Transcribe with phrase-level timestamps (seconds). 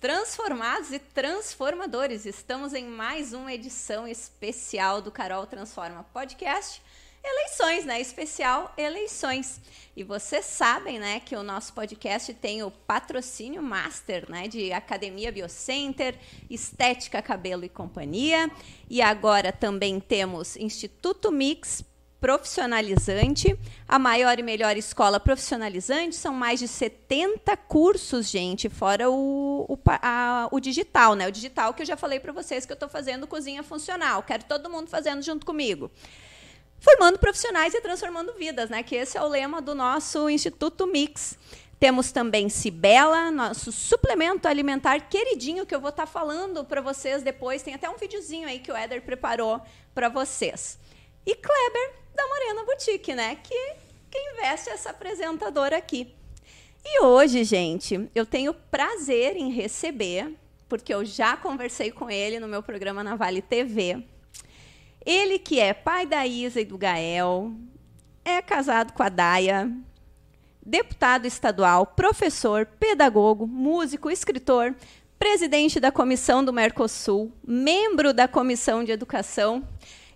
[0.00, 2.24] transformados e transformadores.
[2.24, 6.80] Estamos em mais uma edição especial do Carol Transforma Podcast.
[7.22, 8.00] Eleições, né?
[8.00, 9.60] Especial eleições.
[9.94, 15.32] E vocês sabem, né, que o nosso podcast tem o patrocínio master, né, de Academia
[15.32, 16.14] Biocenter,
[16.48, 18.50] Estética Cabelo e Companhia.
[18.88, 21.82] E agora também temos Instituto Mix
[22.20, 29.64] profissionalizante, a maior e melhor escola profissionalizante, são mais de 70 cursos, gente, fora o,
[29.68, 31.28] o, a, o digital, né?
[31.28, 34.44] O digital que eu já falei para vocês que eu estou fazendo cozinha funcional, quero
[34.44, 35.90] todo mundo fazendo junto comigo.
[36.80, 38.82] Formando profissionais e transformando vidas, né?
[38.82, 41.36] Que esse é o lema do nosso Instituto Mix.
[41.78, 47.22] Temos também Cibela, nosso suplemento alimentar queridinho, que eu vou estar tá falando para vocês
[47.22, 47.62] depois.
[47.62, 49.60] Tem até um videozinho aí que o Éder preparou
[49.94, 50.78] para vocês.
[51.24, 53.36] E Kleber, da Morena Boutique, né?
[53.36, 53.74] Que,
[54.10, 56.12] que investe essa apresentadora aqui.
[56.84, 60.34] E hoje, gente, eu tenho prazer em receber,
[60.68, 64.02] porque eu já conversei com ele no meu programa na Vale TV.
[65.06, 67.52] Ele que é pai da Isa e do Gael,
[68.24, 69.70] é casado com a Daia,
[70.60, 74.74] deputado estadual, professor, pedagogo, músico, escritor,
[75.20, 79.64] presidente da comissão do Mercosul, membro da comissão de educação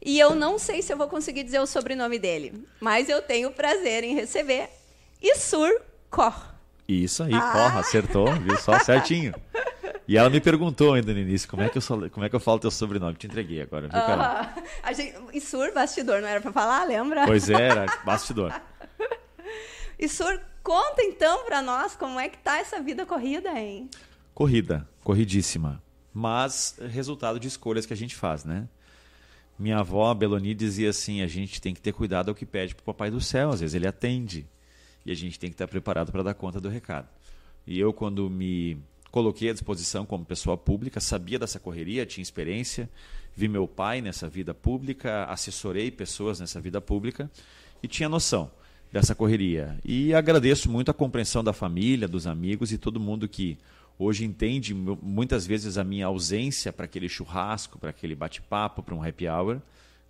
[0.05, 3.51] e eu não sei se eu vou conseguir dizer o sobrenome dele, mas eu tenho
[3.51, 4.69] o prazer em receber
[5.23, 5.71] Isur
[6.11, 6.53] Kor.
[6.89, 7.53] Isso aí, ah.
[7.53, 9.33] Corra, acertou, viu só certinho.
[10.07, 12.35] E ela me perguntou ainda no início como é que eu, sou, como é que
[12.35, 13.15] eu falo teu sobrenome.
[13.15, 14.55] Te entreguei agora, viu, cara?
[14.57, 17.25] Uh, gente, Isur, bastidor, não era para falar, lembra?
[17.25, 18.53] Pois é, era, bastidor.
[19.99, 23.89] Isur, conta então para nós como é que tá essa vida corrida, hein?
[24.35, 25.81] Corrida, corridíssima.
[26.13, 28.67] Mas resultado de escolhas que a gente faz, né?
[29.63, 32.83] Minha avó, Beloni, dizia assim: a gente tem que ter cuidado ao que pede para
[32.83, 33.51] o Papai do Céu.
[33.51, 34.45] Às vezes ele atende
[35.07, 37.07] e a gente tem que estar preparado para dar conta do recado.
[37.65, 38.77] E eu, quando me
[39.13, 42.91] coloquei à disposição como pessoa pública, sabia dessa correria, tinha experiência,
[43.37, 47.31] vi meu pai nessa vida pública, assessorei pessoas nessa vida pública
[47.81, 48.51] e tinha noção
[48.91, 49.79] dessa correria.
[49.85, 53.57] E agradeço muito a compreensão da família, dos amigos e todo mundo que
[53.99, 59.03] hoje entende muitas vezes a minha ausência para aquele churrasco, para aquele bate-papo, para um
[59.03, 59.61] happy hour,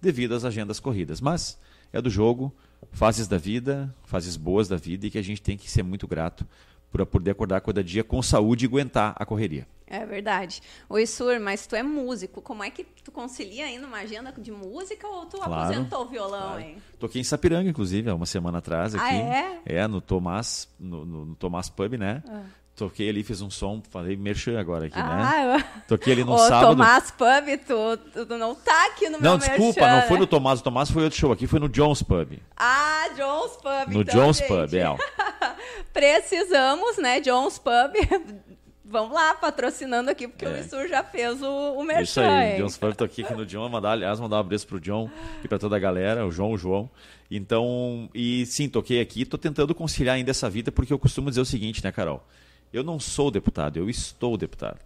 [0.01, 1.21] devido às agendas corridas.
[1.21, 1.59] Mas
[1.93, 2.53] é do jogo,
[2.91, 6.07] fases da vida, fases boas da vida e que a gente tem que ser muito
[6.07, 6.47] grato
[6.91, 9.67] por poder acordar cada dia com saúde e aguentar a correria.
[9.87, 10.63] É verdade.
[10.89, 12.41] Oi, Sur, mas tu é músico.
[12.41, 16.09] Como é que tu concilia ainda uma agenda de música ou tu claro, aposentou o
[16.09, 16.61] violão, claro.
[16.61, 16.77] hein?
[16.99, 18.95] Toquei em Sapiranga, inclusive, há uma semana atrás.
[18.95, 19.17] Ah, aqui.
[19.17, 19.77] Ah, é?
[19.81, 22.23] É, no Tomás, no, no, no Tomás Pub, né?
[22.27, 22.43] Ah.
[22.75, 25.05] Toquei ali, fiz um som, falei merchan agora aqui, né?
[25.05, 25.57] ah, né?
[25.57, 25.83] Eu...
[25.89, 26.71] Toquei ali no Ô, sábado.
[26.71, 30.27] Tomás Pub, tu, tu, não tá aqui no não, meu desculpa, merchan, não foi no
[30.27, 30.61] Tomás.
[30.61, 31.33] O Tomás foi outro show.
[31.33, 32.39] Aqui foi no Jones Pub.
[32.57, 33.95] Ah, Jones Pub.
[33.95, 34.49] No então, Jones gente.
[34.49, 34.97] Pub, é.
[35.93, 37.73] Precisamos, né, Jones Pub.
[38.85, 40.49] Vamos lá, patrocinando aqui, porque é.
[40.49, 42.03] o Issur já fez o, o merchan.
[42.03, 43.69] Isso aí, Jones Pub, tô aqui, aqui no John.
[43.69, 45.11] Mandar, aliás, mandar um abraço pro John
[45.45, 46.91] e pra toda a galera, o João, o João.
[47.31, 49.25] Então, e sim, toquei aqui.
[49.25, 52.27] Tô tentando conciliar ainda essa vida, porque eu costumo dizer o seguinte, né, Carol?
[52.73, 54.81] Eu não sou deputado, eu estou deputado.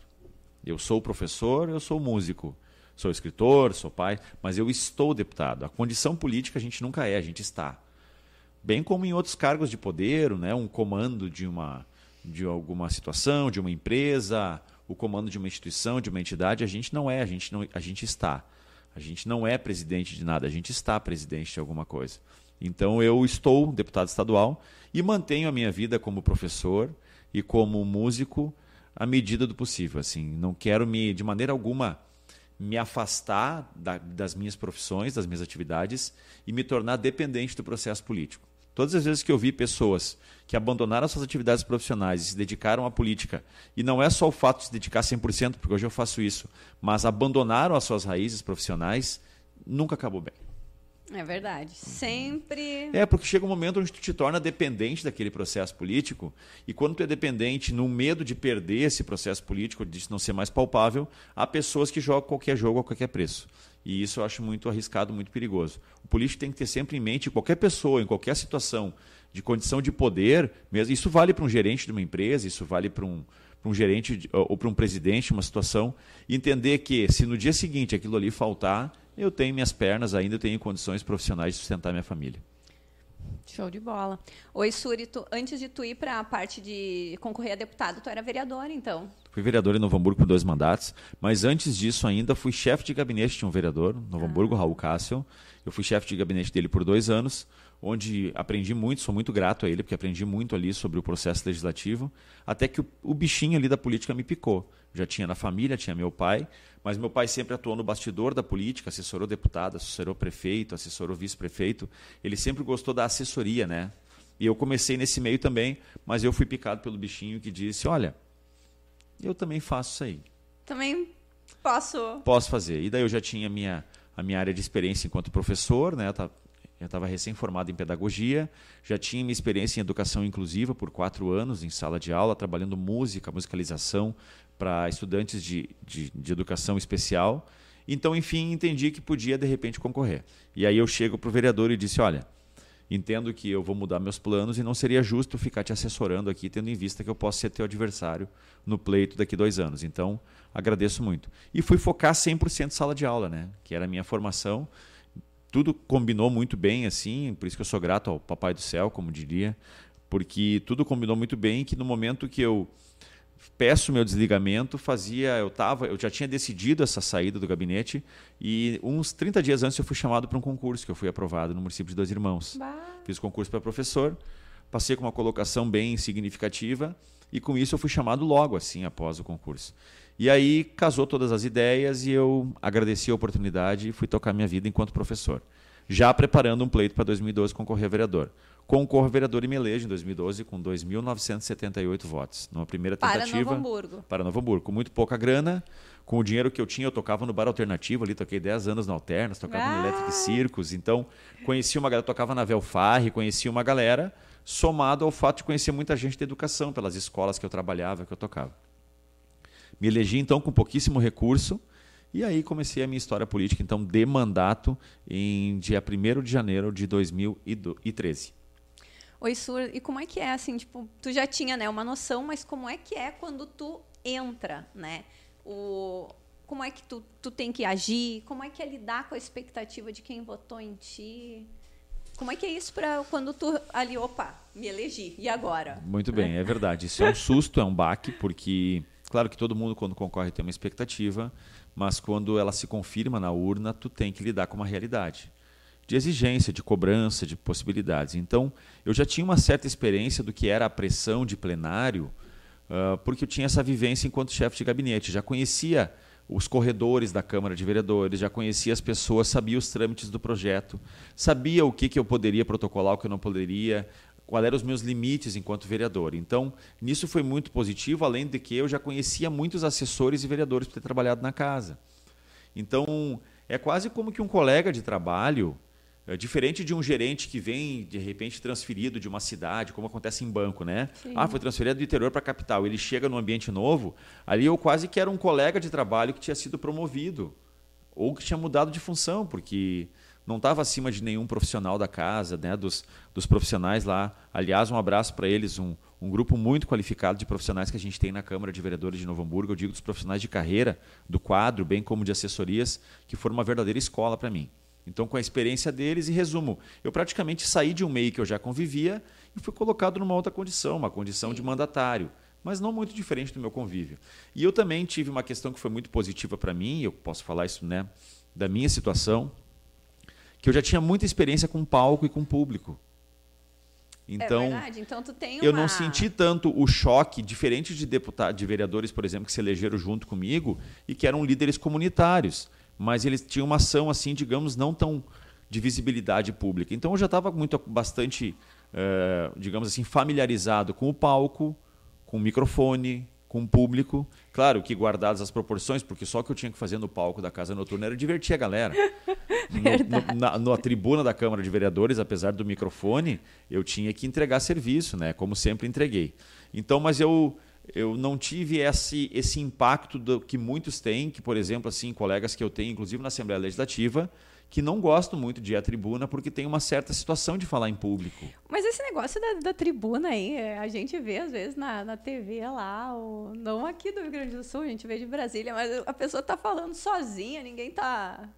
[0.65, 2.55] Eu sou professor, eu sou músico.
[2.97, 5.65] Sou escritor, sou pai, mas eu estou deputado.
[5.65, 7.79] A condição política a gente nunca é, a gente está.
[8.63, 11.87] Bem como em outros cargos de poder, né, um comando de uma
[12.25, 16.67] de alguma situação, de uma empresa, o comando de uma instituição, de uma entidade, a
[16.67, 18.45] gente não é, a gente não, a gente está.
[18.97, 22.19] A gente não é presidente de nada, a gente está presidente de alguma coisa.
[22.61, 24.61] Então eu estou deputado estadual
[24.93, 26.91] e mantenho a minha vida como professor,
[27.37, 28.51] e como músico
[28.95, 30.01] à medida do possível.
[30.01, 32.01] Assim, não quero me de maneira alguma
[32.59, 36.15] me afastar da, das minhas profissões, das minhas atividades
[36.47, 38.49] e me tornar dependente do processo político.
[38.75, 42.87] Todas as vezes que eu vi pessoas que abandonaram suas atividades profissionais e se dedicaram
[42.87, 43.45] à política,
[43.77, 46.49] e não é só o fato de se dedicar 100%, porque hoje eu faço isso,
[46.81, 49.21] mas abandonaram as suas raízes profissionais,
[49.67, 50.46] nunca acabou bem.
[51.13, 51.71] É verdade.
[51.75, 52.91] Sempre.
[52.93, 56.33] É, porque chega um momento onde tu te torna dependente daquele processo político,
[56.67, 60.33] e quando tu é dependente, no medo de perder esse processo político, de não ser
[60.33, 63.47] mais palpável, há pessoas que jogam qualquer jogo a qualquer preço.
[63.85, 65.81] E isso eu acho muito arriscado, muito perigoso.
[66.05, 68.93] O político tem que ter sempre em mente, qualquer pessoa, em qualquer situação
[69.33, 72.89] de condição de poder, mesmo isso vale para um gerente de uma empresa, isso vale
[72.91, 73.23] para um,
[73.63, 75.95] para um gerente ou para um presidente, uma situação,
[76.29, 80.39] entender que se no dia seguinte aquilo ali faltar, eu tenho minhas pernas ainda, eu
[80.39, 82.41] tenho condições profissionais de sustentar minha família.
[83.47, 84.19] Show de bola.
[84.53, 88.11] Oi, Suri, tu, antes de tu ir para a parte de concorrer a deputado, tu
[88.11, 89.09] era vereador, então?
[89.31, 92.93] Fui vereador em Novo Hamburgo por dois mandatos, mas antes disso ainda fui chefe de
[92.93, 94.29] gabinete de um vereador, Novo ah.
[94.29, 95.25] Hamburgo, Raul Cássio.
[95.65, 97.47] Eu fui chefe de gabinete dele por dois anos.
[97.81, 101.47] onde aprendi muito, sou muito grato a ele, porque aprendi muito ali sobre o processo
[101.47, 102.11] legislativo,
[102.47, 104.71] até que o, o bichinho ali da política me picou.
[104.97, 106.47] Já tinha na família, tinha meu pai,
[106.83, 111.89] mas meu pai sempre atuou no bastidor da política, assessorou deputado, assessorou prefeito, assessorou vice-prefeito.
[112.23, 113.91] Ele sempre gostou da assessoria, né?
[114.39, 118.15] E eu comecei nesse meio também, mas eu fui picado pelo bichinho que disse: Olha,
[119.23, 120.21] eu também faço isso aí.
[120.65, 121.09] Também
[121.63, 122.21] posso.
[122.25, 122.83] Posso fazer.
[122.83, 123.85] E daí eu já tinha a minha,
[124.17, 126.13] a minha área de experiência enquanto professor, né?
[126.79, 128.51] Eu estava recém-formado em pedagogia,
[128.85, 132.77] já tinha minha experiência em educação inclusiva por quatro anos em sala de aula, trabalhando
[132.77, 134.15] música, musicalização
[134.59, 137.47] para estudantes de, de, de educação especial.
[137.89, 140.25] Então, enfim, entendi que podia de repente concorrer.
[140.55, 142.27] E aí eu chego para o vereador e disse: Olha,
[142.91, 146.51] entendo que eu vou mudar meus planos e não seria justo ficar te assessorando aqui,
[146.51, 148.29] tendo em vista que eu posso ser teu adversário
[148.65, 149.83] no pleito daqui dois anos.
[149.83, 150.21] Então,
[150.53, 151.31] agradeço muito.
[151.55, 153.49] E fui focar 100% sala de aula, né?
[153.63, 154.69] que era a minha formação.
[155.57, 158.91] Tudo combinou muito bem, assim, por isso que eu sou grato ao Papai do Céu,
[158.91, 159.57] como diria,
[160.07, 162.69] porque tudo combinou muito bem que no momento que eu
[163.57, 168.05] peço meu desligamento, fazia, eu tava, eu já tinha decidido essa saída do gabinete
[168.39, 171.55] e uns 30 dias antes eu fui chamado para um concurso que eu fui aprovado
[171.55, 172.59] no município de Dois Irmãos.
[172.59, 172.77] Bah.
[173.07, 174.15] Fiz concurso para professor,
[174.71, 176.95] passei com uma colocação bem significativa
[177.33, 179.75] e com isso eu fui chamado logo assim após o concurso.
[180.19, 184.49] E aí casou todas as ideias e eu agradeci a oportunidade e fui tocar minha
[184.49, 185.43] vida enquanto professor.
[185.89, 188.31] Já preparando um pleito para 2012 concorrer a vereador
[188.67, 192.49] concorre vereador e me elege em 2012 com 2.978 votos.
[192.53, 193.31] Numa primeira tentativa.
[193.31, 194.05] Para Novo Hamburgo.
[194.09, 194.65] Para Novo Hamburgo.
[194.65, 195.63] Com muito pouca grana,
[196.05, 198.87] com o dinheiro que eu tinha, eu tocava no bar alternativo ali, toquei 10 anos
[198.87, 199.83] na Alternas, tocava ah.
[199.83, 200.73] no Electric Circus.
[200.73, 201.07] Então,
[201.45, 204.13] conheci uma galera, tocava na Velfarre, conheci uma galera,
[204.45, 208.13] somado ao fato de conhecer muita gente de educação, pelas escolas que eu trabalhava, que
[208.13, 208.53] eu tocava.
[209.81, 211.61] Me elegi, então, com pouquíssimo recurso.
[212.13, 214.77] E aí comecei a minha história política, então, de mandato,
[215.09, 218.33] em dia 1 de janeiro de 2013.
[219.21, 222.23] Oi, Sur, e como é que é, assim, tipo, tu já tinha, né, uma noção,
[222.23, 225.05] mas como é que é quando tu entra, né?
[225.45, 226.09] O,
[226.47, 228.23] como é que tu, tu tem que agir?
[228.25, 231.47] Como é que é lidar com a expectativa de quem votou em ti?
[232.17, 235.83] Como é que é isso para quando tu ali, opa, me elegi, e agora?
[235.85, 236.87] Muito bem, é verdade.
[236.87, 240.45] Isso é um susto, é um baque, porque, claro que todo mundo quando concorre tem
[240.45, 241.33] uma expectativa,
[241.75, 245.31] mas quando ela se confirma na urna, tu tem que lidar com uma realidade
[245.87, 248.17] de exigência, de cobrança, de possibilidades.
[248.17, 248.53] Então,
[248.85, 252.11] eu já tinha uma certa experiência do que era a pressão de plenário,
[252.69, 255.13] uh, porque eu tinha essa vivência enquanto chefe de gabinete.
[255.13, 255.93] Já conhecia
[256.29, 260.81] os corredores da Câmara de Vereadores, já conhecia as pessoas, sabia os trâmites do projeto,
[261.15, 263.89] sabia o que, que eu poderia protocolar, o que eu não poderia,
[264.27, 266.15] quais eram os meus limites enquanto vereador.
[266.15, 270.67] Então, nisso foi muito positivo, além de que eu já conhecia muitos assessores e vereadores
[270.67, 271.79] por ter trabalhado na casa.
[272.55, 275.57] Então, é quase como que um colega de trabalho
[276.07, 280.25] é diferente de um gerente que vem, de repente, transferido de uma cidade, como acontece
[280.25, 280.89] em banco, né?
[281.03, 281.13] Sim.
[281.17, 282.65] Ah, foi transferido do interior para a capital.
[282.65, 283.95] Ele chega num ambiente novo,
[284.25, 287.35] ali eu quase que era um colega de trabalho que tinha sido promovido
[287.93, 289.89] ou que tinha mudado de função, porque
[290.27, 292.57] não estava acima de nenhum profissional da casa, né?
[292.57, 292.85] dos,
[293.15, 294.15] dos profissionais lá.
[294.35, 298.01] Aliás, um abraço para eles, um, um grupo muito qualificado de profissionais que a gente
[298.01, 299.53] tem na Câmara de Vereadores de Novo Hamburgo.
[299.53, 300.79] Eu digo dos profissionais de carreira,
[301.09, 304.51] do quadro, bem como de assessorias, que foram uma verdadeira escola para mim.
[304.85, 308.25] Então, com a experiência deles, e resumo, eu praticamente saí de um meio que eu
[308.25, 309.03] já convivia
[309.37, 312.11] e fui colocado numa outra condição, uma condição de mandatário,
[312.43, 313.99] mas não muito diferente do meu convívio.
[314.35, 317.47] E eu também tive uma questão que foi muito positiva para mim, eu posso falar
[317.47, 317.89] isso né,
[318.35, 319.33] da minha situação,
[320.41, 322.79] que eu já tinha muita experiência com palco e com público.
[324.09, 324.81] Então, é verdade.
[324.81, 329.05] Então tu tem eu não senti tanto o choque, diferente de deputados, de vereadores, por
[329.05, 333.57] exemplo, que se elegeram junto comigo e que eram líderes comunitários mas eles tinham uma
[333.57, 335.03] ação assim, digamos, não tão
[335.49, 336.75] de visibilidade pública.
[336.75, 338.35] Então eu já estava muito bastante,
[338.73, 341.57] é, digamos assim, familiarizado com o palco,
[342.05, 344.07] com o microfone, com o público.
[344.37, 347.23] Claro que guardadas as proporções, porque só o que eu tinha que fazer no palco
[347.23, 348.75] da Casa Noturna era divertir a galera.
[349.51, 353.19] no, no, na, na tribuna da Câmara de Vereadores, apesar do microfone,
[353.51, 355.15] eu tinha que entregar serviço, né?
[355.15, 356.13] como sempre entreguei.
[356.53, 357.35] Então, mas eu
[357.75, 362.37] eu não tive esse, esse impacto do, que muitos têm, que, por exemplo, assim, colegas
[362.37, 364.09] que eu tenho, inclusive na Assembleia Legislativa,
[364.49, 367.69] que não gostam muito de ir à tribuna porque tem uma certa situação de falar
[367.69, 368.25] em público.
[368.49, 371.97] Mas esse negócio da, da tribuna aí, é, a gente vê às vezes na, na
[371.97, 375.53] TV lá, ou, não aqui do Rio Grande do Sul, a gente vê de Brasília,
[375.53, 378.29] mas a pessoa está falando sozinha, ninguém está.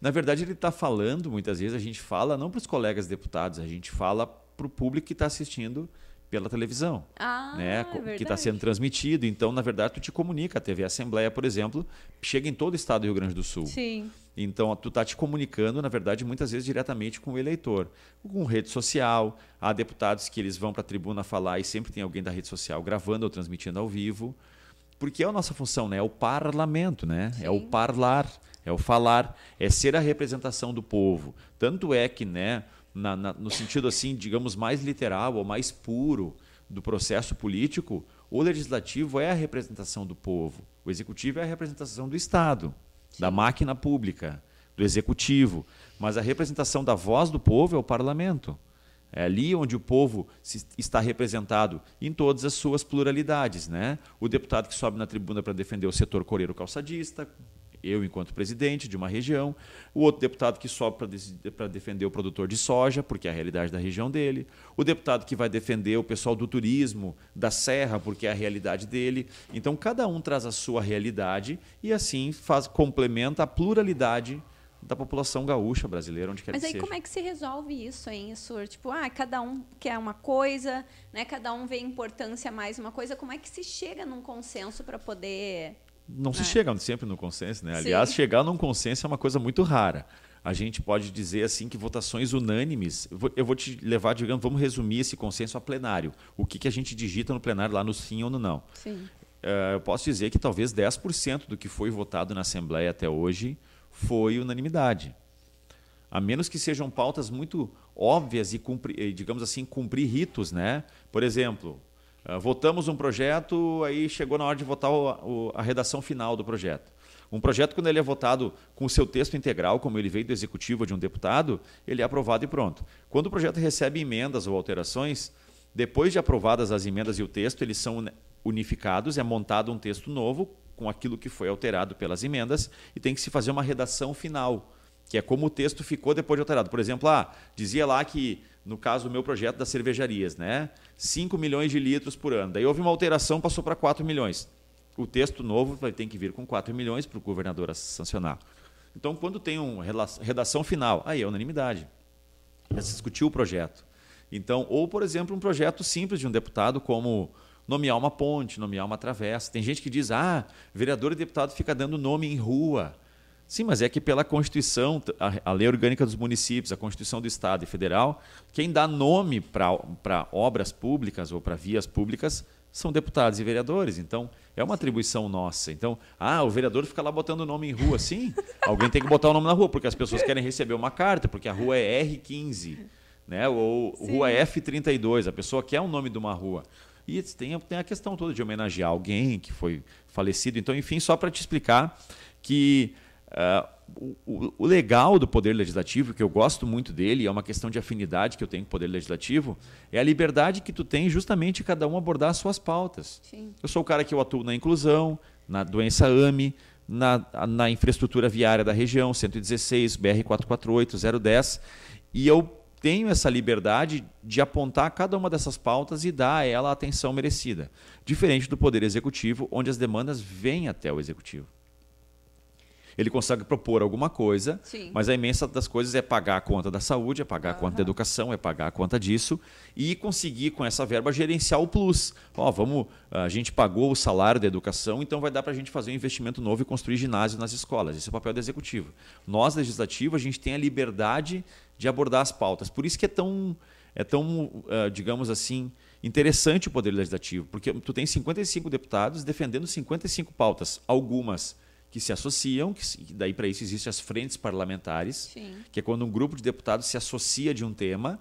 [0.00, 3.58] Na verdade, ele está falando, muitas vezes a gente fala não para os colegas deputados,
[3.58, 5.88] a gente fala para o público que está assistindo
[6.30, 9.26] pela televisão, ah, né, é que está sendo transmitido.
[9.26, 10.58] Então, na verdade, tu te comunica.
[10.58, 11.86] A TV Assembleia, por exemplo,
[12.20, 13.66] chega em todo o estado do Rio Grande do Sul.
[13.66, 14.10] Sim.
[14.36, 17.88] Então, tu está te comunicando, na verdade, muitas vezes diretamente com o eleitor.
[18.28, 22.02] Com rede social, há deputados que eles vão para a tribuna falar e sempre tem
[22.02, 24.34] alguém da rede social gravando ou transmitindo ao vivo.
[24.98, 25.98] Porque é a nossa função, né?
[25.98, 27.30] É o parlamento, né?
[27.32, 27.44] Sim.
[27.44, 28.30] É o parlar,
[28.64, 31.34] é o falar, é ser a representação do povo.
[31.58, 32.64] Tanto é que, né,
[32.96, 36.34] na, na, no sentido assim, digamos, mais literal ou mais puro
[36.68, 42.08] do processo político, o legislativo é a representação do povo, o executivo é a representação
[42.08, 42.74] do Estado,
[43.10, 43.20] Sim.
[43.20, 44.42] da máquina pública,
[44.74, 45.64] do executivo,
[45.98, 48.58] mas a representação da voz do povo é o parlamento.
[49.12, 50.26] É ali onde o povo
[50.76, 53.68] está representado em todas as suas pluralidades.
[53.68, 53.98] Né?
[54.20, 57.26] O deputado que sobe na tribuna para defender o setor coreiro calçadista,
[57.86, 59.54] eu enquanto presidente de uma região,
[59.94, 60.96] o outro deputado que sobe
[61.56, 65.24] para defender o produtor de soja, porque é a realidade da região dele, o deputado
[65.24, 69.26] que vai defender o pessoal do turismo, da serra, porque é a realidade dele.
[69.52, 74.42] Então, cada um traz a sua realidade e assim faz complementa a pluralidade
[74.86, 76.84] da população gaúcha brasileira, onde quer Mas que aí seja.
[76.84, 78.68] como é que se resolve isso, hein, Sur?
[78.68, 81.24] Tipo, ah, cada um quer uma coisa, né?
[81.24, 83.16] Cada um vê importância mais uma coisa.
[83.16, 85.76] Como é que se chega num consenso para poder
[86.08, 86.44] não se é.
[86.44, 87.76] chega sempre no consenso, né?
[87.76, 88.16] Aliás, Sim.
[88.16, 90.06] chegar num consenso é uma coisa muito rara.
[90.44, 93.08] A gente pode dizer assim que votações unânimes.
[93.34, 96.12] Eu vou te levar, digamos, vamos resumir esse consenso a plenário.
[96.36, 98.62] O que, que a gente digita no plenário lá no sim ou no não.
[98.74, 99.08] Sim.
[99.42, 103.58] Uh, eu posso dizer que talvez 10% do que foi votado na Assembleia até hoje
[103.90, 105.14] foi unanimidade.
[106.08, 110.84] A menos que sejam pautas muito óbvias e, cumprir, digamos assim, cumprir ritos, né?
[111.10, 111.80] Por exemplo,
[112.28, 115.10] Uh, votamos um projeto, aí chegou na hora de votar o,
[115.48, 116.92] o, a redação final do projeto.
[117.30, 120.32] Um projeto, quando ele é votado com o seu texto integral, como ele veio do
[120.32, 122.84] executivo de um deputado, ele é aprovado e pronto.
[123.08, 125.32] Quando o projeto recebe emendas ou alterações,
[125.74, 128.04] depois de aprovadas as emendas e o texto, eles são
[128.44, 133.14] unificados, é montado um texto novo com aquilo que foi alterado pelas emendas e tem
[133.14, 134.72] que se fazer uma redação final,
[135.08, 136.70] que é como o texto ficou depois de alterado.
[136.70, 140.68] Por exemplo, ah, dizia lá que no caso, o meu projeto das cervejarias, né?
[140.96, 142.54] 5 milhões de litros por ano.
[142.54, 144.48] Daí houve uma alteração, passou para 4 milhões.
[144.96, 148.40] O texto novo vai ter que vir com 4 milhões para o governador sancionar.
[148.96, 149.84] Então, quando tem uma
[150.20, 151.86] redação final, aí é unanimidade.
[152.74, 153.84] Já se discutiu o projeto.
[154.32, 157.30] Então, ou, por exemplo, um projeto simples de um deputado, como
[157.68, 159.52] nomear uma ponte, nomear uma travessa.
[159.52, 160.44] Tem gente que diz, ah,
[160.74, 162.96] vereador e deputado fica dando nome em rua.
[163.48, 167.28] Sim, mas é que pela Constituição, a, a, Lei Orgânica dos Municípios, a Constituição do
[167.28, 168.20] Estado e Federal,
[168.52, 173.98] quem dá nome para obras públicas ou para vias públicas são deputados e vereadores.
[173.98, 175.70] Então, é uma atribuição nossa.
[175.70, 178.34] Então, ah, o vereador fica lá botando o nome em rua, sim.
[178.66, 181.28] Alguém tem que botar o nome na rua, porque as pessoas querem receber uma carta,
[181.28, 182.78] porque a rua é R15,
[183.28, 183.48] né?
[183.48, 184.10] ou sim.
[184.10, 186.64] rua F32, a pessoa quer o nome de uma rua.
[187.06, 190.58] E tem, tem a questão toda de homenagear alguém que foi falecido.
[190.58, 191.96] Então, enfim, só para te explicar
[192.42, 192.94] que
[193.36, 193.68] Uh,
[194.26, 197.78] o, o, legal do poder legislativo, que eu gosto muito dele, é uma questão de
[197.78, 199.58] afinidade que eu tenho com o poder legislativo,
[199.92, 203.20] é a liberdade que tu tem justamente cada um abordar as suas pautas.
[203.22, 203.54] Sim.
[203.62, 206.54] Eu sou o cara que eu atuo na inclusão, na doença AME,
[206.88, 211.60] na, na infraestrutura viária da região, 116, BR-448, 010,
[212.14, 212.42] e eu
[212.80, 217.12] tenho essa liberdade de apontar cada uma dessas pautas e dar a ela a atenção
[217.12, 217.70] merecida.
[218.04, 221.55] Diferente do Poder Executivo, onde as demandas vêm até o Executivo
[222.96, 224.90] ele consegue propor alguma coisa, Sim.
[224.92, 227.56] mas a imensa das coisas é pagar a conta da saúde, é pagar uhum.
[227.56, 229.38] a conta da educação, é pagar a conta disso
[229.76, 232.14] e conseguir com essa verba gerenciar o plus.
[232.34, 235.70] Ó, vamos, a gente pagou o salário da educação, então vai dar para a gente
[235.70, 237.96] fazer um investimento novo e construir ginásio nas escolas.
[237.96, 238.92] Esse é o papel do executivo.
[239.26, 241.44] Nós, legislativo, a gente tem a liberdade
[241.76, 242.70] de abordar as pautas.
[242.70, 243.54] Por isso que é tão,
[243.94, 245.70] é tão digamos assim,
[246.02, 251.56] interessante o poder legislativo, porque tu tem 55 deputados defendendo 55 pautas, algumas
[251.90, 255.56] que se associam, que daí para isso existem as frentes parlamentares, Sim.
[255.72, 258.18] que é quando um grupo de deputados se associa de um tema,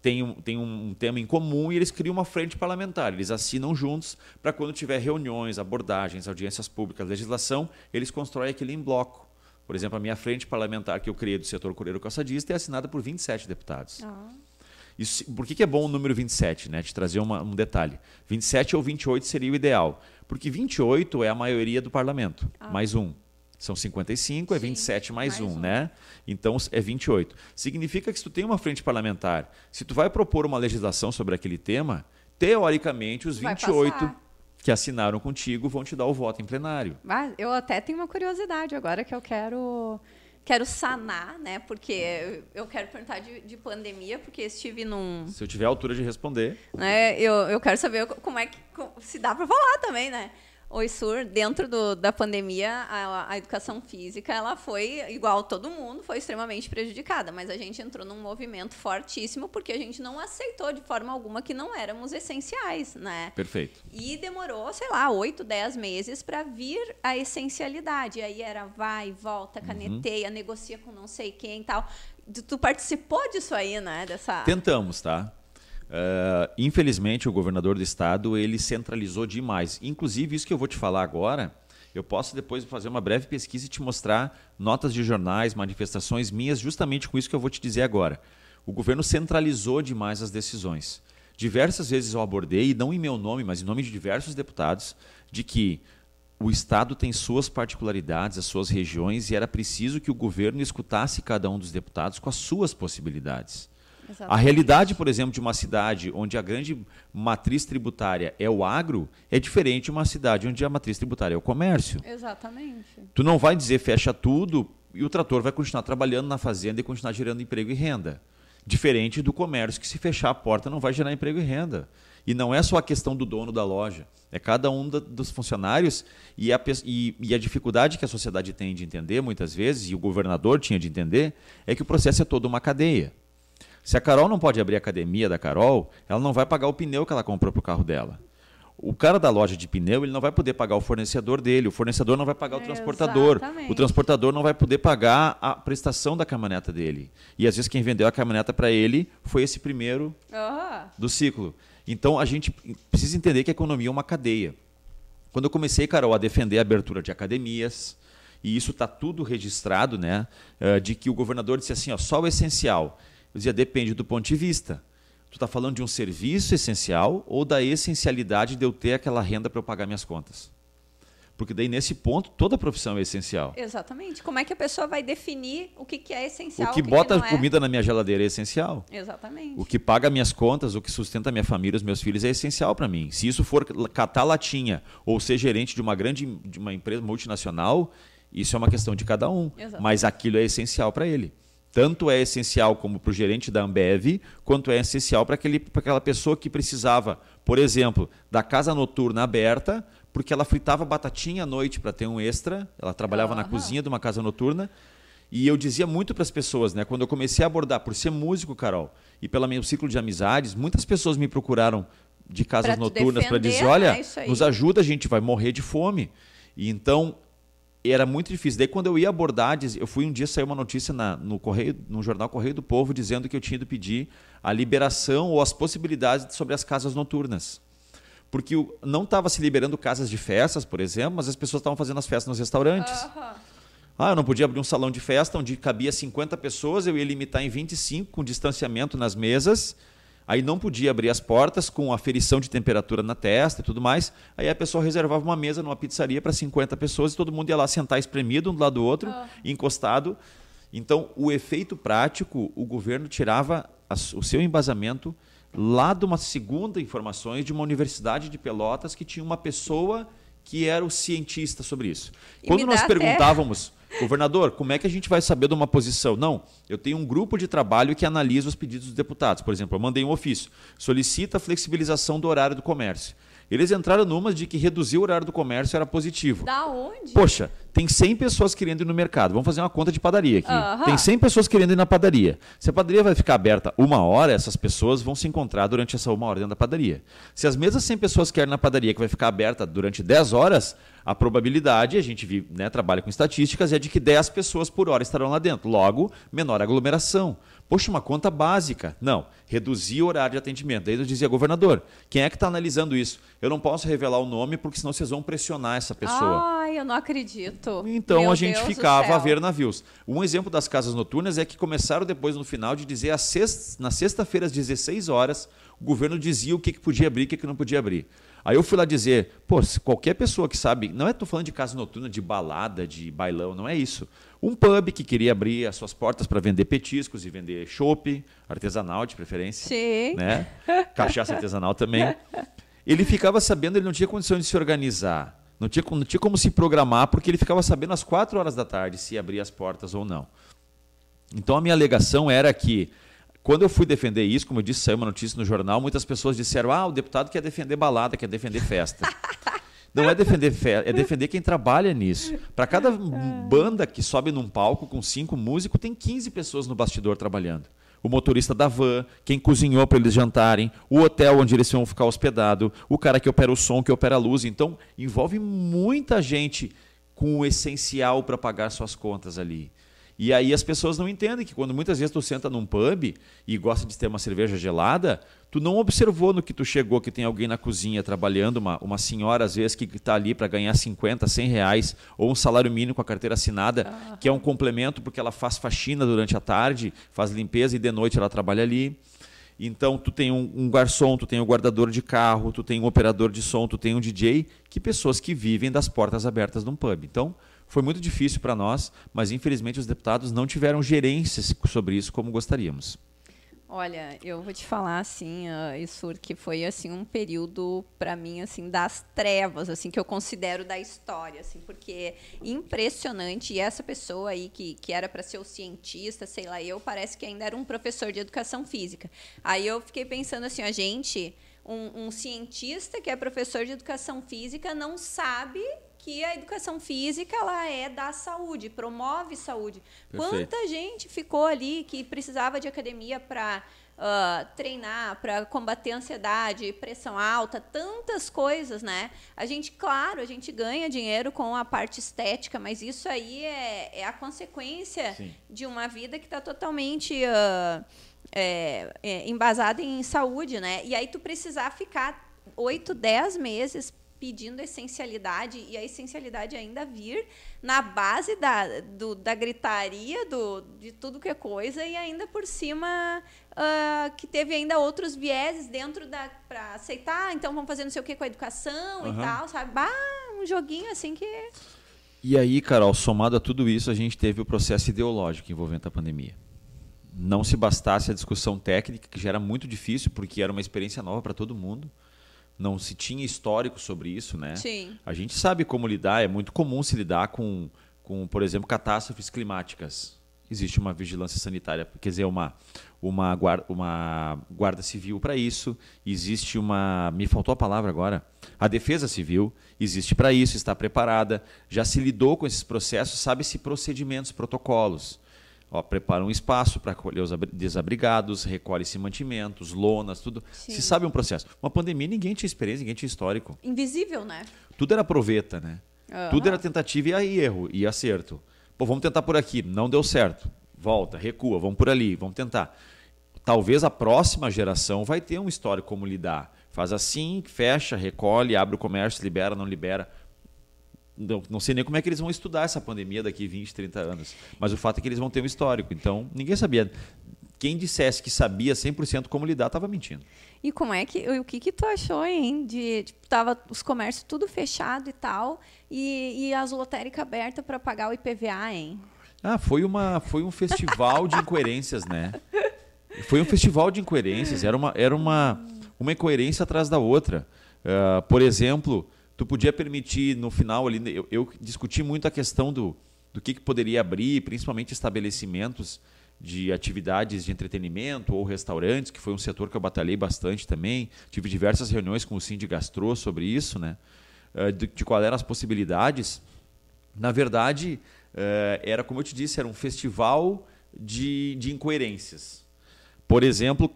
[0.00, 3.12] tem um, tem um tema em comum e eles criam uma frente parlamentar.
[3.12, 8.80] Eles assinam juntos para quando tiver reuniões, abordagens, audiências públicas, legislação, eles constroem aquilo em
[8.80, 9.28] bloco.
[9.66, 12.88] Por exemplo, a minha frente parlamentar que eu criei do setor coreiro calçadista é assinada
[12.88, 14.02] por 27 deputados.
[14.02, 14.30] Ah.
[14.98, 16.70] Isso, por que, que, é bom o número 27?
[16.70, 16.82] Né?
[16.82, 17.98] Te trazer uma, um detalhe.
[18.28, 20.00] 27 ou 28 seria o ideal.
[20.28, 22.70] Porque 28 é a maioria do parlamento, ah.
[22.70, 23.12] mais um.
[23.58, 25.90] São 55, Sim, é 27 mais, mais um, um, né?
[26.26, 27.34] Então é 28.
[27.54, 31.34] Significa que se tu tem uma frente parlamentar, se tu vai propor uma legislação sobre
[31.34, 32.04] aquele tema,
[32.38, 34.10] teoricamente os 28
[34.58, 36.96] que assinaram contigo vão te dar o voto em plenário.
[37.36, 40.00] eu até tenho uma curiosidade agora que eu quero
[40.44, 41.58] quero sanar, né?
[41.60, 45.26] Porque eu quero perguntar de, de pandemia, porque estive num.
[45.28, 46.58] Se eu tiver a altura de responder.
[46.74, 48.58] Né, eu, eu quero saber como é que.
[49.00, 50.30] Se dá para falar também, né?
[50.76, 56.02] Oi, Sur, dentro do, da pandemia, a, a, educação física ela foi, igual todo mundo,
[56.02, 60.72] foi extremamente prejudicada, mas a gente entrou num movimento fortíssimo porque a gente não aceitou
[60.72, 63.30] de forma alguma que não éramos essenciais, né?
[63.36, 63.84] Perfeito.
[63.92, 68.18] E demorou, sei lá, oito, dez meses para vir a essencialidade.
[68.18, 69.66] E aí era vai, volta, uhum.
[69.66, 70.34] caneteia, uhum.
[70.34, 71.88] negocia com não sei quem e tal.
[72.34, 74.06] Tu, tu participou disso aí, né?
[74.06, 74.42] Dessa...
[74.42, 75.32] Tentamos, tá?
[75.94, 79.78] Uh, infelizmente, o governador do estado ele centralizou demais.
[79.80, 81.54] Inclusive, isso que eu vou te falar agora,
[81.94, 86.58] eu posso depois fazer uma breve pesquisa e te mostrar notas de jornais, manifestações minhas,
[86.58, 88.20] justamente com isso que eu vou te dizer agora.
[88.66, 91.00] O governo centralizou demais as decisões.
[91.36, 94.96] Diversas vezes eu abordei, e não em meu nome, mas em nome de diversos deputados,
[95.30, 95.80] de que
[96.40, 101.22] o Estado tem suas particularidades, as suas regiões, e era preciso que o governo escutasse
[101.22, 103.72] cada um dos deputados com as suas possibilidades.
[104.28, 106.78] A realidade, por exemplo, de uma cidade onde a grande
[107.12, 111.38] matriz tributária é o agro, é diferente de uma cidade onde a matriz tributária é
[111.38, 112.00] o comércio.
[112.04, 112.86] Exatamente.
[113.14, 116.84] Tu não vai dizer fecha tudo e o trator vai continuar trabalhando na fazenda e
[116.84, 118.20] continuar gerando emprego e renda.
[118.66, 121.88] Diferente do comércio, que se fechar a porta não vai gerar emprego e renda.
[122.26, 125.30] E não é só a questão do dono da loja, é cada um da, dos
[125.30, 126.04] funcionários
[126.38, 129.94] e a, e, e a dificuldade que a sociedade tem de entender, muitas vezes, e
[129.94, 131.34] o governador tinha de entender,
[131.66, 133.12] é que o processo é todo uma cadeia.
[133.84, 136.72] Se a Carol não pode abrir a academia da Carol, ela não vai pagar o
[136.72, 138.18] pneu que ela comprou para o carro dela.
[138.78, 141.70] O cara da loja de pneu ele não vai poder pagar o fornecedor dele, o
[141.70, 143.70] fornecedor não vai pagar o transportador, Exatamente.
[143.70, 147.10] o transportador não vai poder pagar a prestação da caminhoneta dele.
[147.38, 150.88] E às vezes quem vendeu a caminhoneta para ele foi esse primeiro uhum.
[150.98, 151.54] do ciclo.
[151.86, 152.50] Então a gente
[152.90, 154.54] precisa entender que a economia é uma cadeia.
[155.30, 157.96] Quando eu comecei, Carol, a defender a abertura de academias,
[158.42, 160.26] e isso está tudo registrado, né,
[160.58, 162.98] eh, de que o governador disse assim, ó, só o essencial.
[163.34, 164.82] Eu dizia, depende do ponto de vista.
[165.28, 169.50] Tu está falando de um serviço essencial ou da essencialidade de eu ter aquela renda
[169.50, 170.54] para eu pagar minhas contas?
[171.36, 173.52] Porque daí, nesse ponto, toda profissão é essencial.
[173.56, 174.22] Exatamente.
[174.22, 176.70] Como é que a pessoa vai definir o que, que é essencial?
[176.70, 177.30] O que, o que bota que é?
[177.30, 178.86] comida na minha geladeira é essencial.
[178.92, 179.58] Exatamente.
[179.58, 182.28] O que paga minhas contas, o que sustenta a minha família, os meus filhos, é
[182.28, 183.10] essencial para mim.
[183.10, 187.92] Se isso for catar latinha ou ser gerente de uma grande de uma empresa multinacional,
[188.32, 189.50] isso é uma questão de cada um.
[189.58, 189.82] Exatamente.
[189.82, 191.32] Mas aquilo é essencial para ele
[191.74, 196.36] tanto é essencial como para o gerente da Ambev, quanto é essencial para aquela pessoa
[196.36, 201.92] que precisava, por exemplo, da casa noturna aberta, porque ela fritava batatinha à noite para
[201.92, 203.38] ter um extra, ela trabalhava uhum.
[203.38, 204.70] na cozinha de uma casa noturna.
[205.32, 208.10] E eu dizia muito para as pessoas, né, quando eu comecei a abordar, por ser
[208.10, 211.84] músico, Carol, e pelo meu ciclo de amizades, muitas pessoas me procuraram
[212.30, 215.60] de casas pra noturnas para dizer: olha, né, nos ajuda, a gente vai morrer de
[215.60, 216.08] fome.
[216.56, 217.16] E então
[217.92, 218.58] era muito difícil.
[218.58, 221.76] Daí, quando eu ia abordar, eu fui um dia saiu uma notícia na, no correio,
[221.88, 224.08] no jornal Correio do Povo dizendo que eu tinha ido pedir
[224.42, 227.60] a liberação ou as possibilidades sobre as casas noturnas.
[228.30, 231.98] Porque não estava se liberando casas de festas, por exemplo, mas as pessoas estavam fazendo
[231.98, 233.02] as festas nos restaurantes.
[233.02, 233.22] Uhum.
[233.98, 237.04] Ah, eu não podia abrir um salão de festa onde cabia 50 pessoas, eu ia
[237.04, 239.76] limitar em 25 com distanciamento nas mesas
[240.26, 244.12] Aí não podia abrir as portas com aferição de temperatura na testa e tudo mais.
[244.36, 247.56] Aí a pessoa reservava uma mesa numa pizzaria para 50 pessoas e todo mundo ia
[247.56, 249.26] lá sentar espremido um do lado do outro, oh.
[249.44, 250.16] encostado.
[250.72, 253.68] Então, o efeito prático, o governo tirava
[254.14, 255.14] o seu embasamento
[255.54, 260.08] lá de uma segunda informações de uma universidade de Pelotas que tinha uma pessoa
[260.42, 262.12] que era o cientista sobre isso.
[262.42, 266.16] E Quando nós perguntávamos Governador, como é que a gente vai saber de uma posição?
[266.16, 269.42] Não, eu tenho um grupo de trabalho que analisa os pedidos dos deputados.
[269.42, 273.14] Por exemplo, eu mandei um ofício, solicita a flexibilização do horário do comércio.
[273.50, 276.44] Eles entraram numa de que reduzir o horário do comércio era positivo.
[276.44, 277.12] Da onde?
[277.12, 279.32] Poxa, tem 100 pessoas querendo ir no mercado.
[279.32, 280.84] Vamos fazer uma conta de padaria aqui.
[280.84, 282.38] Tem 100 pessoas querendo ir na padaria.
[282.58, 286.12] Se a padaria vai ficar aberta uma hora, essas pessoas vão se encontrar durante essa
[286.12, 287.02] uma hora dentro da padaria.
[287.34, 290.76] Se as mesmas 100 pessoas querem na padaria que vai ficar aberta durante 10 horas,
[291.04, 295.02] a probabilidade, a gente né, trabalha com estatísticas, é de que 10 pessoas por hora
[295.02, 295.68] estarão lá dentro.
[295.68, 297.36] Logo, menor aglomeração.
[297.74, 298.96] Poxa, uma conta básica.
[299.00, 300.84] Não, reduzir o horário de atendimento.
[300.84, 303.18] Daí eu dizia, governador, quem é que está analisando isso?
[303.42, 306.60] Eu não posso revelar o nome porque senão vocês vão pressionar essa pessoa.
[306.60, 307.82] Ai, eu não acredito.
[307.84, 309.82] Então Meu a gente Deus ficava a ver navios.
[310.06, 313.90] Um exemplo das casas noturnas é que começaram depois no final de dizer sexta, na
[313.90, 315.48] sexta-feira às 16 horas,
[315.80, 318.06] o governo dizia o que, que podia abrir e o que, que não podia abrir.
[318.44, 321.52] Aí eu fui lá dizer, pô, qualquer pessoa que sabe, não é tô falando de
[321.52, 324.06] casa noturna, de balada, de bailão, não é isso.
[324.42, 329.06] Um pub que queria abrir as suas portas para vender petiscos e vender chopp, artesanal
[329.06, 330.14] de preferência, Sim.
[330.16, 330.46] né?
[330.94, 332.14] Cachaça artesanal também.
[332.86, 336.36] Ele ficava sabendo, ele não tinha condição de se organizar Não tinha, não tinha como
[336.36, 339.94] se programar, porque ele ficava sabendo às 4 horas da tarde se abrir as portas
[339.94, 340.26] ou não.
[341.34, 342.92] Então a minha alegação era que,
[343.44, 346.36] quando eu fui defender isso, como eu disse, saiu uma notícia no jornal, muitas pessoas
[346.36, 349.06] disseram: ah, o deputado quer defender balada, quer defender festa.
[349.94, 352.34] Não é defender festa, é defender quem trabalha nisso.
[352.56, 357.16] Para cada banda que sobe num palco com cinco músicos, tem 15 pessoas no bastidor
[357.16, 357.68] trabalhando
[358.04, 362.04] o motorista da van, quem cozinhou para eles jantarem, o hotel onde eles vão ficar
[362.04, 364.44] hospedados, o cara que opera o som, que opera a luz.
[364.44, 366.70] Então, envolve muita gente
[367.14, 369.72] com o essencial para pagar suas contas ali.
[370.18, 373.14] E aí as pessoas não entendem que quando muitas vezes tu senta num pub
[373.46, 377.10] e gosta de ter uma cerveja gelada, tu não observou no que tu chegou que
[377.10, 380.74] tem alguém na cozinha trabalhando, uma, uma senhora às vezes que está ali para ganhar
[380.74, 384.16] 50, 100 reais, ou um salário mínimo com a carteira assinada, ah.
[384.16, 387.90] que é um complemento porque ela faz faxina durante a tarde, faz limpeza e de
[387.90, 388.96] noite ela trabalha ali.
[389.58, 392.86] Então, tu tem um, um, garçom, tu tem um guardador de carro, tu tem um
[392.86, 396.70] operador de som, tu tem um DJ, que pessoas que vivem das portas abertas de
[396.70, 397.04] um pub.
[397.04, 397.34] Então,
[397.74, 402.30] foi muito difícil para nós, mas infelizmente os deputados não tiveram gerência sobre isso como
[402.30, 402.96] gostaríamos.
[403.68, 408.40] Olha, eu vou te falar assim, uh, Isur, que foi assim um período para mim
[408.40, 413.82] assim das trevas, assim que eu considero da história, assim, porque é impressionante e essa
[413.82, 417.44] pessoa aí que, que era para ser o cientista, sei lá, eu parece que ainda
[417.44, 419.10] era um professor de educação física.
[419.42, 421.34] Aí eu fiquei pensando assim, a gente,
[421.66, 425.60] um, um cientista que é professor de educação física não sabe
[426.04, 429.82] que a educação física ela é da saúde, promove saúde.
[430.12, 430.50] Perfeito.
[430.50, 433.62] Quanta gente ficou ali que precisava de academia para
[433.96, 439.10] uh, ah, treinar, para combater ansiedade, pressão alta, tantas coisas, né?
[439.34, 444.00] A gente, claro, a gente ganha dinheiro com a parte estética, mas isso aí é,
[444.00, 445.34] é a consequência Sim.
[445.48, 447.82] de uma vida que está totalmente uh,
[448.30, 450.84] é, é, embasada em saúde, né?
[450.84, 453.90] E aí tu precisar ficar oito, dez meses
[454.24, 457.26] pedindo essencialidade e a essencialidade ainda vir
[457.62, 462.46] na base da, do, da gritaria, do, de tudo que é coisa, e ainda por
[462.46, 466.30] cima uh, que teve ainda outros vieses dentro da.
[466.48, 469.12] para aceitar, então vamos fazer não sei o que com a educação uhum.
[469.12, 469.72] e tal, sabe?
[469.72, 469.90] Bah,
[470.40, 471.26] um joguinho assim que.
[472.22, 475.90] E aí, Carol, somado a tudo isso, a gente teve o processo ideológico envolvendo a
[475.90, 476.34] pandemia.
[477.12, 481.02] Não se bastasse a discussão técnica, que já era muito difícil, porque era uma experiência
[481.02, 481.90] nova para todo mundo
[482.58, 484.56] não se tinha histórico sobre isso, né?
[484.56, 484.96] Sim.
[485.04, 487.68] A gente sabe como lidar, é muito comum se lidar com,
[488.02, 490.18] com por exemplo, catástrofes climáticas.
[490.50, 492.54] Existe uma vigilância sanitária, quer dizer, uma,
[493.00, 495.76] uma, guarda, uma guarda civil para isso.
[496.04, 497.10] Existe uma.
[497.14, 498.24] Me faltou a palavra agora.
[498.60, 501.42] A defesa civil existe para isso, está preparada.
[501.68, 505.18] Já se lidou com esses processos, sabe-se procedimentos, protocolos.
[505.74, 510.40] Ó, prepara um espaço para acolher os desabrigados, recolhe-se mantimentos, lonas, tudo.
[510.52, 510.70] Sim.
[510.70, 511.48] Se sabe um processo.
[511.60, 513.58] Uma pandemia, ninguém tinha experiência, ninguém tinha histórico.
[513.60, 514.44] Invisível, né?
[514.78, 515.80] Tudo era proveta, né?
[516.12, 516.30] Uhum.
[516.30, 518.40] Tudo era tentativa e erro e acerto.
[518.78, 520.48] Pô, vamos tentar por aqui, não deu certo.
[520.78, 522.78] Volta, recua, vamos por ali, vamos tentar.
[523.44, 526.54] Talvez a próxima geração vai ter um histórico como lidar.
[526.70, 530.08] Faz assim, fecha, recolhe, abre o comércio, libera, não libera
[531.16, 534.00] não, não sei nem como é que eles vão estudar essa pandemia daqui 20, 30
[534.00, 534.34] anos.
[534.58, 535.92] Mas o fato é que eles vão ter um histórico.
[535.92, 536.90] Então, ninguém sabia.
[537.58, 540.24] Quem dissesse que sabia 100% como lidar estava mentindo.
[540.62, 542.66] E como é que o que que tu achou, hein?
[542.66, 547.78] De tipo, tava os comércios tudo fechado e tal, e, e as lotéricas abertas para
[547.78, 549.00] pagar o IPVA, hein?
[549.42, 552.32] Ah, foi uma foi um festival de incoerências, né?
[553.28, 554.64] Foi um festival de incoerências.
[554.64, 555.64] Era uma era uma
[555.98, 557.46] uma incoerência atrás da outra.
[557.84, 562.72] Uh, por exemplo, tu podia permitir no final ali, eu, eu discuti muito a questão
[562.72, 562.96] do,
[563.32, 566.00] do que, que poderia abrir, principalmente estabelecimentos
[566.40, 571.08] de atividades de entretenimento ou restaurantes, que foi um setor que eu batalhei bastante também.
[571.30, 573.96] Tive diversas reuniões com o Cindy Gastro sobre isso, né?
[574.54, 576.42] Eh, de, de quais eram as possibilidades.
[577.14, 577.98] Na verdade,
[578.34, 580.66] eh, era como eu te disse, era um festival
[580.98, 582.63] de, de incoerências.
[583.34, 583.90] Por exemplo,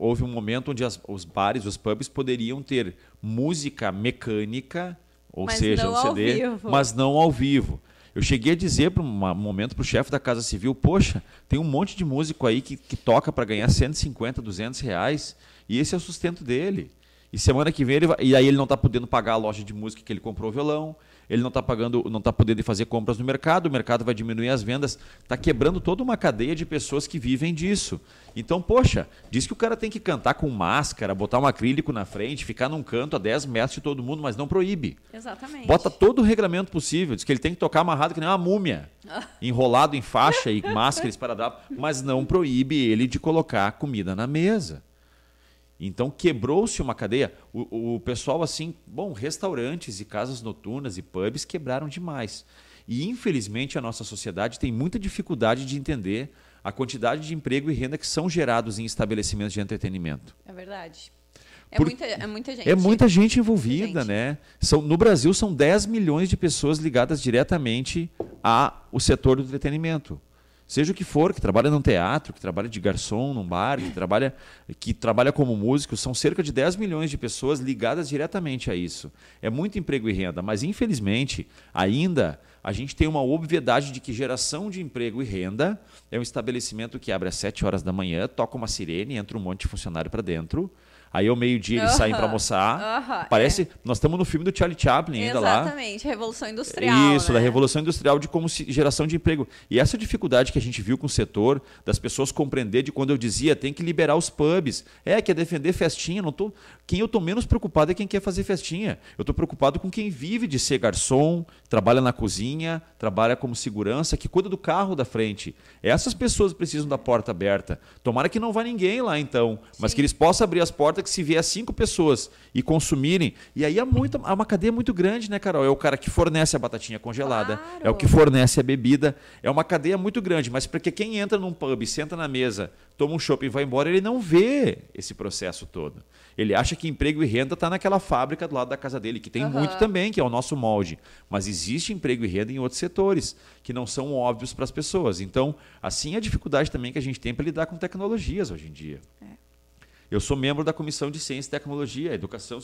[0.00, 4.98] houve um momento onde as, os bares, os pubs poderiam ter música mecânica,
[5.32, 7.80] ou mas seja, um CD, mas não ao vivo.
[8.16, 11.56] Eu cheguei a dizer para um momento para o chefe da Casa Civil, poxa, tem
[11.56, 15.36] um monte de músico aí que, que toca para ganhar 150, 200 reais
[15.68, 16.90] e esse é o sustento dele.
[17.32, 19.62] E semana que vem ele vai, e aí ele não está podendo pagar a loja
[19.62, 20.96] de música que ele comprou o violão,
[21.28, 24.48] ele não está pagando, não está podendo fazer compras no mercado, o mercado vai diminuir
[24.48, 28.00] as vendas, está quebrando toda uma cadeia de pessoas que vivem disso.
[28.36, 32.04] Então, poxa, diz que o cara tem que cantar com máscara, botar um acrílico na
[32.04, 34.96] frente, ficar num canto a 10 metros de todo mundo, mas não proíbe.
[35.12, 35.66] Exatamente.
[35.66, 38.38] Bota todo o regramento possível, diz que ele tem que tocar amarrado que nem uma
[38.38, 38.90] múmia,
[39.40, 44.82] enrolado em faixa e máscara, esparadrapo, mas não proíbe ele de colocar comida na mesa.
[45.86, 47.32] Então quebrou-se uma cadeia.
[47.52, 52.44] O, o pessoal, assim, bom, restaurantes e casas noturnas e pubs quebraram demais.
[52.86, 56.30] E infelizmente a nossa sociedade tem muita dificuldade de entender
[56.62, 60.34] a quantidade de emprego e renda que são gerados em estabelecimentos de entretenimento.
[60.46, 61.12] É verdade.
[61.70, 61.86] É, Por...
[61.86, 62.68] muita, é muita gente.
[62.68, 64.08] É muita gente envolvida, gente.
[64.08, 64.38] né?
[64.60, 68.10] São, no Brasil são 10 milhões de pessoas ligadas diretamente
[68.42, 70.20] ao setor do entretenimento.
[70.74, 73.90] Seja o que for, que trabalha num teatro, que trabalha de garçom num bar, que
[73.90, 74.34] trabalha,
[74.80, 79.08] que trabalha como músico, são cerca de 10 milhões de pessoas ligadas diretamente a isso.
[79.40, 84.12] É muito emprego e renda, mas infelizmente ainda a gente tem uma obviedade de que
[84.12, 88.26] geração de emprego e renda é um estabelecimento que abre às 7 horas da manhã,
[88.26, 90.68] toca uma sirene, entra um monte de funcionário para dentro,
[91.14, 91.98] Aí ao meio-dia eles uh -huh.
[91.98, 92.76] saem para almoçar.
[92.76, 93.62] Uh -huh, Parece.
[93.62, 93.66] É.
[93.84, 95.62] Nós estamos no filme do Charlie Chaplin ainda Exatamente, lá.
[95.62, 97.14] Exatamente, Revolução Industrial.
[97.14, 97.38] Isso, né?
[97.38, 99.46] da Revolução Industrial de como se, geração de emprego.
[99.70, 103.10] E essa dificuldade que a gente viu com o setor, das pessoas compreender de quando
[103.10, 104.84] eu dizia tem que liberar os pubs.
[105.04, 106.20] É, quer defender festinha.
[106.20, 106.52] Não tô...
[106.84, 108.98] Quem eu estou menos preocupado é quem quer fazer festinha.
[109.16, 114.16] Eu estou preocupado com quem vive de ser garçom, trabalha na cozinha, trabalha como segurança,
[114.16, 115.54] que cuida do carro da frente.
[115.80, 117.78] Essas pessoas precisam da porta aberta.
[118.02, 119.94] Tomara que não vá ninguém lá então, mas Sim.
[119.94, 123.34] que eles possam abrir as portas que se vier cinco pessoas e consumirem.
[123.54, 125.64] E aí há, muito, há uma cadeia muito grande, né, Carol?
[125.64, 127.80] É o cara que fornece a batatinha congelada, claro.
[127.80, 129.16] é o que fornece a bebida.
[129.42, 133.14] É uma cadeia muito grande, mas porque quem entra num pub, senta na mesa, toma
[133.14, 136.02] um chopp e vai embora, ele não vê esse processo todo.
[136.36, 139.30] Ele acha que emprego e renda está naquela fábrica do lado da casa dele, que
[139.30, 139.50] tem uhum.
[139.50, 140.98] muito também, que é o nosso molde.
[141.30, 145.20] Mas existe emprego e renda em outros setores, que não são óbvios para as pessoas.
[145.20, 148.66] Então, assim é a dificuldade também que a gente tem para lidar com tecnologias hoje
[148.66, 149.00] em dia.
[149.22, 149.43] É.
[150.10, 152.58] Eu sou membro da Comissão de Ciência e Tecnologia, Educação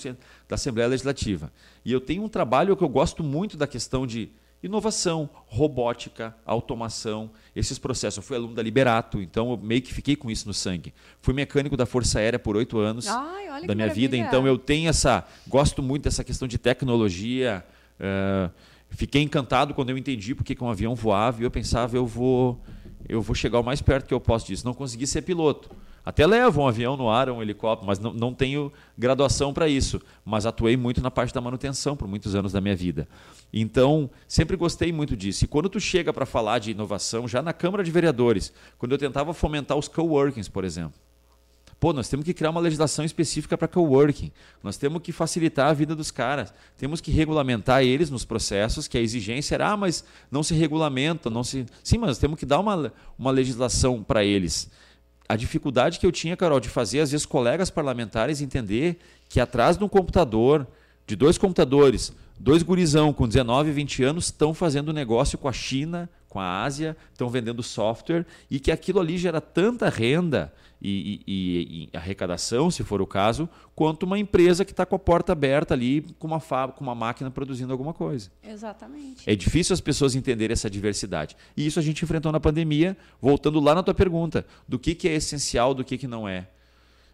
[0.49, 1.53] da Assembleia Legislativa.
[1.85, 4.31] E eu tenho um trabalho que eu gosto muito da questão de
[4.63, 8.19] inovação, robótica, automação, esses processos.
[8.19, 10.93] Eu fui aluno da Liberato, então eu meio que fiquei com isso no sangue.
[11.21, 14.09] Fui mecânico da Força Aérea por oito anos Ai, da minha maravilha.
[14.09, 17.65] vida, então eu tenho essa, gosto muito dessa questão de tecnologia.
[17.99, 18.51] Uh,
[18.91, 22.61] fiquei encantado quando eu entendi porque que um avião voava e eu pensava eu vou,
[23.09, 24.65] eu vou chegar o mais perto que eu posso disso.
[24.65, 25.71] Não consegui ser piloto.
[26.05, 30.01] Até levo um avião no ar, um helicóptero, mas não, não tenho graduação para isso.
[30.25, 33.07] Mas atuei muito na parte da manutenção por muitos anos da minha vida.
[33.53, 35.45] Então, sempre gostei muito disso.
[35.45, 38.99] E quando tu chega para falar de inovação, já na Câmara de Vereadores, quando eu
[38.99, 40.99] tentava fomentar os coworkings, por exemplo.
[41.79, 44.31] Pô, nós temos que criar uma legislação específica para coworking.
[44.63, 46.53] Nós temos que facilitar a vida dos caras.
[46.77, 51.31] Temos que regulamentar eles nos processos, que a exigência era, ah, mas não se regulamenta,
[51.31, 51.65] não se.
[51.83, 54.71] Sim, mas temos que dar uma, uma legislação para eles
[55.31, 59.79] a dificuldade que eu tinha, Carol, de fazer, às vezes, colegas parlamentares entender que atrás
[59.79, 60.67] de um computador,
[61.07, 66.11] de dois computadores, dois gurizão com 19, 20 anos estão fazendo negócio com a China,
[66.31, 71.89] com a Ásia, estão vendendo software e que aquilo ali gera tanta renda e, e,
[71.93, 75.75] e, arrecadação, se for o caso, quanto uma empresa que está com a porta aberta
[75.75, 78.31] ali, com uma fábrica, com uma máquina produzindo alguma coisa.
[78.43, 79.29] Exatamente.
[79.29, 81.37] É difícil as pessoas entenderem essa diversidade.
[81.57, 85.09] E isso a gente enfrentou na pandemia, voltando lá na tua pergunta, do que, que
[85.09, 86.49] é essencial, do que, que não é.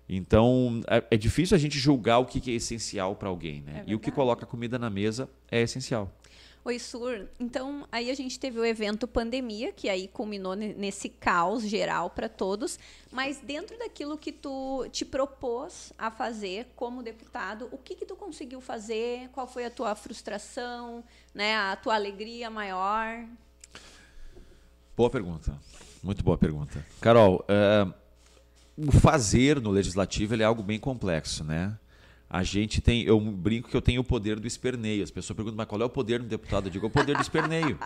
[0.08, 3.62] Então, é, é difícil a gente julgar o que, que é essencial para alguém.
[3.62, 3.84] Né?
[3.86, 6.12] É e o que coloca comida na mesa é essencial.
[6.66, 7.28] Oi, Sur.
[7.38, 12.28] Então, aí a gente teve o evento pandemia, que aí culminou nesse caos geral para
[12.28, 12.76] todos.
[13.12, 18.16] Mas dentro daquilo que tu te propôs a fazer como deputado, o que que tu
[18.16, 19.28] conseguiu fazer?
[19.28, 21.54] Qual foi a tua frustração, né?
[21.54, 23.24] A tua alegria maior?
[24.96, 25.56] Boa pergunta.
[26.02, 26.84] Muito boa pergunta.
[27.00, 27.94] Carol, uh,
[28.76, 31.78] o fazer no legislativo é algo bem complexo, né?
[32.28, 35.02] A gente tem, eu brinco que eu tenho o poder do esperneio.
[35.02, 36.66] As pessoas perguntam, mas qual é o poder do deputado?
[36.66, 37.78] Eu digo, é o poder do esperneio.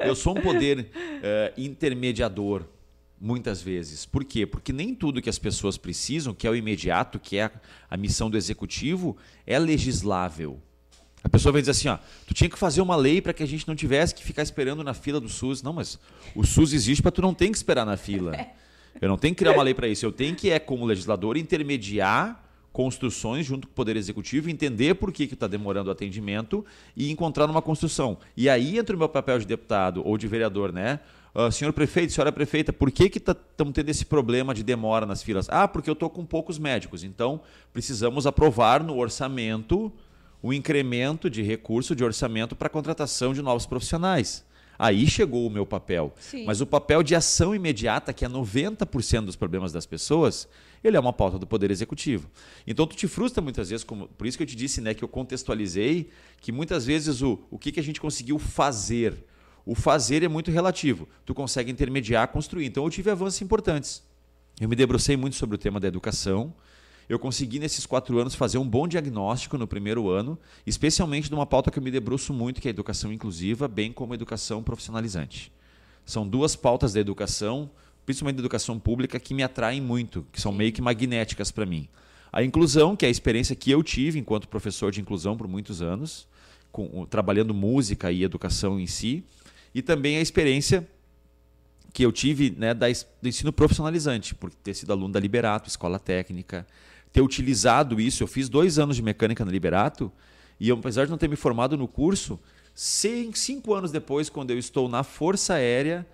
[0.00, 2.64] eu sou um poder uh, intermediador,
[3.20, 4.06] muitas vezes.
[4.06, 4.46] Por quê?
[4.46, 7.50] Porque nem tudo que as pessoas precisam, que é o imediato, que é a,
[7.90, 10.60] a missão do executivo, é legislável.
[11.22, 13.46] A pessoa vem dizer assim, ó, tu tinha que fazer uma lei para que a
[13.46, 15.62] gente não tivesse que ficar esperando na fila do SUS.
[15.62, 15.98] Não, mas
[16.34, 18.32] o SUS existe para tu não ter que esperar na fila.
[18.98, 20.06] Eu não tenho que criar uma lei para isso.
[20.06, 22.45] Eu tenho que, é, como legislador, intermediar
[22.76, 26.62] construções junto com o Poder Executivo, entender por que está demorando o atendimento
[26.94, 28.18] e encontrar uma construção.
[28.36, 31.00] E aí entra o meu papel de deputado ou de vereador, né?
[31.34, 35.22] Uh, senhor prefeito, senhora prefeita, por que estamos tá, tendo esse problema de demora nas
[35.22, 35.48] filas?
[35.48, 37.02] Ah, porque eu estou com poucos médicos.
[37.02, 37.40] Então,
[37.72, 39.90] precisamos aprovar no orçamento
[40.42, 44.44] o incremento de recurso de orçamento para a contratação de novos profissionais.
[44.78, 46.12] Aí chegou o meu papel.
[46.18, 46.44] Sim.
[46.44, 50.46] Mas o papel de ação imediata, que é 90% dos problemas das pessoas,
[50.82, 52.28] ele é uma pauta do Poder Executivo.
[52.66, 55.02] Então, tu te frustra muitas vezes, como, por isso que eu te disse né, que
[55.02, 56.10] eu contextualizei,
[56.40, 59.24] que muitas vezes o, o que, que a gente conseguiu fazer.
[59.64, 61.08] O fazer é muito relativo.
[61.24, 62.66] Tu consegue intermediar, construir.
[62.66, 64.02] Então, eu tive avanços importantes.
[64.60, 66.54] Eu me debrucei muito sobre o tema da educação.
[67.08, 71.46] eu consegui nesses quatro anos fazer um bom diagnóstico no primeiro ano, especialmente de uma
[71.46, 74.62] pauta que eu me debruço muito, que é a educação inclusiva, bem como a educação
[74.62, 75.52] profissionalizante.
[76.04, 77.70] São duas pautas da educação,
[78.06, 81.88] principalmente da educação pública, que me atraem muito, que são meio que magnéticas para mim.
[82.32, 85.82] A inclusão, que é a experiência que eu tive enquanto professor de inclusão por muitos
[85.82, 86.28] anos,
[86.70, 89.24] com, trabalhando música e educação em si,
[89.74, 90.88] e também a experiência
[91.92, 92.86] que eu tive né, da,
[93.20, 96.66] do ensino profissionalizante, por ter sido aluno da Liberato, escola técnica,
[97.12, 98.22] ter utilizado isso.
[98.22, 100.12] Eu fiz dois anos de mecânica na Liberato
[100.60, 102.38] e, eu, apesar de não ter me formado no curso,
[102.74, 106.06] cinco anos depois, quando eu estou na Força Aérea,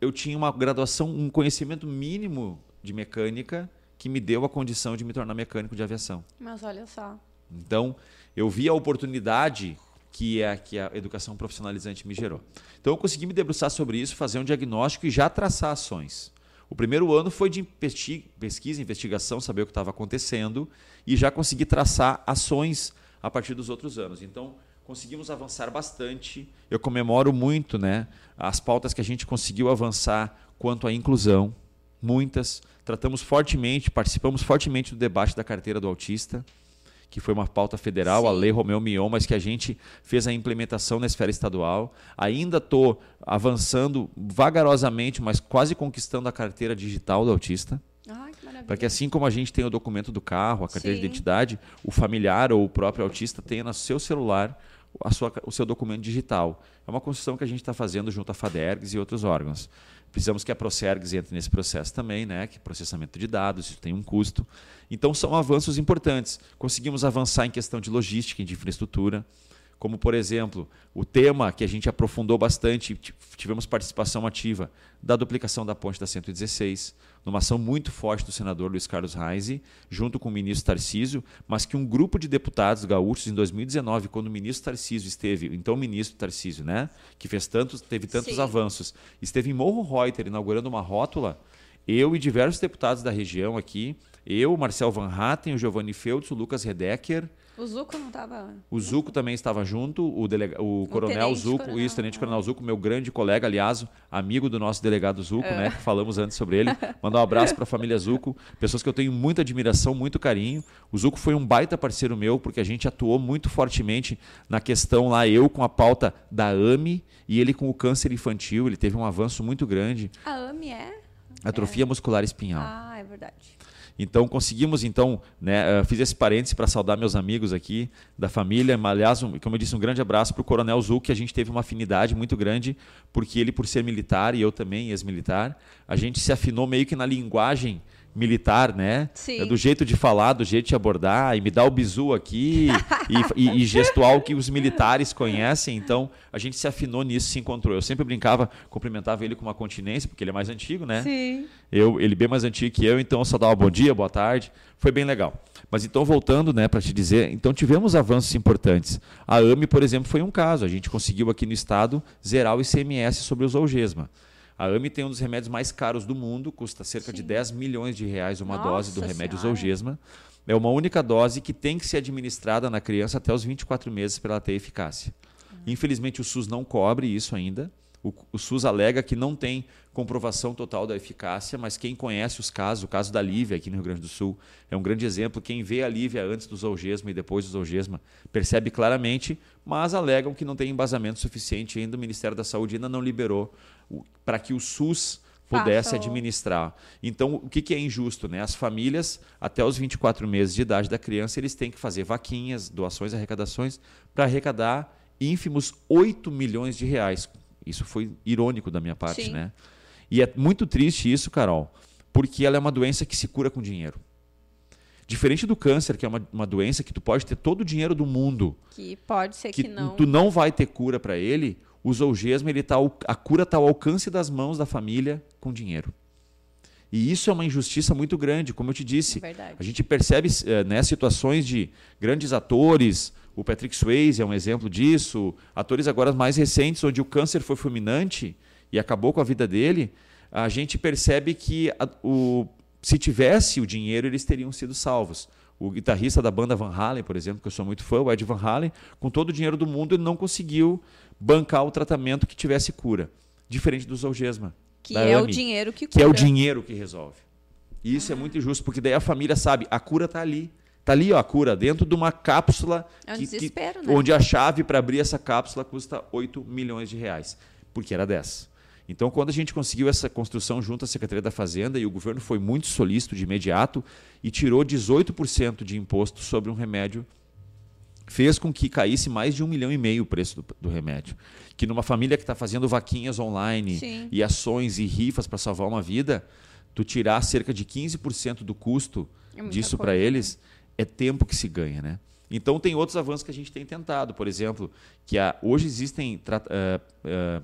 [0.00, 5.04] eu tinha uma graduação, um conhecimento mínimo de mecânica que me deu a condição de
[5.04, 6.24] me tornar mecânico de aviação.
[6.38, 7.18] Mas olha só.
[7.50, 7.96] Então,
[8.36, 9.78] eu vi a oportunidade
[10.16, 12.40] que é que a educação profissionalizante me gerou.
[12.80, 16.32] Então eu consegui me debruçar sobre isso, fazer um diagnóstico e já traçar ações.
[16.70, 20.68] O primeiro ano foi de pesquisa, investigação, saber o que estava acontecendo
[21.06, 24.22] e já consegui traçar ações a partir dos outros anos.
[24.22, 24.54] Então
[24.86, 26.48] conseguimos avançar bastante.
[26.70, 28.06] Eu comemoro muito, né,
[28.38, 31.54] as pautas que a gente conseguiu avançar quanto à inclusão,
[32.00, 32.62] muitas.
[32.84, 36.44] Tratamos fortemente, participamos fortemente do debate da carteira do autista
[37.08, 38.28] que foi uma pauta federal, Sim.
[38.28, 41.94] a Lei Romeu Mion, mas que a gente fez a implementação na esfera estadual.
[42.18, 47.80] Ainda estou avançando vagarosamente, mas quase conquistando a carteira digital do autista.
[48.04, 48.64] Que.
[48.64, 51.00] Para que assim como a gente tem o documento do carro, a carteira Sim.
[51.00, 54.58] de identidade, o familiar ou o próprio autista tenha no seu celular
[55.04, 56.62] a sua, o seu documento digital.
[56.86, 59.68] É uma construção que a gente está fazendo junto à FADERGS e outros órgãos.
[60.10, 62.46] Precisamos que a Procergs entre nesse processo também, né?
[62.46, 64.46] que é processamento de dados, isso tem um custo.
[64.90, 66.40] Então, são avanços importantes.
[66.58, 69.24] Conseguimos avançar em questão de logística e de infraestrutura
[69.78, 72.98] como por exemplo o tema que a gente aprofundou bastante,
[73.36, 74.70] tivemos participação ativa
[75.02, 76.94] da duplicação da ponte da 116,
[77.26, 79.60] numa ação muito forte do senador Luiz Carlos Reise,
[79.90, 84.28] junto com o ministro Tarcísio, mas que um grupo de deputados gaúchos em 2019, quando
[84.28, 88.40] o ministro Tarcísio esteve, então o ministro Tarcísio, né, que fez tantos, teve tantos Sim.
[88.40, 91.40] avanços, esteve em Morro Reuter inaugurando uma rótula,
[91.86, 96.34] eu e diversos deputados da região aqui, eu, Marcel Van Hatten, o Giovanni Feltz, o
[96.34, 98.54] Lucas Redecker, o Zuco não estava.
[98.70, 100.60] O Zuco também estava junto, o, delega...
[100.60, 101.84] o coronel o Zuco, coronel.
[101.84, 105.56] isso, tenente coronel Zuco, meu grande colega, aliás, amigo do nosso delegado Zuco, é.
[105.56, 105.70] né?
[105.70, 106.70] Que falamos antes sobre ele.
[107.02, 110.62] Mandar um abraço para a família Zuco, pessoas que eu tenho muita admiração, muito carinho.
[110.92, 115.08] O Zuco foi um baita parceiro meu, porque a gente atuou muito fortemente na questão
[115.08, 118.66] lá, eu com a pauta da AMI e ele com o câncer infantil.
[118.66, 120.10] Ele teve um avanço muito grande.
[120.24, 121.00] A AMI é?
[121.44, 121.86] Atrofia é.
[121.86, 122.62] muscular espinhal.
[122.64, 123.55] Ah, é verdade.
[123.98, 128.78] Então conseguimos, então, né, uh, fiz esse parênteses para saudar meus amigos aqui da família.
[128.84, 131.32] Aliás, um, como eu disse, um grande abraço para o Coronel Zul, que a gente
[131.32, 132.76] teve uma afinidade muito grande,
[133.12, 135.56] porque ele, por ser militar e eu também, ex-militar,
[135.88, 137.80] a gente se afinou meio que na linguagem
[138.16, 139.10] militar, né?
[139.12, 139.46] Sim.
[139.46, 142.68] Do jeito de falar, do jeito de abordar, e me dá o bizu aqui,
[143.36, 145.76] e, e, e, gestual que os militares conhecem.
[145.76, 147.74] Então, a gente se afinou nisso, se encontrou.
[147.74, 151.02] Eu sempre brincava, cumprimentava ele com uma continência, porque ele é mais antigo, né?
[151.02, 151.46] Sim.
[151.70, 154.50] Eu, ele bem mais antigo que eu, então eu só dava bom dia, boa tarde.
[154.78, 155.44] Foi bem legal.
[155.70, 159.00] Mas então, voltando, né, para te dizer, então tivemos avanços importantes.
[159.26, 160.64] A AME, por exemplo, foi um caso.
[160.64, 164.08] A gente conseguiu aqui no estado zerar o ICMS sobre os Zolgesma.
[164.58, 167.16] A AMI tem um dos remédios mais caros do mundo, custa cerca Sim.
[167.16, 169.56] de 10 milhões de reais uma Nossa dose do remédio senhora.
[169.56, 169.98] Zolgesma.
[170.46, 174.18] É uma única dose que tem que ser administrada na criança até os 24 meses
[174.18, 175.12] para ela ter eficácia.
[175.52, 175.58] Uhum.
[175.66, 177.70] Infelizmente, o SUS não cobre isso ainda.
[178.02, 182.50] O, o, SUS alega que não tem comprovação total da eficácia, mas quem conhece os
[182.50, 184.38] casos, o caso da Lívia aqui no Rio Grande do Sul,
[184.70, 185.42] é um grande exemplo.
[185.42, 190.32] Quem vê a Lívia antes do Zolgesma e depois do Zolgesma percebe claramente, mas alegam
[190.32, 191.96] que não tem embasamento suficiente ainda.
[191.96, 193.52] O Ministério da Saúde ainda não liberou
[194.24, 196.74] para que o SUS pudesse Faça administrar.
[197.02, 198.28] Então, o que, que, é injusto?
[198.28, 198.40] Né?
[198.40, 202.68] As famílias, até os 24 meses de idade da criança, eles têm que fazer vaquinhas,
[202.68, 203.80] doações, arrecadações,
[204.14, 207.28] para arrecadar ínfimos 8 milhões de reais.
[207.64, 209.32] Isso foi irônico da minha parte, Sim.
[209.32, 209.52] né?
[210.10, 211.72] E é muito triste isso, Carol,
[212.12, 213.98] porque ela é uma doença que se cura com dinheiro.
[215.06, 217.94] Diferente do câncer, que é uma, uma doença que tu pode ter todo o dinheiro
[217.94, 218.56] do mundo.
[218.70, 219.94] Que pode ser que, que não.
[219.94, 222.74] Tu não vai ter cura para ele o zoogesma, ele tá,
[223.06, 225.94] a cura está ao alcance das mãos da família com dinheiro.
[226.90, 229.22] E isso é uma injustiça muito grande, como eu te disse.
[229.56, 231.70] A gente percebe é, né, situações de
[232.00, 237.04] grandes atores, o Patrick Swayze é um exemplo disso, atores agora mais recentes, onde o
[237.04, 238.36] câncer foi fulminante
[238.72, 239.92] e acabou com a vida dele.
[240.32, 242.48] A gente percebe que a, o,
[242.82, 245.28] se tivesse o dinheiro, eles teriam sido salvos.
[245.58, 248.22] O guitarrista da banda Van Halen, por exemplo, que eu sou muito fã, o Ed
[248.24, 250.82] Van Halen, com todo o dinheiro do mundo, ele não conseguiu
[251.18, 253.10] bancar o tratamento que tivesse cura.
[253.48, 254.54] Diferente do Zolgesma.
[254.82, 255.98] Que é o dinheiro que cura.
[255.98, 257.16] Que é o dinheiro que resolve.
[257.82, 260.50] E isso é muito injusto, porque daí a família sabe, a cura está ali.
[260.80, 263.94] Está ali ó, a cura, dentro de uma cápsula É um que- desespero, que- né?
[263.94, 267.36] onde a chave para abrir essa cápsula custa 8 milhões de reais,
[267.74, 268.48] porque era 10.
[268.88, 272.20] Então, quando a gente conseguiu essa construção junto à Secretaria da Fazenda, e o governo
[272.20, 273.82] foi muito solícito de imediato
[274.22, 277.04] e tirou 18% de imposto sobre um remédio
[278.08, 281.16] fez com que caísse mais de um milhão e meio o preço do, do remédio.
[281.56, 284.08] Que numa família que está fazendo vaquinhas online Sim.
[284.12, 286.24] e ações e rifas para salvar uma vida,
[286.72, 289.98] tu tirar cerca de 15% do custo É disso para né?
[289.98, 290.38] eles,
[290.78, 291.98] é tempo que se ganha, né?
[292.30, 294.70] Então tem outros avanços que a gente tem tentado, por exemplo,
[295.04, 297.42] que a- hoje existem tra- ah,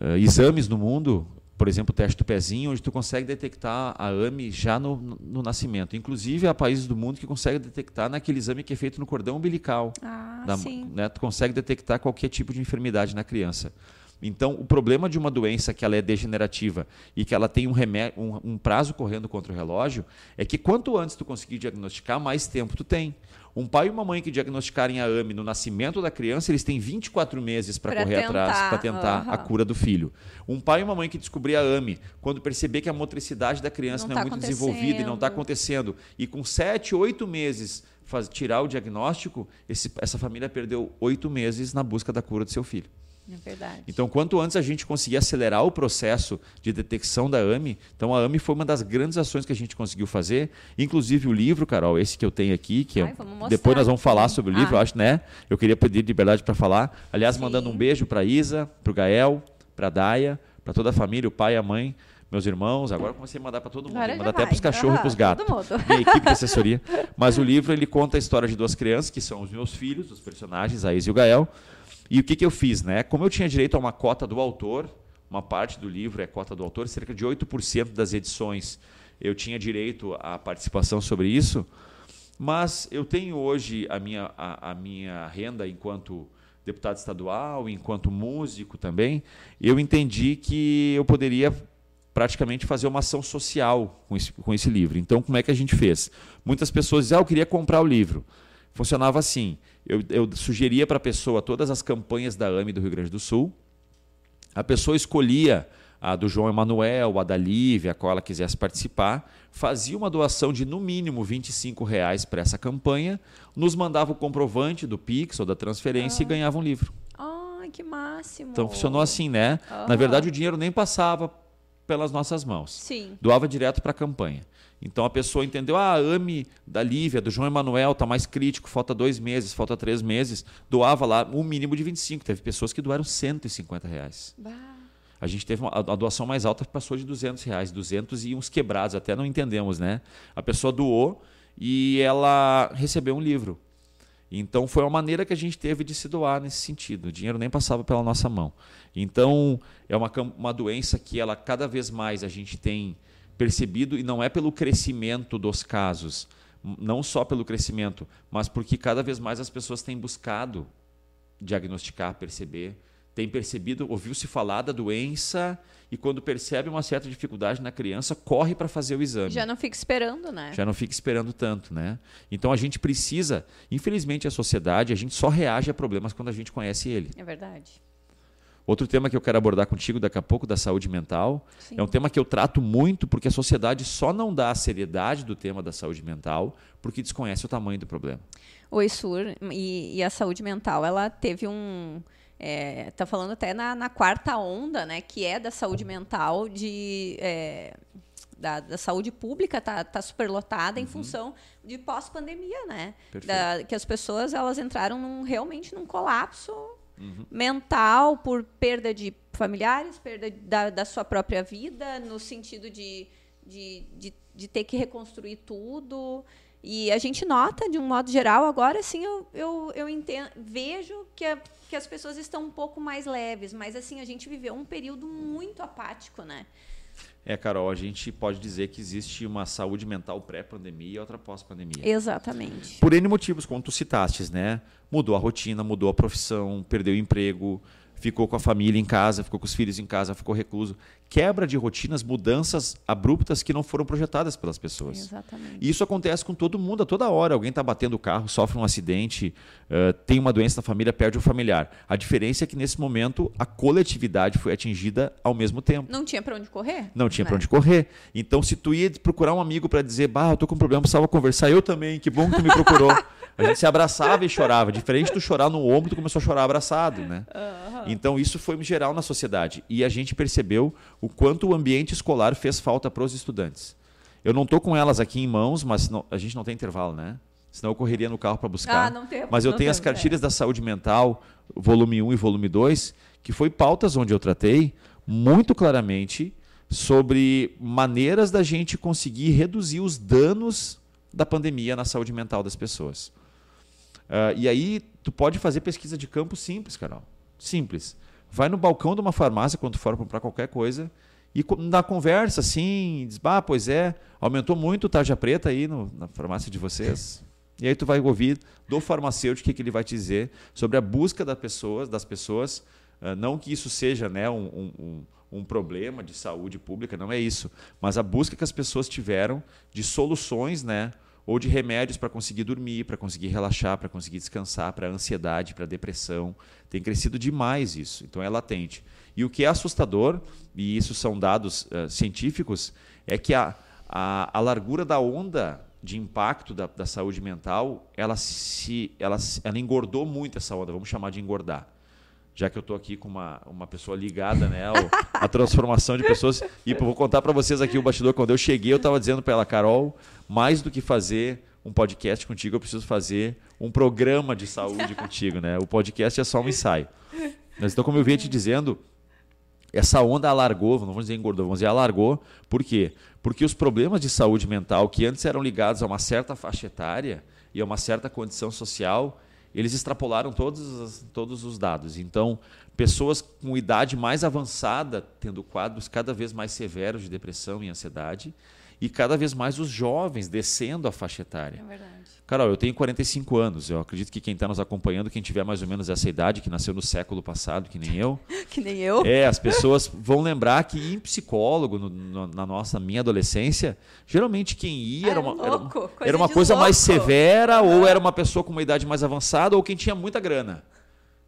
[0.00, 1.26] ah, exames no mundo,
[1.58, 5.18] por exemplo, o teste do pezinho, onde tu consegue detectar a AME já no, no-
[5.20, 5.94] no nascimento.
[5.94, 9.36] Inclusive, há países do mundo que conseguem detectar naquele exame que é feito no cordão
[9.36, 9.92] umbilical.
[10.02, 10.90] Ah, da- sim.
[10.94, 13.72] né, tu consegue detectar qualquer tipo de enfermidade na criança.
[14.22, 16.86] Então, o problema de uma doença que ela é degenerativa
[17.16, 17.72] e que ela tem um,
[18.16, 20.04] um- um prazo correndo contra o relógio,
[20.36, 23.14] é que quanto antes tu conseguir diagnosticar, mais tempo tu tem.
[23.54, 26.78] Um pai e uma mãe que diagnosticarem a AME no nascimento da criança, eles têm
[26.78, 29.44] 24 meses para correr atrás, tentar, para tentar a aham.
[29.44, 30.12] cura do filho.
[30.46, 33.70] Um pai e uma mãe que descobrir a AME, quando perceber que a motricidade da
[33.70, 35.96] criança Não não, é tá muito desenvolvida e não está acontecendo.
[36.18, 41.72] e com 7, 8 meses faz- tirar o diagnóstico, esse- essa família perdeu 8 meses
[41.74, 42.88] na busca da cura do seu filho.
[43.32, 43.82] É verdade.
[43.86, 48.18] Então, quanto antes a gente conseguir acelerar o processo de detecção da AME, então a
[48.20, 50.50] AME foi uma das grandes ações que a gente conseguiu fazer.
[50.78, 54.00] Inclusive o livro, Carol, esse que eu tenho aqui, que Ai, eu- depois nós vamos
[54.02, 54.78] falar sobre o livro, Ah.
[54.78, 55.20] eu acho, né?
[55.48, 56.98] Eu queria pedir liberdade para falar.
[57.12, 57.42] Aliás, Sim.
[57.42, 59.42] mandando um beijo para Isa, para o Gael,
[59.76, 61.94] para a Daia, para toda a família, o pai, a mãe,
[62.30, 62.92] meus irmãos.
[62.92, 65.00] Agora eu comecei a mandar para todo mundo, mandar até para os cachorros e Aham,
[65.00, 65.68] para os gatos.
[65.88, 66.80] Minha equipe de assessoria.
[67.16, 70.10] Mas o livro ele conta a história de duas crianças, que são os meus filhos,
[70.12, 71.48] os personagens, a Isa e o Gael.
[72.10, 72.82] E o que, que eu fiz?
[72.82, 73.04] Né?
[73.04, 74.90] Como eu tinha direito a uma cota do autor,
[75.30, 78.80] uma parte do livro é cota do autor, cerca de 8% das edições
[79.20, 81.64] eu tinha direito à participação sobre isso,
[82.38, 86.26] mas eu tenho hoje a minha, a, a minha renda enquanto
[86.64, 89.22] deputado estadual, enquanto músico também,
[89.60, 91.54] eu entendi que eu poderia
[92.14, 94.98] praticamente fazer uma ação social com esse, com esse livro.
[94.98, 96.10] Então, como é que a gente fez?
[96.44, 98.24] Muitas pessoas diziam, ah, eu queria comprar o livro.
[98.72, 99.58] Funcionava assim,
[99.90, 103.18] eu, eu sugeria para a pessoa todas as campanhas da AME do Rio Grande do
[103.18, 103.52] Sul,
[104.54, 105.68] a pessoa escolhia
[106.00, 110.52] a do João Emanuel, a da Lívia, a qual ela quisesse participar, fazia uma doação
[110.52, 113.20] de no mínimo 25 reais para essa campanha,
[113.54, 116.92] nos mandava o comprovante do Pix ou da transferência e ganhava um livro.
[117.18, 118.52] Ai, que máximo.
[118.52, 119.58] Então funcionou assim, né?
[119.88, 121.28] Na verdade, o dinheiro nem passava
[121.90, 122.72] pelas nossas mãos.
[122.72, 123.18] Sim.
[123.20, 124.42] Doava direto para a campanha.
[124.80, 128.70] Então a pessoa entendeu, ah, a AME da Lívia, do João Emanuel, está mais crítico,
[128.70, 130.44] falta dois meses, falta três meses.
[130.70, 132.24] Doava lá um mínimo de 25.
[132.24, 134.36] Teve pessoas que doaram 150 reais.
[134.38, 134.52] Bah.
[135.20, 138.36] A gente teve uma, a a doação mais alta passou de 200 reais, 200 e
[138.36, 140.00] uns quebrados, até não entendemos, né?
[140.36, 141.20] A pessoa doou
[141.58, 143.58] e ela recebeu um livro.
[144.30, 147.06] Então foi uma maneira que a gente teve de se doar nesse sentido.
[147.06, 148.52] O dinheiro nem passava pela nossa mão.
[148.94, 152.96] Então é uma, uma doença que ela cada vez mais a gente tem
[153.38, 156.28] percebido e não é pelo crescimento dos casos,
[156.62, 160.66] não só pelo crescimento, mas porque cada vez mais as pessoas têm buscado
[161.40, 162.76] diagnosticar, perceber,
[163.14, 165.58] tem percebido, ouviu-se falar da doença
[165.90, 169.30] e quando percebe uma certa dificuldade na criança, corre para fazer o exame.
[169.30, 170.52] Já não fica esperando, né?
[170.52, 171.98] Já não fica esperando tanto, né?
[172.30, 176.32] Então a gente precisa, infelizmente a sociedade, a gente só reage a problemas quando a
[176.32, 177.10] gente conhece ele.
[177.16, 177.82] É verdade.
[178.70, 181.74] Outro tema que eu quero abordar contigo daqui a pouco da saúde mental, Sim.
[181.76, 185.24] é um tema que eu trato muito porque a sociedade só não dá a seriedade
[185.24, 188.20] do tema da saúde mental porque desconhece o tamanho do problema.
[188.70, 192.00] Oi, Sur, e, e a saúde mental, ela teve um.
[192.38, 195.00] É, tá falando até na, na quarta onda, né?
[195.00, 197.16] Que é da saúde mental, de.
[197.18, 197.74] é,
[198.38, 202.94] da, da saúde pública tá, tá superlotada em função de pós-pandemia, né?
[203.26, 206.52] Da, que as pessoas elas entraram num, realmente num colapso
[207.30, 213.06] mental por perda de familiares, perda da, da sua própria vida, no sentido de,
[213.46, 216.24] de, de, de ter que reconstruir tudo.
[216.62, 221.06] E a gente nota, de um modo geral, agora sim eu, eu, eu entendo, vejo
[221.16, 221.40] que, a-
[221.70, 225.06] que as pessoas estão um pouco mais leves, mas assim, a gente viveu um período
[225.06, 226.44] muito apático, né?
[227.24, 231.86] É, Carol, a gente pode dizer que existe uma saúde mental pré-pandemia e outra pós-pandemia.
[231.86, 232.78] Exatamente.
[232.78, 234.60] Por N motivos, como tu citastes, né?
[234.90, 237.60] Mudou a rotina, mudou a profissão, perdeu o emprego,
[237.94, 240.76] ficou com a família em casa, ficou com os filhos em casa, ficou recluso.
[241.10, 244.96] Quebra de rotinas, mudanças abruptas que não foram projetadas pelas pessoas.
[244.96, 245.56] Exatamente.
[245.60, 247.34] E isso acontece com todo mundo a toda hora.
[247.34, 249.34] Alguém está batendo o carro, sofre um acidente,
[249.68, 251.68] uh, tem uma doença na família, perde o familiar.
[251.88, 255.90] A diferença é que nesse momento a coletividade foi atingida ao mesmo tempo.
[255.90, 256.92] Não tinha para onde correr?
[256.94, 257.28] Não tinha né?
[257.28, 257.88] para onde correr.
[258.14, 260.82] Então, se tu ia procurar um amigo para dizer, bah, eu tô com um problema,
[260.82, 262.90] precisava conversar, eu também, que bom que tu me procurou.
[263.40, 264.70] A gente se abraçava e chorava.
[264.70, 267.24] Diferente do chorar no ombro, tu começou a chorar abraçado, né?
[267.34, 267.82] Uhum.
[267.86, 269.64] Então isso foi geral na sociedade.
[269.68, 273.76] E a gente percebeu o quanto o ambiente escolar fez falta para os estudantes.
[274.24, 276.94] Eu não estou com elas aqui em mãos, mas não, a gente não tem intervalo,
[276.94, 277.18] né?
[277.50, 278.86] Senão eu correria no carro para buscar.
[278.86, 280.22] Ah, não tem, mas eu tenho as cartilhas é.
[280.22, 281.22] da saúde mental,
[281.54, 284.72] volume 1 e volume 2, que foi pautas onde eu tratei
[285.06, 286.32] muito claramente
[286.68, 290.78] sobre maneiras da gente conseguir reduzir os danos
[291.12, 293.12] da pandemia na saúde mental das pessoas.
[294.10, 297.02] Uh, e aí, tu pode fazer pesquisa de campo simples, Carol.
[297.38, 297.96] Simples.
[298.28, 300.90] Vai no balcão de uma farmácia quando for comprar qualquer coisa
[301.34, 306.08] e na conversa, assim, diz, ah, pois é, aumentou muito tarja preta aí no, na
[306.08, 307.24] farmácia de vocês.
[307.62, 308.38] E aí tu vai ouvir
[308.68, 312.64] do farmacêutico o que, ele vai te dizer sobre a busca das pessoas, das pessoas.
[313.00, 317.18] Uh, não que isso seja né, um, um, um problema de saúde pública, não é
[317.18, 317.50] isso.
[317.80, 319.42] Mas a busca que as pessoas tiveram
[319.72, 320.92] de soluções, né?
[321.30, 325.64] Ou de remédios para conseguir dormir, para conseguir relaxar, para conseguir descansar, para ansiedade, para
[325.64, 326.34] depressão.
[326.68, 328.02] Tem crescido demais isso.
[328.02, 328.82] Então é latente.
[329.16, 330.20] E o que é assustador,
[330.56, 332.72] e isso são dados uh, científicos,
[333.06, 333.54] é que a,
[333.88, 339.58] a, a, largura da onda de impacto da, da saúde mental, ela, se, ela, ela
[339.60, 341.68] engordou muito essa onda, vamos chamar de engordar
[342.32, 344.62] já que eu estou aqui com uma, uma pessoa ligada, né,
[345.12, 346.42] a transformação de pessoas.
[346.64, 348.14] E vou contar para vocês aqui o bastidor.
[348.14, 349.94] Quando eu cheguei, eu estava dizendo para ela, Carol,
[350.30, 355.40] mais do que fazer um podcast contigo, eu preciso fazer um programa de saúde contigo,
[355.40, 355.58] né?
[355.58, 356.86] O podcast é só um ensaio.
[357.58, 358.78] Mas então, como eu vinha te dizendo,
[359.72, 362.22] essa onda alargou, não vamos dizer engordou, vamos dizer alargou.
[362.48, 362.92] Por quê?
[363.20, 367.24] Porque os problemas de saúde mental que antes eram ligados a uma certa faixa etária
[367.52, 369.20] e a uma certa condição social,
[369.52, 371.98] eles extrapolaram todos, todos os dados.
[371.98, 372.38] Então,
[372.76, 378.32] pessoas com idade mais avançada tendo quadros cada vez mais severos de depressão e ansiedade,
[378.80, 381.60] e cada vez mais os jovens descendo a faixa etária.
[381.64, 382.00] É verdade.
[382.30, 383.70] Carol, eu tenho 45 anos.
[383.70, 386.48] Eu acredito que quem está nos acompanhando, quem tiver mais ou menos essa idade, que
[386.48, 388.20] nasceu no século passado, que nem eu.
[388.48, 389.04] que nem eu.
[389.04, 393.76] É, as pessoas vão lembrar que em psicólogo, no, no, na nossa minha adolescência,
[394.06, 397.98] geralmente quem ia era, era uma, era, coisa, era uma coisa mais severa, ou era
[397.98, 400.62] uma pessoa com uma idade mais avançada, ou quem tinha muita grana,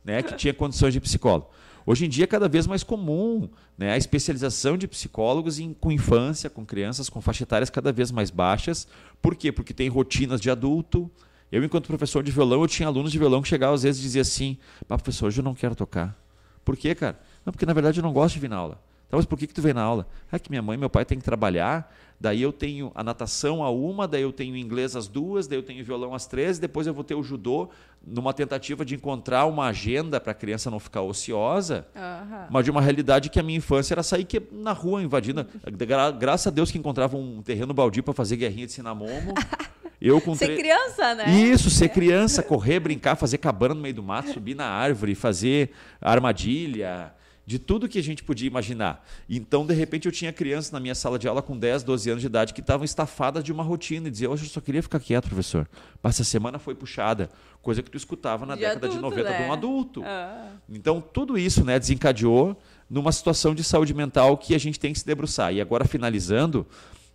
[0.05, 1.51] né, que tinha condições de psicólogo.
[1.85, 5.91] Hoje em dia é cada vez mais comum né, a especialização de psicólogos em, com
[5.91, 8.87] infância, com crianças com faixa etárias cada vez mais baixas.
[9.21, 9.51] Por quê?
[9.51, 11.11] Porque tem rotinas de adulto.
[11.51, 14.05] Eu, enquanto professor de violão, eu tinha alunos de violão que chegavam às vezes e
[14.05, 14.57] diziam assim:
[14.87, 16.17] professor, hoje eu não quero tocar.
[16.65, 17.19] Por quê, cara?
[17.45, 18.81] Não, porque na verdade eu não gosto de vir na aula.
[19.07, 20.07] Então, mas por que, que tu vem na aula?
[20.31, 23.65] É que minha mãe e meu pai têm que trabalhar, daí eu tenho a natação
[23.65, 26.87] a uma, daí eu tenho inglês às duas, daí eu tenho violão às três, depois
[26.87, 27.69] eu vou ter o judô,
[28.07, 32.47] numa tentativa de encontrar uma agenda para a criança não ficar ociosa, uhum.
[32.49, 35.45] mas de uma realidade que a minha infância era sair na rua invadindo.
[35.73, 39.35] Gra graças a Deus que encontrava um terreno baldio para fazer guerrinha de cinamomo.
[40.01, 40.57] Eu com ser tre...
[40.57, 41.31] criança, né?
[41.31, 45.71] Isso, ser criança, correr, brincar, fazer cabana no meio do mato, subir na árvore, fazer
[46.01, 47.13] armadilha,
[47.45, 49.05] de tudo que a gente podia imaginar.
[49.29, 52.21] Então, de repente, eu tinha crianças na minha sala de aula com 10, 12 anos
[52.21, 55.01] de idade que estavam estafadas de uma rotina e diziam, hoje eu só queria ficar
[55.01, 55.69] quieto, professor.
[56.03, 57.29] Essa semana foi puxada,
[57.61, 59.37] coisa que tu escutava na de década adulto, de 90 né?
[59.37, 59.53] de um né?
[59.53, 60.03] adulto.
[60.05, 60.53] Ah.
[60.69, 62.57] Então, tudo isso né, desencadeou
[62.89, 65.53] numa situação de saúde mental que a gente tem que se debruçar.
[65.53, 66.67] E agora, finalizando,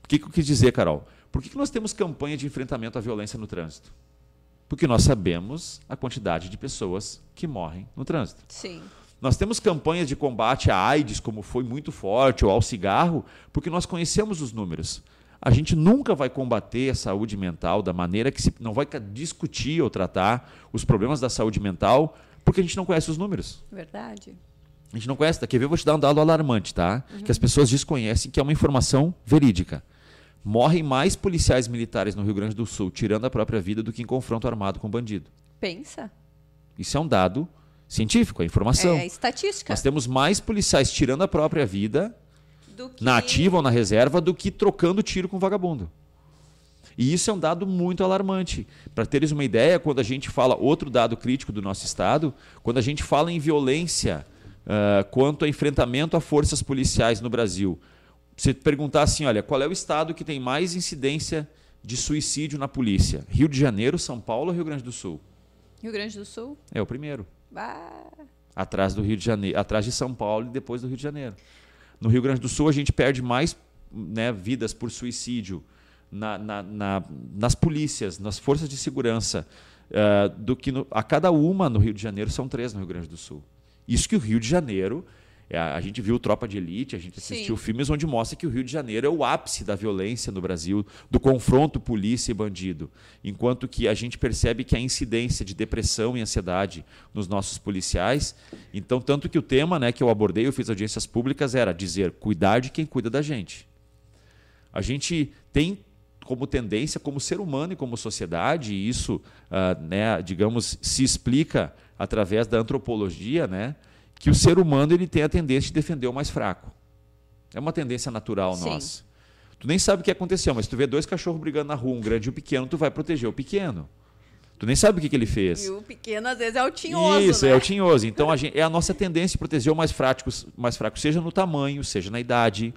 [0.03, 1.07] o que, que eu quis dizer, Carol?
[1.31, 3.93] Por que, que nós temos campanha de enfrentamento à violência no trânsito?
[4.67, 8.41] Porque nós sabemos a quantidade de pessoas que morrem no trânsito.
[8.49, 8.81] Sim.
[9.19, 13.69] Nós temos campanhas de combate à AIDS, como foi muito forte, ou ao cigarro, porque
[13.69, 15.01] nós conhecemos os números.
[15.41, 19.81] A gente nunca vai combater a saúde mental da maneira que se não vai discutir
[19.81, 23.63] ou tratar os problemas da saúde mental, porque a gente não conhece os números.
[23.71, 24.35] Verdade.
[24.91, 25.45] A gente não conhece.
[25.45, 25.65] Quer ver?
[25.65, 27.03] Eu vou te dar um dado alarmante, tá?
[27.11, 27.21] Uhum.
[27.21, 29.83] Que as pessoas desconhecem, que é uma informação verídica.
[30.43, 34.01] Morrem mais policiais militares no Rio Grande do Sul tirando a própria vida do que
[34.01, 35.29] em confronto armado com bandido.
[35.59, 36.09] Pensa.
[36.79, 37.47] Isso é um dado
[37.87, 38.95] científico, é informação.
[38.95, 39.71] É estatística.
[39.71, 42.15] Nós temos mais policiais tirando a própria vida
[42.95, 43.03] que...
[43.03, 45.89] na ativa ou na reserva do que trocando tiro com vagabundo.
[46.97, 48.67] E isso é um dado muito alarmante.
[48.95, 52.33] Para teres uma ideia, quando a gente fala, outro dado crítico do nosso Estado,
[52.63, 54.25] quando a gente fala em violência
[54.65, 57.79] uh, quanto a enfrentamento a forças policiais no Brasil,
[58.35, 61.47] você perguntar assim: olha, qual é o Estado que tem mais incidência
[61.83, 63.23] de suicídio na polícia?
[63.29, 65.21] Rio de Janeiro, São Paulo ou Rio Grande do Sul?
[65.81, 66.57] Rio Grande do Sul?
[66.73, 67.25] É o primeiro.
[67.49, 68.11] Bah.
[68.55, 71.35] atrás do Rio de Janeiro, atrás de São Paulo e depois do Rio de Janeiro.
[71.99, 73.55] No Rio Grande do Sul a gente perde mais
[73.91, 75.63] né, vidas por suicídio
[76.11, 77.03] na, na, na,
[77.35, 79.47] nas polícias, nas forças de segurança,
[79.91, 82.87] uh, do que no, a cada uma no Rio de Janeiro são três no Rio
[82.87, 83.43] Grande do Sul.
[83.87, 85.05] Isso que o Rio de Janeiro
[85.55, 87.63] a gente viu Tropa de Elite, a gente assistiu Sim.
[87.63, 90.85] filmes onde mostra que o Rio de Janeiro é o ápice da violência no Brasil,
[91.09, 92.91] do confronto polícia e bandido.
[93.23, 96.83] Enquanto que a gente percebe que a incidência de depressão e ansiedade
[97.13, 98.35] nos nossos policiais.
[98.73, 102.11] Então, tanto que o tema né, que eu abordei, eu fiz audiências públicas, era dizer
[102.11, 103.65] cuidar de quem cuida da gente.
[104.73, 105.79] A gente tem
[106.25, 109.15] como tendência, como ser humano e como sociedade, e isso,
[109.49, 113.77] uh, né, digamos, se explica através da antropologia, né?
[114.19, 116.71] Que o ser humano ele tem a tendência de defender o mais fraco.
[117.53, 118.69] É uma tendência natural Sim.
[118.69, 119.03] nossa.
[119.59, 122.01] Tu nem sabe o que aconteceu, mas tu vê dois cachorros brigando na rua, um
[122.01, 123.89] grande e um pequeno, tu vai proteger o pequeno.
[124.59, 125.65] Tu nem sabe o que, que ele fez.
[125.65, 127.19] E o pequeno, às vezes, é o tinhoso.
[127.21, 127.51] Isso, né?
[127.51, 128.07] é o tinhoso.
[128.07, 131.21] Então, a gente, é a nossa tendência de proteger o mais fraco, mais fraco, seja
[131.21, 132.73] no tamanho, seja na idade,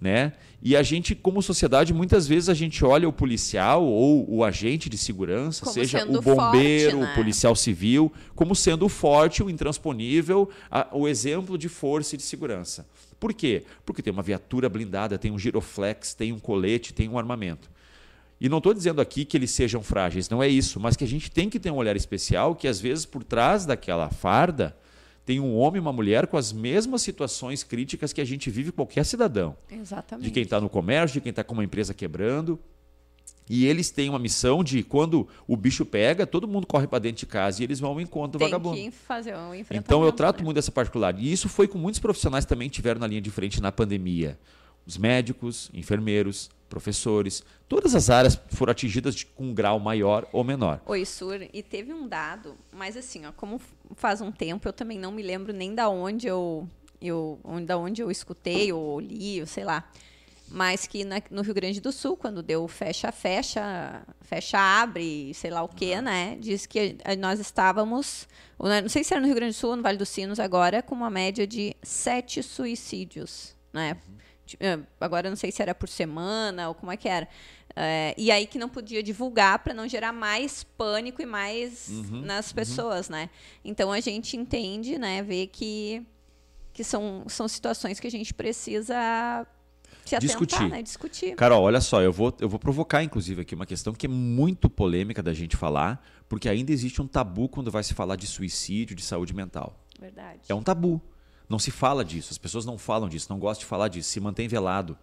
[0.00, 0.32] né?
[0.60, 4.88] E a gente, como sociedade, muitas vezes a gente olha o policial ou o agente
[4.88, 7.12] de segurança, como seja o bombeiro, forte, né?
[7.12, 12.18] o policial civil, como sendo o forte, o intransponível, a, o exemplo de força e
[12.18, 12.86] de segurança.
[13.20, 13.64] Por quê?
[13.84, 17.70] Porque tem uma viatura blindada, tem um giroflex, tem um colete, tem um armamento.
[18.40, 21.08] E não estou dizendo aqui que eles sejam frágeis, não é isso, mas que a
[21.08, 24.76] gente tem que ter um olhar especial que às vezes por trás daquela farda
[25.28, 28.72] tem um homem e uma mulher com as mesmas situações críticas que a gente vive
[28.72, 29.54] qualquer cidadão.
[29.70, 30.24] Exatamente.
[30.24, 32.58] De quem está no comércio, de quem está com uma empresa quebrando.
[33.46, 37.18] E eles têm uma missão de quando o bicho pega, todo mundo corre para dentro
[37.18, 38.76] de casa e eles vão ao encontro do Tem vagabundo.
[38.76, 40.44] Que fazer um então eu trato né?
[40.44, 41.28] muito dessa particularidade.
[41.28, 44.38] E isso foi com muitos profissionais que também tiveram na linha de frente na pandemia.
[44.86, 50.44] Os médicos, enfermeiros, professores, todas as áreas foram atingidas de, com um grau maior ou
[50.44, 50.80] menor.
[50.86, 53.60] Oi, Sur, e teve um dado, mas assim, ó, como
[53.94, 56.68] faz um tempo, eu também não me lembro nem da onde eu,
[57.00, 59.90] eu, da onde eu escutei ou li, ou sei lá.
[60.50, 65.50] Mas que na, no Rio Grande do Sul, quando deu fecha, fecha, fecha, abre, sei
[65.50, 66.02] lá o quê, uhum.
[66.02, 66.38] né?
[66.40, 68.26] Diz que nós estávamos,
[68.58, 70.82] não sei se era no Rio Grande do Sul ou no Vale dos Sinos agora,
[70.82, 73.98] com uma média de sete suicídios, né?
[74.08, 74.17] Uhum
[74.60, 77.28] eh, agora não sei se era por semana ou como é que era.
[77.76, 82.22] É, e aí que não podia divulgar para não gerar mais pânico e mais uhum,
[82.22, 82.54] nas uhum.
[82.54, 83.16] pessoas, uhum.
[83.16, 83.30] né?
[83.64, 86.04] Então a gente entende, né, vê que,
[86.72, 89.46] que são, são situações que a gente precisa
[90.04, 90.68] se atentar, discutir.
[90.68, 90.82] né?
[90.82, 91.34] Discutir.
[91.36, 94.68] Carol, olha só, eu vou, eu vou provocar, inclusive, aqui uma questão que é muito
[94.70, 98.96] polêmica da gente falar, porque ainda existe um tabu quando vai se falar de suicídio,
[98.96, 99.78] de saúde mental.
[100.00, 100.40] Verdade.
[100.48, 101.00] É um tabu.
[101.48, 104.20] Não se fala disso, as pessoas não falam disso, não gostam de falar disso, se
[104.20, 104.98] mantém velado.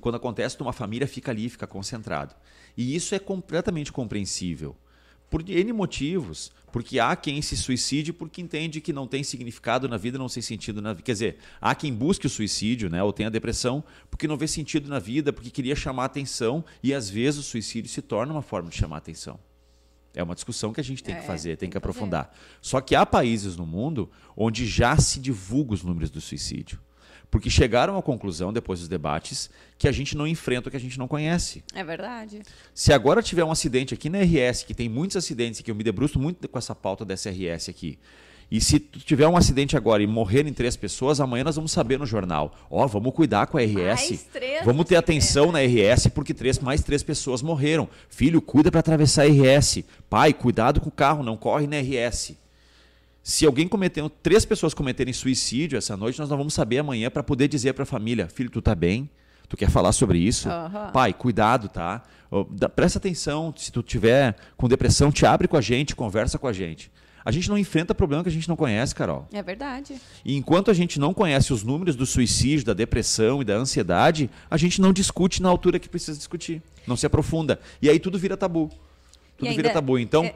[0.00, 2.34] Quando acontece numa família, fica ali, fica concentrado.
[2.76, 4.76] E isso é completamente compreensível.
[5.30, 6.52] Por N motivos.
[6.72, 10.42] Porque há quem se suicide porque entende que não tem significado na vida, não tem
[10.42, 11.04] sentido na vida.
[11.04, 14.88] Quer dizer, há quem busque o suicídio, né, ou tenha depressão, porque não vê sentido
[14.88, 18.70] na vida, porque queria chamar atenção, e às vezes o suicídio se torna uma forma
[18.70, 19.38] de chamar atenção.
[20.14, 22.26] É uma discussão que a gente tem é, que fazer, tem, tem que aprofundar.
[22.26, 22.58] Fazer.
[22.60, 26.78] Só que há países no mundo onde já se divulga os números do suicídio.
[27.30, 29.48] Porque chegaram à conclusão, depois dos debates,
[29.78, 31.64] que a gente não enfrenta o que a gente não conhece.
[31.72, 32.42] É verdade.
[32.74, 35.82] Se agora tiver um acidente aqui na RS, que tem muitos acidentes, que eu me
[35.82, 37.98] debruço muito com essa pauta dessa RS aqui,
[38.52, 42.04] e se tiver um acidente agora e morrerem três pessoas, amanhã nós vamos saber no
[42.04, 42.54] jornal.
[42.70, 44.26] Ó, oh, vamos cuidar com a RS.
[44.62, 47.88] Vamos ter atenção na RS porque três, mais três pessoas morreram.
[48.10, 49.82] Filho, cuida para atravessar a RS.
[50.10, 52.34] Pai, cuidado com o carro, não corre na RS.
[53.22, 57.22] Se alguém cometeu, três pessoas cometerem suicídio essa noite, nós não vamos saber amanhã para
[57.22, 59.08] poder dizer para a família: filho, tu tá bem?
[59.48, 60.50] Tu quer falar sobre isso?
[60.50, 60.92] Uhum.
[60.92, 62.02] Pai, cuidado, tá?
[62.76, 66.52] Presta atenção, se tu tiver com depressão, te abre com a gente, conversa com a
[66.52, 66.90] gente.
[67.24, 69.26] A gente não enfrenta problema que a gente não conhece, Carol.
[69.32, 70.00] É verdade.
[70.24, 74.28] E enquanto a gente não conhece os números do suicídio, da depressão e da ansiedade,
[74.50, 76.62] a gente não discute na altura que precisa discutir.
[76.86, 77.60] Não se aprofunda.
[77.80, 78.70] E aí tudo vira tabu.
[79.36, 79.98] Tudo ainda, vira tabu.
[79.98, 80.34] Então, é...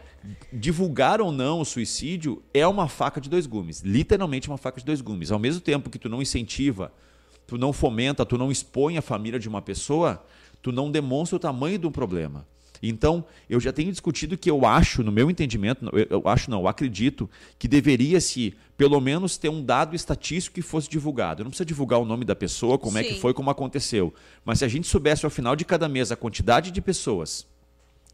[0.53, 3.81] divulgar ou não o suicídio é uma faca de dois gumes.
[3.81, 5.31] Literalmente uma faca de dois gumes.
[5.33, 6.93] Ao mesmo tempo que tu não incentiva,
[7.47, 10.25] tu não fomenta, tu não expõe a família de uma pessoa,
[10.63, 12.47] tu não demonstra o tamanho do problema.
[12.83, 16.69] Então, eu já tenho discutido que eu acho, no meu entendimento, eu acho não, eu
[16.69, 21.41] acredito que deveria-se, pelo menos, ter um dado estatístico que fosse divulgado.
[21.41, 22.99] Eu não precisa divulgar o nome da pessoa, como Sim.
[22.99, 24.13] é que foi, como aconteceu.
[24.45, 27.47] Mas se a gente soubesse ao final de cada mês a quantidade de pessoas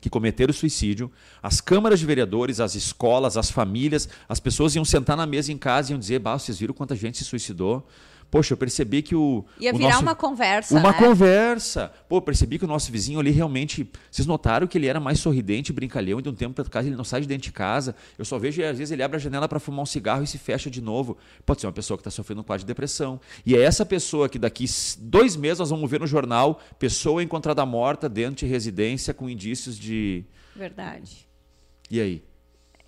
[0.00, 1.10] que cometeram suicídio,
[1.40, 5.56] as câmaras de vereadores, as escolas, as famílias, as pessoas iam sentar na mesa em
[5.56, 7.86] casa e iam dizer: bah, vocês viram quanta gente se suicidou?
[8.32, 9.44] Poxa, eu percebi que o.
[9.60, 10.02] Ia o virar nosso...
[10.04, 10.74] uma conversa.
[10.74, 10.98] Uma né?
[10.98, 11.92] conversa.
[12.08, 13.86] Pô, eu percebi que o nosso vizinho ali realmente.
[14.10, 16.96] Vocês notaram que ele era mais sorridente, brincalhão, e de um tempo para casa ele
[16.96, 17.94] não sai de dentro de casa.
[18.16, 20.38] Eu só vejo, às vezes, ele abre a janela para fumar um cigarro e se
[20.38, 21.18] fecha de novo.
[21.44, 23.20] Pode ser uma pessoa que está sofrendo um quadro de depressão.
[23.44, 24.64] E é essa pessoa que daqui
[24.98, 29.78] dois meses nós vamos ver no jornal: pessoa encontrada morta dentro de residência com indícios
[29.78, 30.24] de.
[30.56, 31.28] Verdade.
[31.90, 32.24] E aí?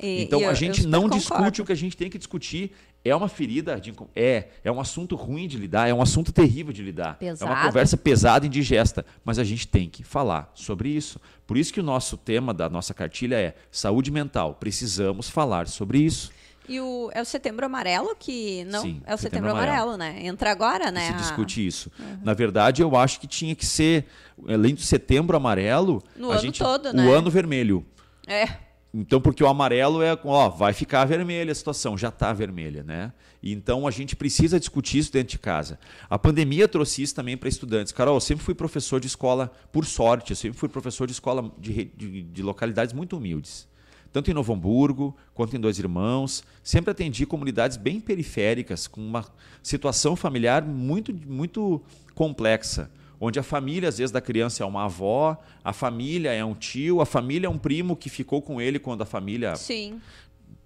[0.00, 1.18] E- Então eu- a gente não concordo.
[1.18, 2.72] discute o que a gente tem que discutir.
[3.04, 6.72] É uma ferida, de, é, é um assunto ruim de lidar, é um assunto terrível
[6.72, 7.18] de lidar.
[7.20, 7.66] É uma Pesado.
[7.66, 11.20] conversa pesada e indigesta, mas a gente tem que falar sobre isso.
[11.46, 14.54] Por isso que o nosso tema da nossa cartilha é saúde mental.
[14.54, 16.32] Precisamos falar sobre isso.
[16.66, 18.64] E o, é o setembro amarelo que.
[18.64, 20.24] Não, Sim, é o setembro, Setembro amarelo, né?
[20.24, 21.08] Entra agora, né?
[21.08, 21.90] se discute isso.
[22.22, 24.06] Na verdade, eu acho que tinha que ser,
[24.48, 27.06] além do setembro amarelo, No ano gente, todo, o né?
[27.12, 27.84] ano vermelho.
[28.26, 28.63] É.
[28.96, 33.12] Então, porque o amarelo é, ó, vai ficar vermelha a situação, já está vermelha, né?
[33.42, 35.80] Então, a gente precisa discutir isso dentro de casa.
[36.08, 37.92] A pandemia trouxe isso também para estudantes.
[37.92, 41.52] Carol, eu sempre fui professor de escola, por sorte, eu sempre fui professor de escola
[41.58, 43.66] de, de- de localidades muito humildes.
[44.12, 46.44] Tanto em Novo Hamburgo, quanto em Dois Irmãos.
[46.62, 49.24] Sempre atendi comunidades bem periféricas, com uma
[49.60, 51.82] situação familiar muito, muito
[52.14, 52.88] complexa
[53.20, 57.00] onde a família, às vezes, da criança é uma avó, a família é um tio,
[57.00, 59.56] a família é um primo que ficou com ele quando a família.
[59.56, 60.00] Sim.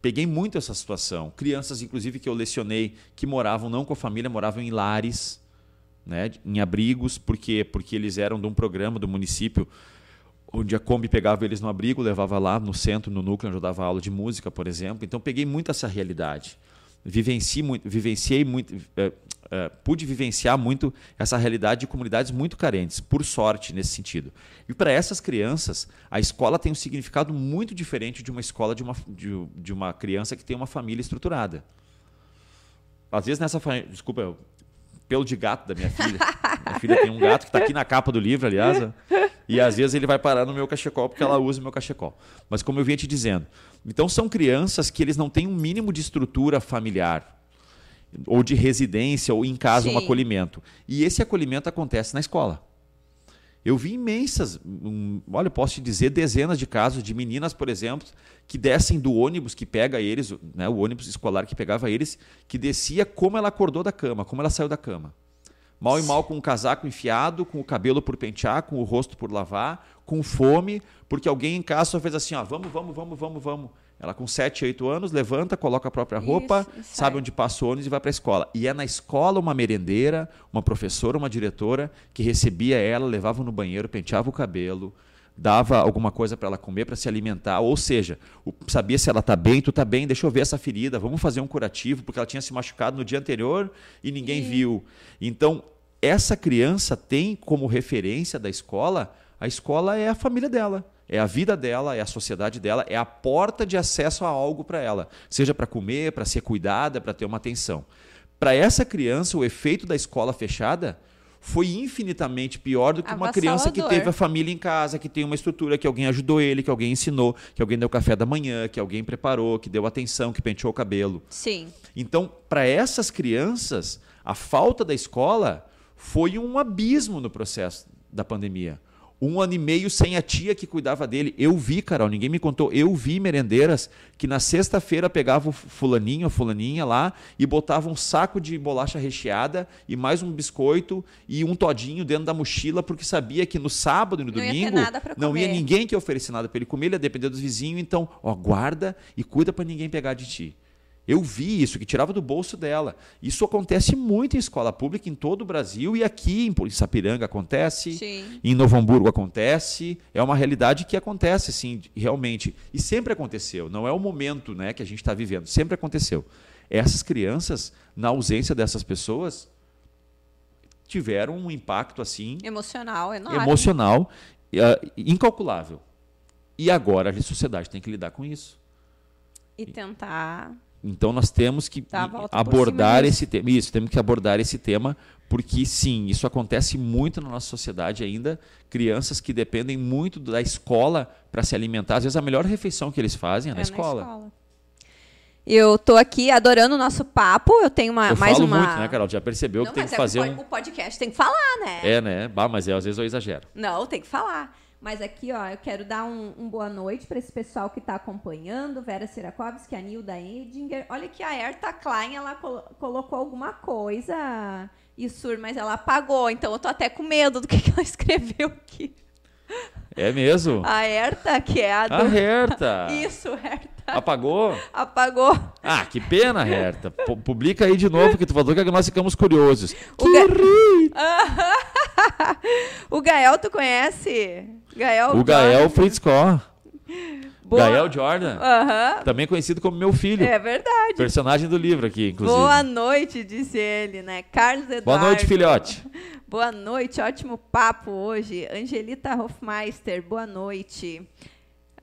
[0.00, 1.32] Peguei muito essa situação.
[1.36, 5.40] Crianças, inclusive, que eu lecionei, que moravam não com a família, moravam em lares,
[6.06, 9.68] né, em abrigos, porque porque eles eram de um programa do município
[10.52, 13.60] onde a Kombi pegava eles no abrigo, levava lá no centro, no núcleo, onde eu
[13.60, 15.04] dava aula de música, por exemplo.
[15.04, 16.58] Então, peguei muito essa realidade.
[17.04, 18.74] Vivenci muito, vivenciei muito,
[19.50, 24.32] eh, pude vivenciar muito essa realidade de comunidades muito carentes, por sorte, nesse sentido.
[24.68, 28.82] E para essas crianças, a escola tem um significado muito diferente de uma escola de
[28.82, 31.64] uma, de, de uma criança que tem uma família estruturada.
[33.10, 33.88] Às vezes nessa família.
[33.88, 34.38] Desculpa, eu-
[35.08, 36.18] pelo de gato da minha filha.
[36.66, 38.82] minha filha tem um gato que está aqui na capa do livro, aliás.
[38.82, 38.90] ó.
[39.48, 42.18] E às vezes ele vai parar no meu cachecol porque ela usa o meu cachecol.
[42.50, 43.46] Mas como eu vinha te dizendo,
[43.86, 47.37] então são crianças que eles não têm um mínimo de estrutura familiar
[48.26, 49.98] ou de residência ou em casa um Sim.
[49.98, 50.62] acolhimento.
[50.86, 52.64] E esse acolhimento acontece na escola.
[53.64, 57.68] Eu vi imensas, hum, olha, eu posso te dizer dezenas de casos de meninas, por
[57.68, 58.08] exemplo,
[58.46, 62.56] que descem do ônibus que pega eles, né, o ônibus escolar que pegava eles, que
[62.56, 65.12] descia como ela acordou da cama, como ela saiu da cama.
[65.80, 69.16] Mal e mal com o casaco enfiado, com o cabelo por pentear, com o rosto
[69.16, 73.18] por lavar, com fome, porque alguém em casa só fez assim, ó, vamos, vamos, vamos,
[73.18, 73.70] vamos, vamos.
[74.00, 76.94] Ela com 7, 8 anos, levanta, coloca a própria roupa, Isso, e sai.
[76.94, 78.48] sabe onde passa o ônibus e vai para a escola.
[78.54, 83.50] E é na escola uma merendeira, uma professora, uma diretora que recebia ela, levava no
[83.50, 84.94] banheiro, penteava o cabelo,
[85.36, 88.18] dava alguma coisa para ela comer, para se alimentar, ou seja,
[88.66, 91.40] sabia se ela está bem, tu está bem, deixa eu ver essa ferida, vamos fazer
[91.40, 93.70] um curativo, porque ela tinha se machucado no dia anterior
[94.02, 94.84] e ninguém viu.
[95.20, 95.62] Então,
[96.02, 101.26] essa criança tem como referência da escola, a escola é a família dela, é a
[101.26, 105.08] vida dela, é a sociedade dela, é a porta de acesso a algo para ela,
[105.30, 107.84] seja para comer, para ser cuidada, para ter uma atenção.
[108.38, 110.98] Para essa criança, o efeito da escola fechada
[111.40, 115.24] foi infinitamente pior do que uma criança que teve a família em casa, que tem
[115.24, 118.68] uma estrutura, que alguém ajudou ele, que alguém ensinou, que alguém deu café da manhã,
[118.68, 121.22] que alguém preparou, que deu atenção, que penteou o cabelo.
[121.30, 121.68] Sim.
[121.96, 128.80] Então, para essas crianças, a falta da escola foi um abismo no processo da pandemia.
[129.20, 131.34] Um ano e meio sem a tia que cuidava dele.
[131.36, 132.72] Eu vi, Carol, ninguém me contou.
[132.72, 137.96] Eu vi merendeiras que na sexta-feira pegavam o fulaninho, a fulaninha lá e botavam um
[137.96, 143.04] saco de bolacha recheada e mais um biscoito e um todinho dentro da mochila porque
[143.04, 145.86] sabia que no sábado e no Não ia ter domingo nada pra não ia ninguém
[145.86, 147.80] que oferecer nada para ele comer, ele ia depender dos vizinhos.
[147.80, 150.56] Então, ó, guarda e cuida para ninguém pegar de ti.
[151.08, 152.94] Eu vi isso, que tirava do bolso dela.
[153.22, 157.94] Isso acontece muito em escola pública em todo o Brasil e aqui em Sapiranga acontece,
[157.94, 158.38] Sim.
[158.44, 159.98] em Novo Hamburgo acontece.
[160.12, 162.54] É uma realidade que acontece, sim, realmente.
[162.74, 163.70] E sempre aconteceu.
[163.70, 165.46] Não é o momento né, que a gente está vivendo.
[165.46, 166.26] Sempre aconteceu.
[166.68, 169.50] Essas crianças, na ausência dessas pessoas,
[170.86, 173.38] tiveram um impacto assim Emocional, enorme.
[173.38, 174.10] emocional
[174.52, 175.80] eh, incalculável.
[176.58, 178.60] E agora a sociedade tem que lidar com isso.
[179.56, 180.54] E tentar.
[180.82, 181.98] Então nós temos que por
[182.30, 183.50] abordar esse tema.
[183.50, 184.96] Isso, temos que abordar esse tema,
[185.28, 188.38] porque sim, isso acontece muito na nossa sociedade ainda.
[188.70, 191.96] Crianças que dependem muito da escola para se alimentar.
[191.96, 194.30] Às vezes a melhor refeição que eles fazem é, na, escola.
[195.44, 197.52] Eu tô aqui adorando o nosso papo.
[197.62, 198.58] Eu tenho uma, Eu mais falo uma.
[198.58, 199.08] muito, né, Carol?
[199.08, 200.40] Já percebeu Não, que tem que é fazer pod- um.
[200.42, 201.80] o podcast tem que falar, né?
[201.82, 202.28] É, né?
[202.28, 203.48] Bah, mas é, às vezes eu exagero.
[203.54, 204.56] Não, tem que falar.
[204.80, 207.96] Mas aqui, ó, eu quero dar um, um boa noite para esse pessoal que está
[207.96, 208.80] acompanhando.
[208.80, 210.86] Vera Sirakovski, a Nilda Edinger.
[210.88, 216.30] Olha que a Erta Klein, ela col colocou alguma coisa, Isur, mas ela apagou.
[216.30, 218.94] Então eu tô até com medo do que, que ela escreveu aqui.
[219.96, 220.62] É mesmo?
[220.64, 221.94] A Herta, que é a do...
[221.94, 222.86] A Herta.
[222.94, 223.68] Isso, Herta.
[223.88, 224.56] Apagou?
[224.72, 225.36] Apagou.
[225.60, 226.88] Ah, que pena, Herta.
[226.88, 229.74] P publica aí de novo que tu falou que nós ficamos curiosos.
[229.98, 230.24] O que Ga...
[232.90, 234.48] o Gael, tu conhece?
[234.76, 236.40] Gael o Gael Fritz Koch.
[237.48, 237.70] Boa.
[237.70, 238.34] Gael Jordan.
[238.34, 239.04] Uhum.
[239.04, 240.22] Também conhecido como meu filho.
[240.22, 240.94] É verdade.
[240.96, 242.38] Personagem do livro aqui, inclusive.
[242.38, 244.22] Boa noite, disse ele, né?
[244.22, 244.84] Carlos Eduardo.
[244.84, 245.82] Boa noite, filhote.
[246.28, 248.46] Boa noite, ótimo papo hoje.
[248.52, 251.00] Angelita Hofmeister, boa noite.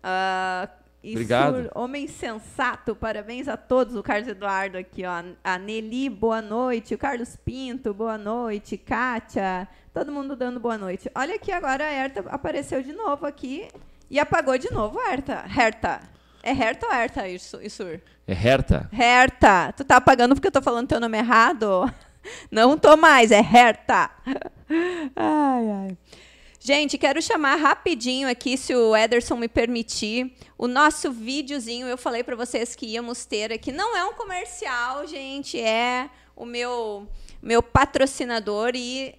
[0.03, 0.70] Uh,
[1.03, 1.72] Obrigado.
[1.74, 3.95] Homem sensato, parabéns a todos.
[3.95, 5.24] O Carlos Eduardo aqui, ó.
[5.43, 6.93] A Nelly, boa noite.
[6.93, 8.78] O Carlos Pinto, boa noite.
[8.78, 11.10] Kátia, todo mundo dando boa noite.
[11.16, 13.70] Olha aqui agora, a Herta apareceu de novo aqui
[14.12, 15.46] e apagou de novo a Herta.
[15.48, 16.02] Herta.
[16.43, 18.02] É Herta ou Herta, Isur?
[18.28, 18.89] É Herta.
[18.91, 19.72] Herta.
[19.72, 21.89] Tu tá apagando porque eu tô falando teu nome errado?
[22.52, 24.12] Não tô mais, é Herta.
[25.16, 25.98] Ai, ai.
[26.60, 31.88] Gente, quero chamar rapidinho aqui, se o Ederson me permitir, o nosso videozinho.
[31.88, 33.72] Eu falei para vocês que íamos ter aqui.
[33.72, 37.08] Não é um comercial, gente, é o meu,
[37.41, 39.16] meu patrocinador e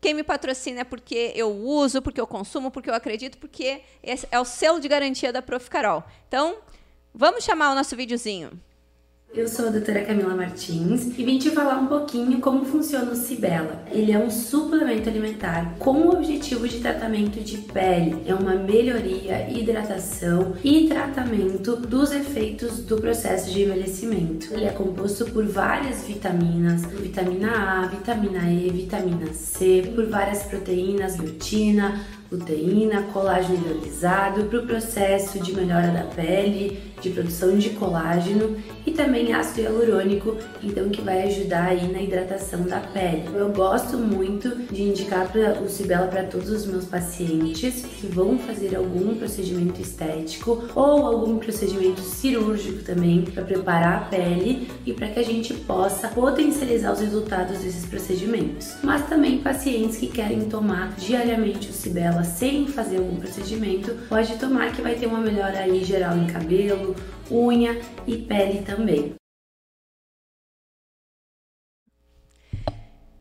[0.00, 4.40] quem me patrocina é porque eu uso, porque eu consumo, porque eu acredito, porque é
[4.40, 5.68] o selo de garantia da Prof.
[5.68, 6.02] Carol.
[6.26, 6.56] Então,
[7.14, 8.50] vamos chamar o nosso videozinho.
[9.32, 13.14] Eu sou a doutora Camila Martins e vim te falar um pouquinho como funciona o
[13.14, 13.84] Cibela.
[13.92, 18.24] Ele é um suplemento alimentar com o objetivo de tratamento de pele.
[18.26, 24.52] É uma melhoria, hidratação e tratamento dos efeitos do processo de envelhecimento.
[24.52, 31.16] Ele é composto por várias vitaminas, vitamina A, vitamina E, vitamina C, por várias proteínas,
[31.16, 38.56] biotina, luteína, colágeno hidrolisado para o processo de melhora da pele, de produção de colágeno
[38.86, 43.24] e também ácido hialurônico, então que vai ajudar aí na hidratação da pele.
[43.34, 48.38] Eu gosto muito de indicar pra, o Cibela para todos os meus pacientes que vão
[48.38, 55.08] fazer algum procedimento estético ou algum procedimento cirúrgico também para preparar a pele e para
[55.08, 58.76] que a gente possa potencializar os resultados desses procedimentos.
[58.82, 64.72] Mas também pacientes que querem tomar diariamente o Cibela sem fazer algum procedimento, pode tomar
[64.72, 66.89] que vai ter uma melhora aí geral em cabelo,
[67.30, 69.14] unha e pele também.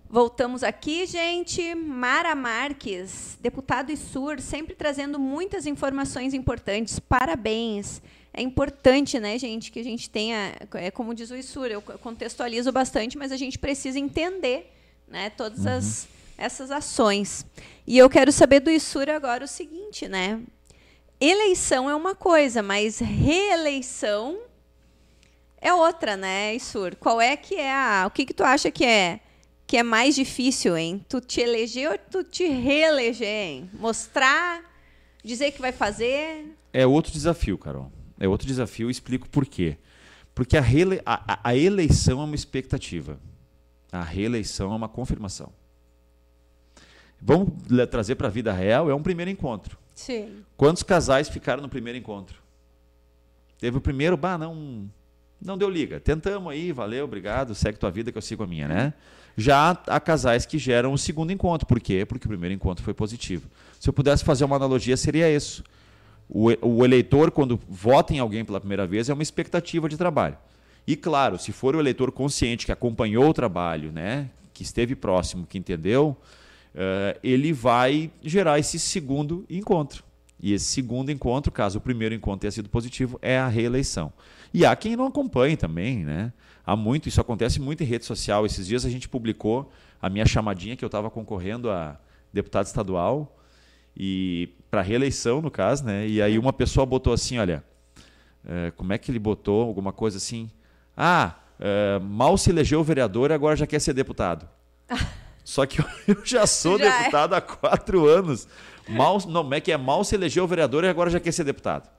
[0.10, 1.76] Voltamos aqui, gente.
[1.76, 6.98] Mara Marques, deputado ISUR, sempre trazendo muitas informações importantes.
[7.00, 8.02] Parabéns.
[8.34, 12.72] É importante, né, gente, que a gente tenha, é como diz o ISUR, eu contextualizo
[12.72, 14.72] bastante, mas a gente precisa entender,
[15.08, 15.78] né, todas uhum.
[15.78, 16.08] as
[16.40, 17.46] essas ações.
[17.86, 20.42] E eu quero saber do ISUR agora o seguinte, né?
[21.22, 24.40] Eleição é uma coisa, mas reeleição
[25.60, 26.96] é outra, né, Isur?
[26.96, 28.06] Qual é que é a.
[28.08, 29.20] O que, que tu acha que é
[29.68, 31.06] que é mais difícil, hein?
[31.08, 33.70] Tu te eleger ou tu te reeleger, hein?
[33.74, 34.64] Mostrar,
[35.24, 36.58] dizer que vai fazer?
[36.74, 37.92] É outro desafio, Carol.
[38.20, 39.78] É outro desafio, explico por quê.
[40.34, 40.64] Porque a,
[41.06, 43.20] a, a eleição é uma expectativa.
[43.92, 45.52] A reeleição é uma confirmação.
[47.22, 47.50] Vamos
[47.92, 49.78] trazer para a vida real, é um primeiro encontro.
[50.00, 50.46] Sim.
[50.56, 52.42] Quantos casais ficaram no primeiro encontro?
[53.60, 54.90] Teve o primeiro, bah, não,
[55.42, 56.00] não deu liga.
[56.00, 58.94] Tentamos aí, valeu, obrigado, segue tua vida que eu sigo a minha, né?
[59.36, 61.68] Já há casais que geram o segundo encontro.
[61.68, 62.06] Por quê?
[62.06, 63.50] Porque o primeiro encontro foi positivo.
[63.78, 65.66] Se eu pudesse fazer uma analogia, seria isso.
[66.30, 70.38] O, o eleitor, quando vota em alguém pela primeira vez, é uma expectativa de trabalho.
[70.88, 75.46] E claro, se for o eleitor consciente que acompanhou o trabalho, né, que esteve próximo,
[75.46, 76.16] que entendeu,
[76.76, 80.04] uh, ele vai gerar esse segundo encontro.
[80.42, 84.12] E esse segundo encontro, caso o primeiro encontro tenha sido positivo, é a reeleição.
[84.54, 86.32] E há quem não acompanhe também, né?
[86.66, 88.46] Há muito, isso acontece muito em rede social.
[88.46, 92.00] Esses dias a gente publicou a minha chamadinha que eu estava concorrendo a
[92.32, 93.38] deputado estadual
[93.98, 96.08] e para reeleição, no caso, né?
[96.08, 97.64] E aí uma pessoa botou assim, olha,
[98.46, 100.50] uh, como é que ele botou alguma coisa assim?
[100.96, 104.48] Ah, uh, mal se elegeu vereador e agora já quer ser deputado.
[105.50, 106.98] Só que eu já sou já é.
[107.00, 107.38] deputado é.
[107.40, 108.48] há quatro anos.
[108.88, 111.90] Mal, não, é que é mal se elegeu vereador e agora já quer ser deputado.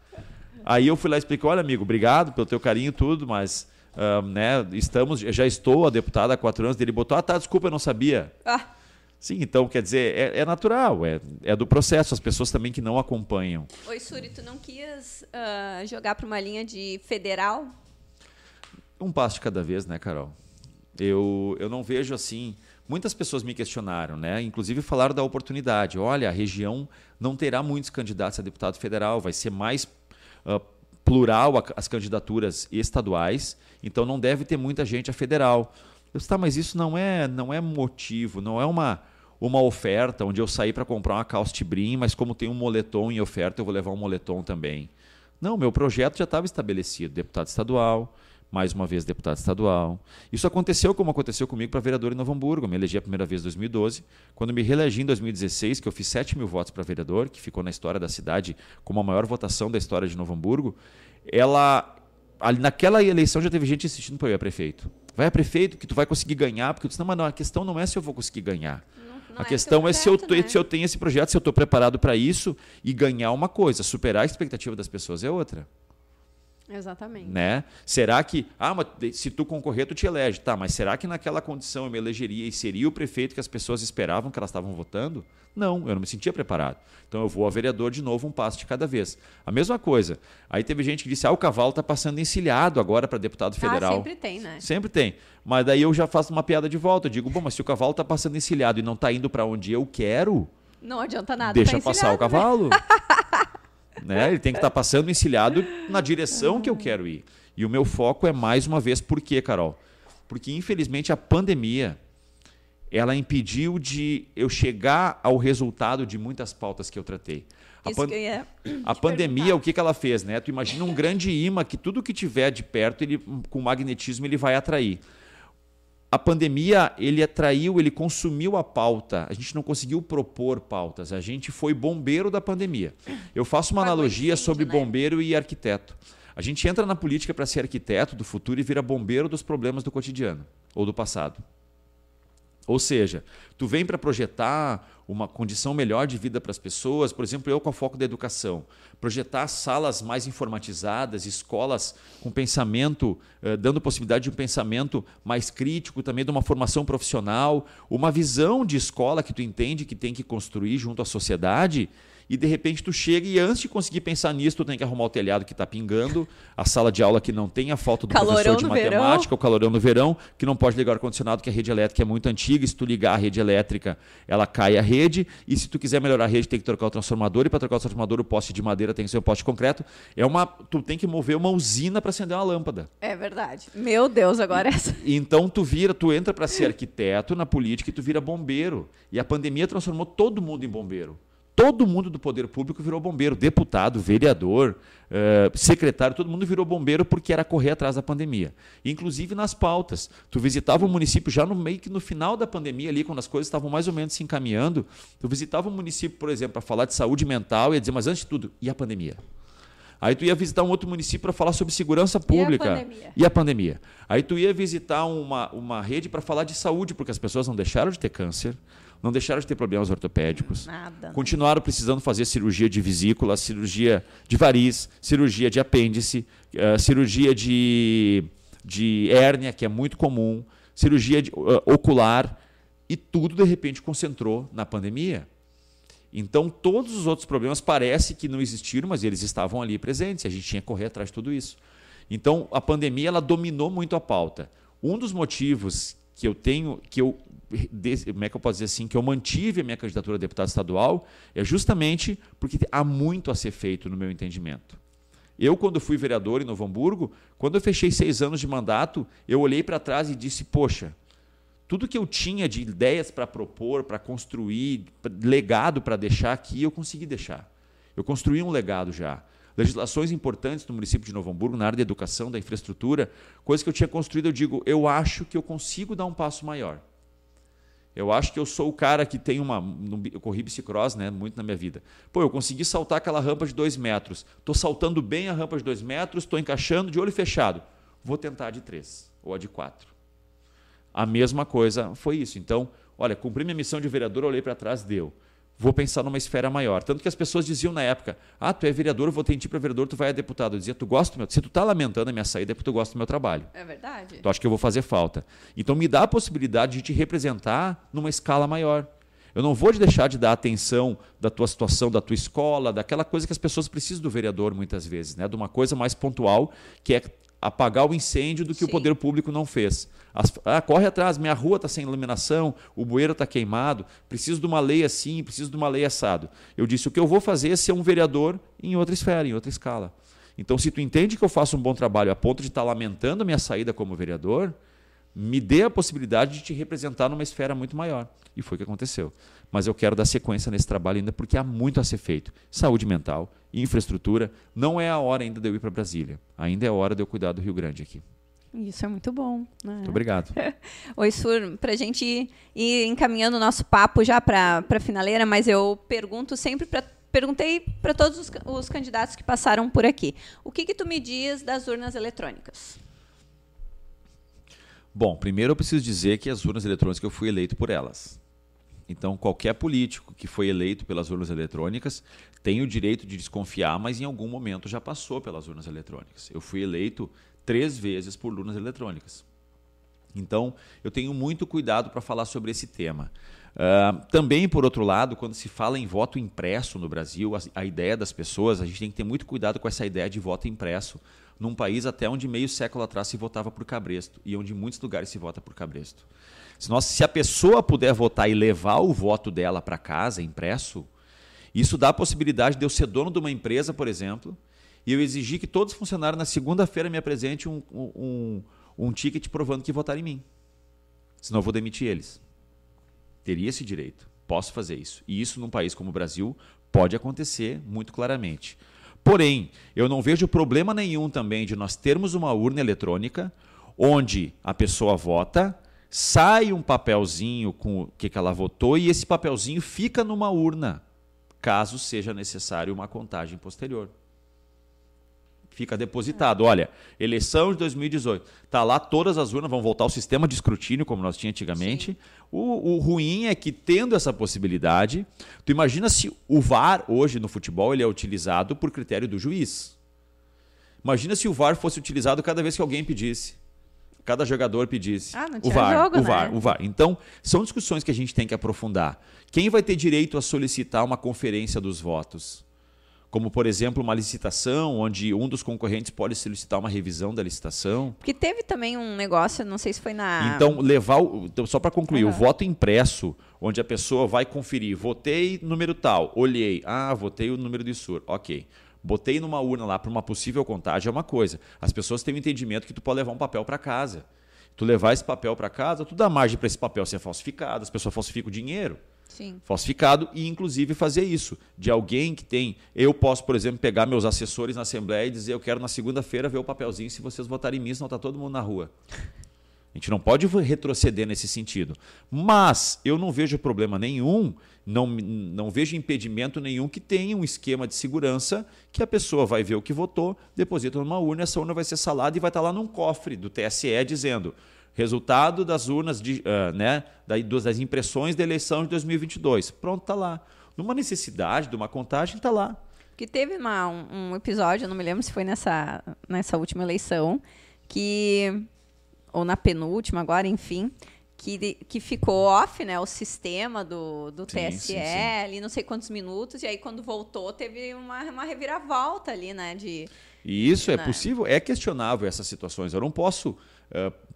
[0.64, 3.66] Aí eu fui lá e expliquei, olha amigo, obrigado pelo teu carinho e tudo, mas
[3.94, 6.80] uh, né, estamos, já estou a deputada há quatro anos.
[6.80, 8.32] Ele botou, ah tá, desculpa, eu não sabia.
[8.44, 8.66] Ah.
[9.18, 12.80] Sim, então quer dizer, é, é, natural, é, é do processo, as pessoas também que
[12.80, 13.66] não acompanham.
[13.88, 17.66] Oi, Suri, tu não quis uh, jogar para uma linha de federal?
[19.00, 20.32] Um passo de cada vez, né, Carol?
[20.98, 22.54] Eu, eu não vejo assim.
[22.90, 24.42] Muitas pessoas me questionaram, né?
[24.42, 25.96] Inclusive falaram da oportunidade.
[25.96, 26.88] Olha, a região
[27.20, 29.84] não terá muitos candidatos a deputado federal, vai ser mais
[30.44, 30.60] uh,
[31.04, 35.72] plural a, as candidaturas estaduais, então não deve ter muita gente a federal.
[36.12, 39.00] Eu disse, tá, mas isso não é, não é motivo, não é uma,
[39.40, 43.12] uma oferta onde eu saí para comprar uma calça brim, mas como tem um moletom
[43.12, 44.90] em oferta, eu vou levar um moletom também.
[45.40, 48.16] Não, meu projeto já estava estabelecido, deputado estadual,
[48.50, 50.00] mais uma vez deputado estadual.
[50.32, 52.66] Isso aconteceu como aconteceu comigo para vereador em Novo Hamburgo.
[52.66, 54.04] Eu me elegi a primeira vez em 2012.
[54.34, 57.62] Quando me reelegi em 2016, que eu fiz 7 mil votos para vereador, que ficou
[57.62, 60.74] na história da cidade como a maior votação da história de Novo Hamburgo,
[61.30, 61.96] ela,
[62.40, 64.90] ali, naquela eleição já teve gente insistindo para eu ir a prefeito.
[65.16, 67.32] Vai a prefeito que tu vai conseguir ganhar, porque eu disse, não, mas não, a
[67.32, 68.84] questão não é se eu vou conseguir ganhar.
[68.98, 70.42] Não, não a é questão é, se, eu, né?
[70.48, 73.84] se eu tenho esse projeto, se eu estou preparado para isso e ganhar uma coisa,
[73.84, 75.68] superar a expectativa das pessoas é outra.
[76.70, 77.28] Exatamente.
[77.28, 77.64] Né?
[77.84, 80.40] Será que, ah, mas se tu concorrer, tu te elege.
[80.40, 83.48] Tá, mas será que naquela condição eu me elegeria e seria o prefeito que as
[83.48, 85.24] pessoas esperavam que elas estavam votando?
[85.54, 86.76] Não, eu não me sentia preparado.
[87.08, 89.18] Então eu vou a vereador de novo um passo de cada vez.
[89.44, 90.16] A mesma coisa.
[90.48, 93.60] Aí teve gente que disse: ah, o cavalo está passando encilhado agora para deputado ah,
[93.60, 93.92] federal.
[93.92, 94.60] Ah, sempre tem, né?
[94.60, 95.16] Sempre tem.
[95.44, 97.08] Mas daí eu já faço uma piada de volta.
[97.08, 99.44] Eu digo: bom, mas se o cavalo está passando encilhado e não está indo para
[99.44, 100.48] onde eu quero.
[100.80, 101.52] Não adianta nada.
[101.52, 102.18] Deixa tá passar o né?
[102.18, 102.70] cavalo.
[104.04, 104.28] Né?
[104.28, 107.24] Ele tem que estar tá passando encilhado na direção que eu quero ir.
[107.56, 109.78] E o meu foco é mais uma vez por quê, Carol?
[110.26, 111.98] Porque infelizmente a pandemia
[112.90, 117.46] ela impediu de eu chegar ao resultado de muitas pautas que eu tratei.
[117.84, 118.06] A, pan
[118.84, 119.54] a pandemia, perguntar.
[119.54, 120.40] o que, que ela fez, né?
[120.40, 124.36] Tu imagina um grande imã que tudo que tiver de perto, ele, com magnetismo, ele
[124.36, 124.98] vai atrair.
[126.12, 129.26] A pandemia, ele atraiu, ele consumiu a pauta.
[129.30, 131.12] A gente não conseguiu propor pautas.
[131.12, 132.92] A gente foi bombeiro da pandemia.
[133.32, 134.72] Eu faço uma analogia sobre né?
[134.72, 135.96] bombeiro e arquiteto.
[136.34, 139.84] A gente entra na política para ser arquiteto do futuro e vira bombeiro dos problemas
[139.84, 140.44] do cotidiano
[140.74, 141.40] ou do passado.
[142.66, 143.24] Ou seja,
[143.56, 147.60] tu vem para projetar uma condição melhor de vida para as pessoas, por exemplo, eu
[147.60, 148.64] com o foco da educação,
[149.00, 156.00] projetar salas mais informatizadas, escolas com pensamento, eh, dando possibilidade de um pensamento mais crítico,
[156.00, 160.22] também de uma formação profissional, uma visão de escola que tu entende que tem que
[160.22, 161.88] construir junto à sociedade
[162.30, 165.06] e de repente tu chega e antes de conseguir pensar nisso, tu tem que arrumar
[165.06, 168.14] o telhado que está pingando, a sala de aula que não tem a falta do
[168.14, 169.34] calorão professor de matemática, verão.
[169.34, 172.04] o calorão no verão, que não pode ligar o ar-condicionado, que a rede elétrica é
[172.04, 175.68] muito antiga, e se tu ligar a rede elétrica, ela cai a rede, e se
[175.68, 178.20] tu quiser melhorar a rede, tem que trocar o transformador, e para trocar o transformador,
[178.20, 179.84] o poste de madeira tem que ser um poste de concreto.
[180.16, 182.88] É uma, tu tem que mover uma usina para acender uma lâmpada.
[183.00, 183.66] É verdade.
[183.74, 184.96] Meu Deus, agora e, essa.
[185.04, 188.88] Então tu vira, tu entra para ser arquiteto na política e tu vira bombeiro.
[189.10, 191.18] E a pandemia transformou todo mundo em bombeiro
[191.60, 194.76] todo mundo do poder público virou bombeiro, deputado, vereador,
[195.10, 198.54] uh, secretário, todo mundo virou bombeiro porque era correr atrás da pandemia.
[198.82, 200.08] Inclusive nas pautas.
[200.30, 203.26] Tu visitava o município já no meio que no final da pandemia ali, quando as
[203.26, 204.86] coisas estavam mais ou menos se encaminhando,
[205.20, 208.06] tu visitava o município, por exemplo, para falar de saúde mental e ia dizer, mas
[208.06, 209.16] antes de tudo, e a pandemia?
[210.00, 212.64] Aí tu ia visitar um outro município para falar sobre segurança pública.
[212.64, 213.12] E a pandemia?
[213.14, 213.80] E a pandemia.
[214.08, 217.54] Aí tu ia visitar uma, uma rede para falar de saúde, porque as pessoas não
[217.54, 218.56] deixaram de ter câncer,
[219.02, 220.66] não deixaram de ter problemas ortopédicos.
[220.66, 221.10] Nada.
[221.10, 228.24] Continuaram precisando fazer cirurgia de vesícula, cirurgia de variz, cirurgia de apêndice, uh, cirurgia de,
[228.64, 230.44] de hérnia, que é muito comum,
[230.74, 232.38] cirurgia de, uh, ocular,
[232.88, 235.26] e tudo de repente concentrou na pandemia.
[236.12, 240.28] Então, todos os outros problemas parece que não existiram, mas eles estavam ali presentes, a
[240.28, 241.56] gente tinha que correr atrás de tudo isso.
[242.10, 244.50] Então, a pandemia ela dominou muito a pauta.
[244.82, 247.16] Um dos motivos que eu tenho, que eu
[248.12, 250.48] como é que eu posso dizer assim, que eu mantive a minha candidatura a deputado
[250.48, 254.78] estadual, é justamente porque há muito a ser feito no meu entendimento.
[255.38, 259.40] Eu, quando fui vereador em Novo Hamburgo, quando eu fechei seis anos de mandato, eu
[259.40, 260.94] olhei para trás e disse: Poxa,
[261.66, 264.84] tudo que eu tinha de ideias para propor, para construir,
[265.22, 267.50] legado para deixar aqui, eu consegui deixar.
[267.96, 269.22] Eu construí um legado já.
[269.56, 273.10] Legislações importantes no município de Novo Hamburgo, na área da educação, da infraestrutura,
[273.44, 276.44] coisas que eu tinha construído, eu digo, eu acho que eu consigo dar um passo
[276.44, 276.80] maior.
[278.00, 279.62] Eu acho que eu sou o cara que tem uma.
[280.10, 281.82] Eu corri bicicross né, muito na minha vida.
[282.10, 284.24] Pô, eu consegui saltar aquela rampa de dois metros.
[284.38, 287.62] Estou saltando bem a rampa de dois metros, estou encaixando de olho fechado.
[288.02, 289.88] Vou tentar de três ou a de quatro.
[290.94, 292.38] A mesma coisa foi isso.
[292.38, 295.12] Então, olha, cumpri minha missão de vereador, olhei para trás, deu
[295.60, 296.82] vou pensar numa esfera maior.
[296.82, 299.38] Tanto que as pessoas diziam na época: ah, tu é vereador, eu vou ter em
[299.38, 300.54] ti para vereador, tu vai a deputado.
[300.54, 301.26] Eu dizia: tu gosta do meu.
[301.28, 303.46] Se tu está lamentando a minha saída, é porque tu gosta do meu trabalho.
[303.52, 304.18] É verdade.
[304.22, 305.24] Tu acha que eu vou fazer falta.
[305.54, 308.86] Então me dá a possibilidade de te representar numa escala maior.
[309.34, 313.04] Eu não vou te deixar de dar atenção da tua situação, da tua escola, daquela
[313.04, 315.28] coisa que as pessoas precisam do vereador muitas vezes, né?
[315.28, 316.50] de uma coisa mais pontual,
[316.82, 317.02] que é
[317.40, 318.64] apagar o incêndio do que Sim.
[318.64, 319.88] o poder público não fez.
[320.14, 324.46] As, ah, corre atrás, minha rua está sem iluminação, o bueiro está queimado, preciso de
[324.46, 326.28] uma lei assim, preciso de uma lei assado.
[326.56, 329.34] Eu disse, o que eu vou fazer é ser um vereador em outra esfera, em
[329.34, 329.94] outra escala.
[330.36, 332.66] Então, se tu entende que eu faço um bom trabalho a ponto de estar tá
[332.66, 334.54] lamentando a minha saída como vereador,
[335.14, 338.08] me dê a possibilidade de te representar numa esfera muito maior.
[338.36, 339.12] E foi o que aconteceu.
[339.50, 342.32] Mas eu quero dar sequência nesse trabalho ainda porque há muito a ser feito.
[342.50, 344.30] Saúde mental, infraestrutura.
[344.54, 346.18] Não é a hora ainda de eu ir para Brasília.
[346.38, 348.02] Ainda é hora de eu cuidar do Rio Grande aqui.
[348.52, 349.46] Isso é muito bom.
[349.64, 349.74] Né?
[349.74, 350.34] Muito obrigado.
[350.96, 355.24] Oi, Sur, para a gente ir, ir, encaminhando o nosso papo já para a finaleira,
[355.24, 360.14] mas eu pergunto sempre para perguntei para todos os, os, candidatos que passaram por aqui.
[360.44, 362.78] O que, que tu me diz das urnas eletrônicas?
[364.94, 368.20] Bom, primeiro eu preciso dizer que as urnas eletrônicas eu fui eleito por elas.
[368.88, 372.02] Então, qualquer político que foi eleito pelas urnas eletrônicas
[372.42, 376.28] tem o direito de desconfiar, mas em algum momento já passou pelas urnas eletrônicas.
[376.34, 377.08] Eu fui eleito
[377.44, 379.24] três vezes por urnas eletrônicas.
[380.14, 383.10] Então, eu tenho muito cuidado para falar sobre esse tema.
[383.54, 387.64] Uh, também, por outro lado, quando se fala em voto impresso no Brasil, a, a,
[387.64, 390.46] ideia das pessoas, a gente tem que ter muito cuidado com essa ideia de voto
[390.46, 391.00] impresso,
[391.38, 394.80] num país até onde meio século atrás se votava por cabresto e onde em muitos
[394.80, 396.06] lugares se vota por cabresto.
[396.58, 400.86] Se, nós, se a pessoa puder votar e levar o voto dela para casa impresso,
[401.54, 404.36] isso dá a possibilidade de eu ser dono de uma empresa, por exemplo,
[404.86, 408.42] e eu exigir que todos os funcionários na segunda-feira me apresentem um, um,
[408.78, 410.22] um ticket provando que votaram em mim.
[411.20, 412.20] Senão eu vou demitir eles
[413.24, 414.08] teria esse direito.
[414.26, 415.02] Posso fazer isso.
[415.06, 416.36] E isso num país como o Brasil
[416.70, 418.56] pode acontecer muito claramente.
[419.02, 423.32] Porém, eu não vejo problema nenhum também de nós termos uma urna eletrônica
[423.76, 425.58] onde a pessoa vota,
[425.88, 430.82] sai um papelzinho com o que ela votou e esse papelzinho fica numa urna,
[431.40, 433.88] caso seja necessário uma contagem posterior
[435.60, 436.42] fica depositado.
[436.42, 438.24] Olha, eleição de 2018.
[438.50, 441.98] Tá lá todas as urnas, vão voltar ao sistema de escrutínio, como nós tínhamos antigamente.
[442.32, 445.06] O, o, ruim é que, tendo essa possibilidade,
[445.44, 449.76] tu imagina se o VAR, hoje no futebol, ele é utilizado por critério do juiz.
[450.82, 453.34] Imagina se o VAR fosse utilizado cada vez que alguém pedisse.
[454.02, 455.14] Cada jogador pedisse.
[455.14, 456.06] Ah, não tinha o VAR, jogo, o né?
[456.06, 456.56] VAR, o VAR.
[456.60, 458.98] Então, são discussões que a gente tem que aprofundar.
[459.30, 462.48] Quem vai ter direito a solicitar uma conferência dos votos?
[463.10, 467.94] Como por exemplo uma licitação onde um dos concorrentes pode solicitar uma revisão da licitação.
[467.98, 470.34] Porque teve também um negócio, não sei se foi na.
[470.36, 472.10] Então levar, o, então, só para concluir, uhum.
[472.10, 477.36] o voto impresso, onde a pessoa vai conferir, votei número tal, olhei, ah, votei o
[477.36, 478.46] número de sur, ok.
[478.82, 481.38] Botei numa urna lá para uma possível contagem é uma coisa.
[481.60, 484.06] As pessoas têm o entendimento que tu pode levar um papel para casa.
[484.56, 487.70] Tu levar esse papel para casa, tu dá margem para esse papel ser falsificado, as
[487.70, 488.78] pessoas falsificam o dinheiro.
[489.10, 489.40] Sim.
[489.44, 491.36] falsificado e inclusive fazer isso.
[491.58, 495.34] De alguém que tem eu posso por exemplo pegar meus assessores na assembleia e dizer
[495.34, 498.18] eu quero na segunda-feira ver o papelzinho se vocês votarem em mim senão está todo
[498.18, 498.70] mundo na rua.
[499.72, 501.76] A gente não pode retroceder nesse sentido.
[502.10, 504.34] Mas eu não vejo problema nenhum
[504.64, 509.42] não, não vejo impedimento nenhum que tenha um esquema de segurança que a pessoa vai
[509.42, 512.40] ver o que votou deposita numa urna essa urna vai ser salada e vai estar
[512.40, 514.34] lá num cofre do TSE dizendo
[514.80, 519.50] Resultado das urnas, de, uh, né, das impressões da eleição de 2022.
[519.50, 520.24] Pronto, está lá.
[520.56, 522.56] Numa necessidade de uma contagem, está lá.
[522.96, 527.20] Que teve uma, um, um, episódio, não me lembro se foi nessa, nessa última eleição,
[527.68, 528.42] que
[529.12, 530.70] ou na penúltima agora, enfim,
[531.14, 535.22] que, que ficou off, né, o sistema do, do sim, TSE sim, sim.
[535.24, 539.54] ali não sei quantos minutos, e aí quando voltou teve uma, uma reviravolta ali, né,
[539.54, 539.86] de...
[540.24, 540.86] E isso é né?
[540.86, 542.72] possível, é questionável essas situações.
[542.72, 543.36] Eu não posso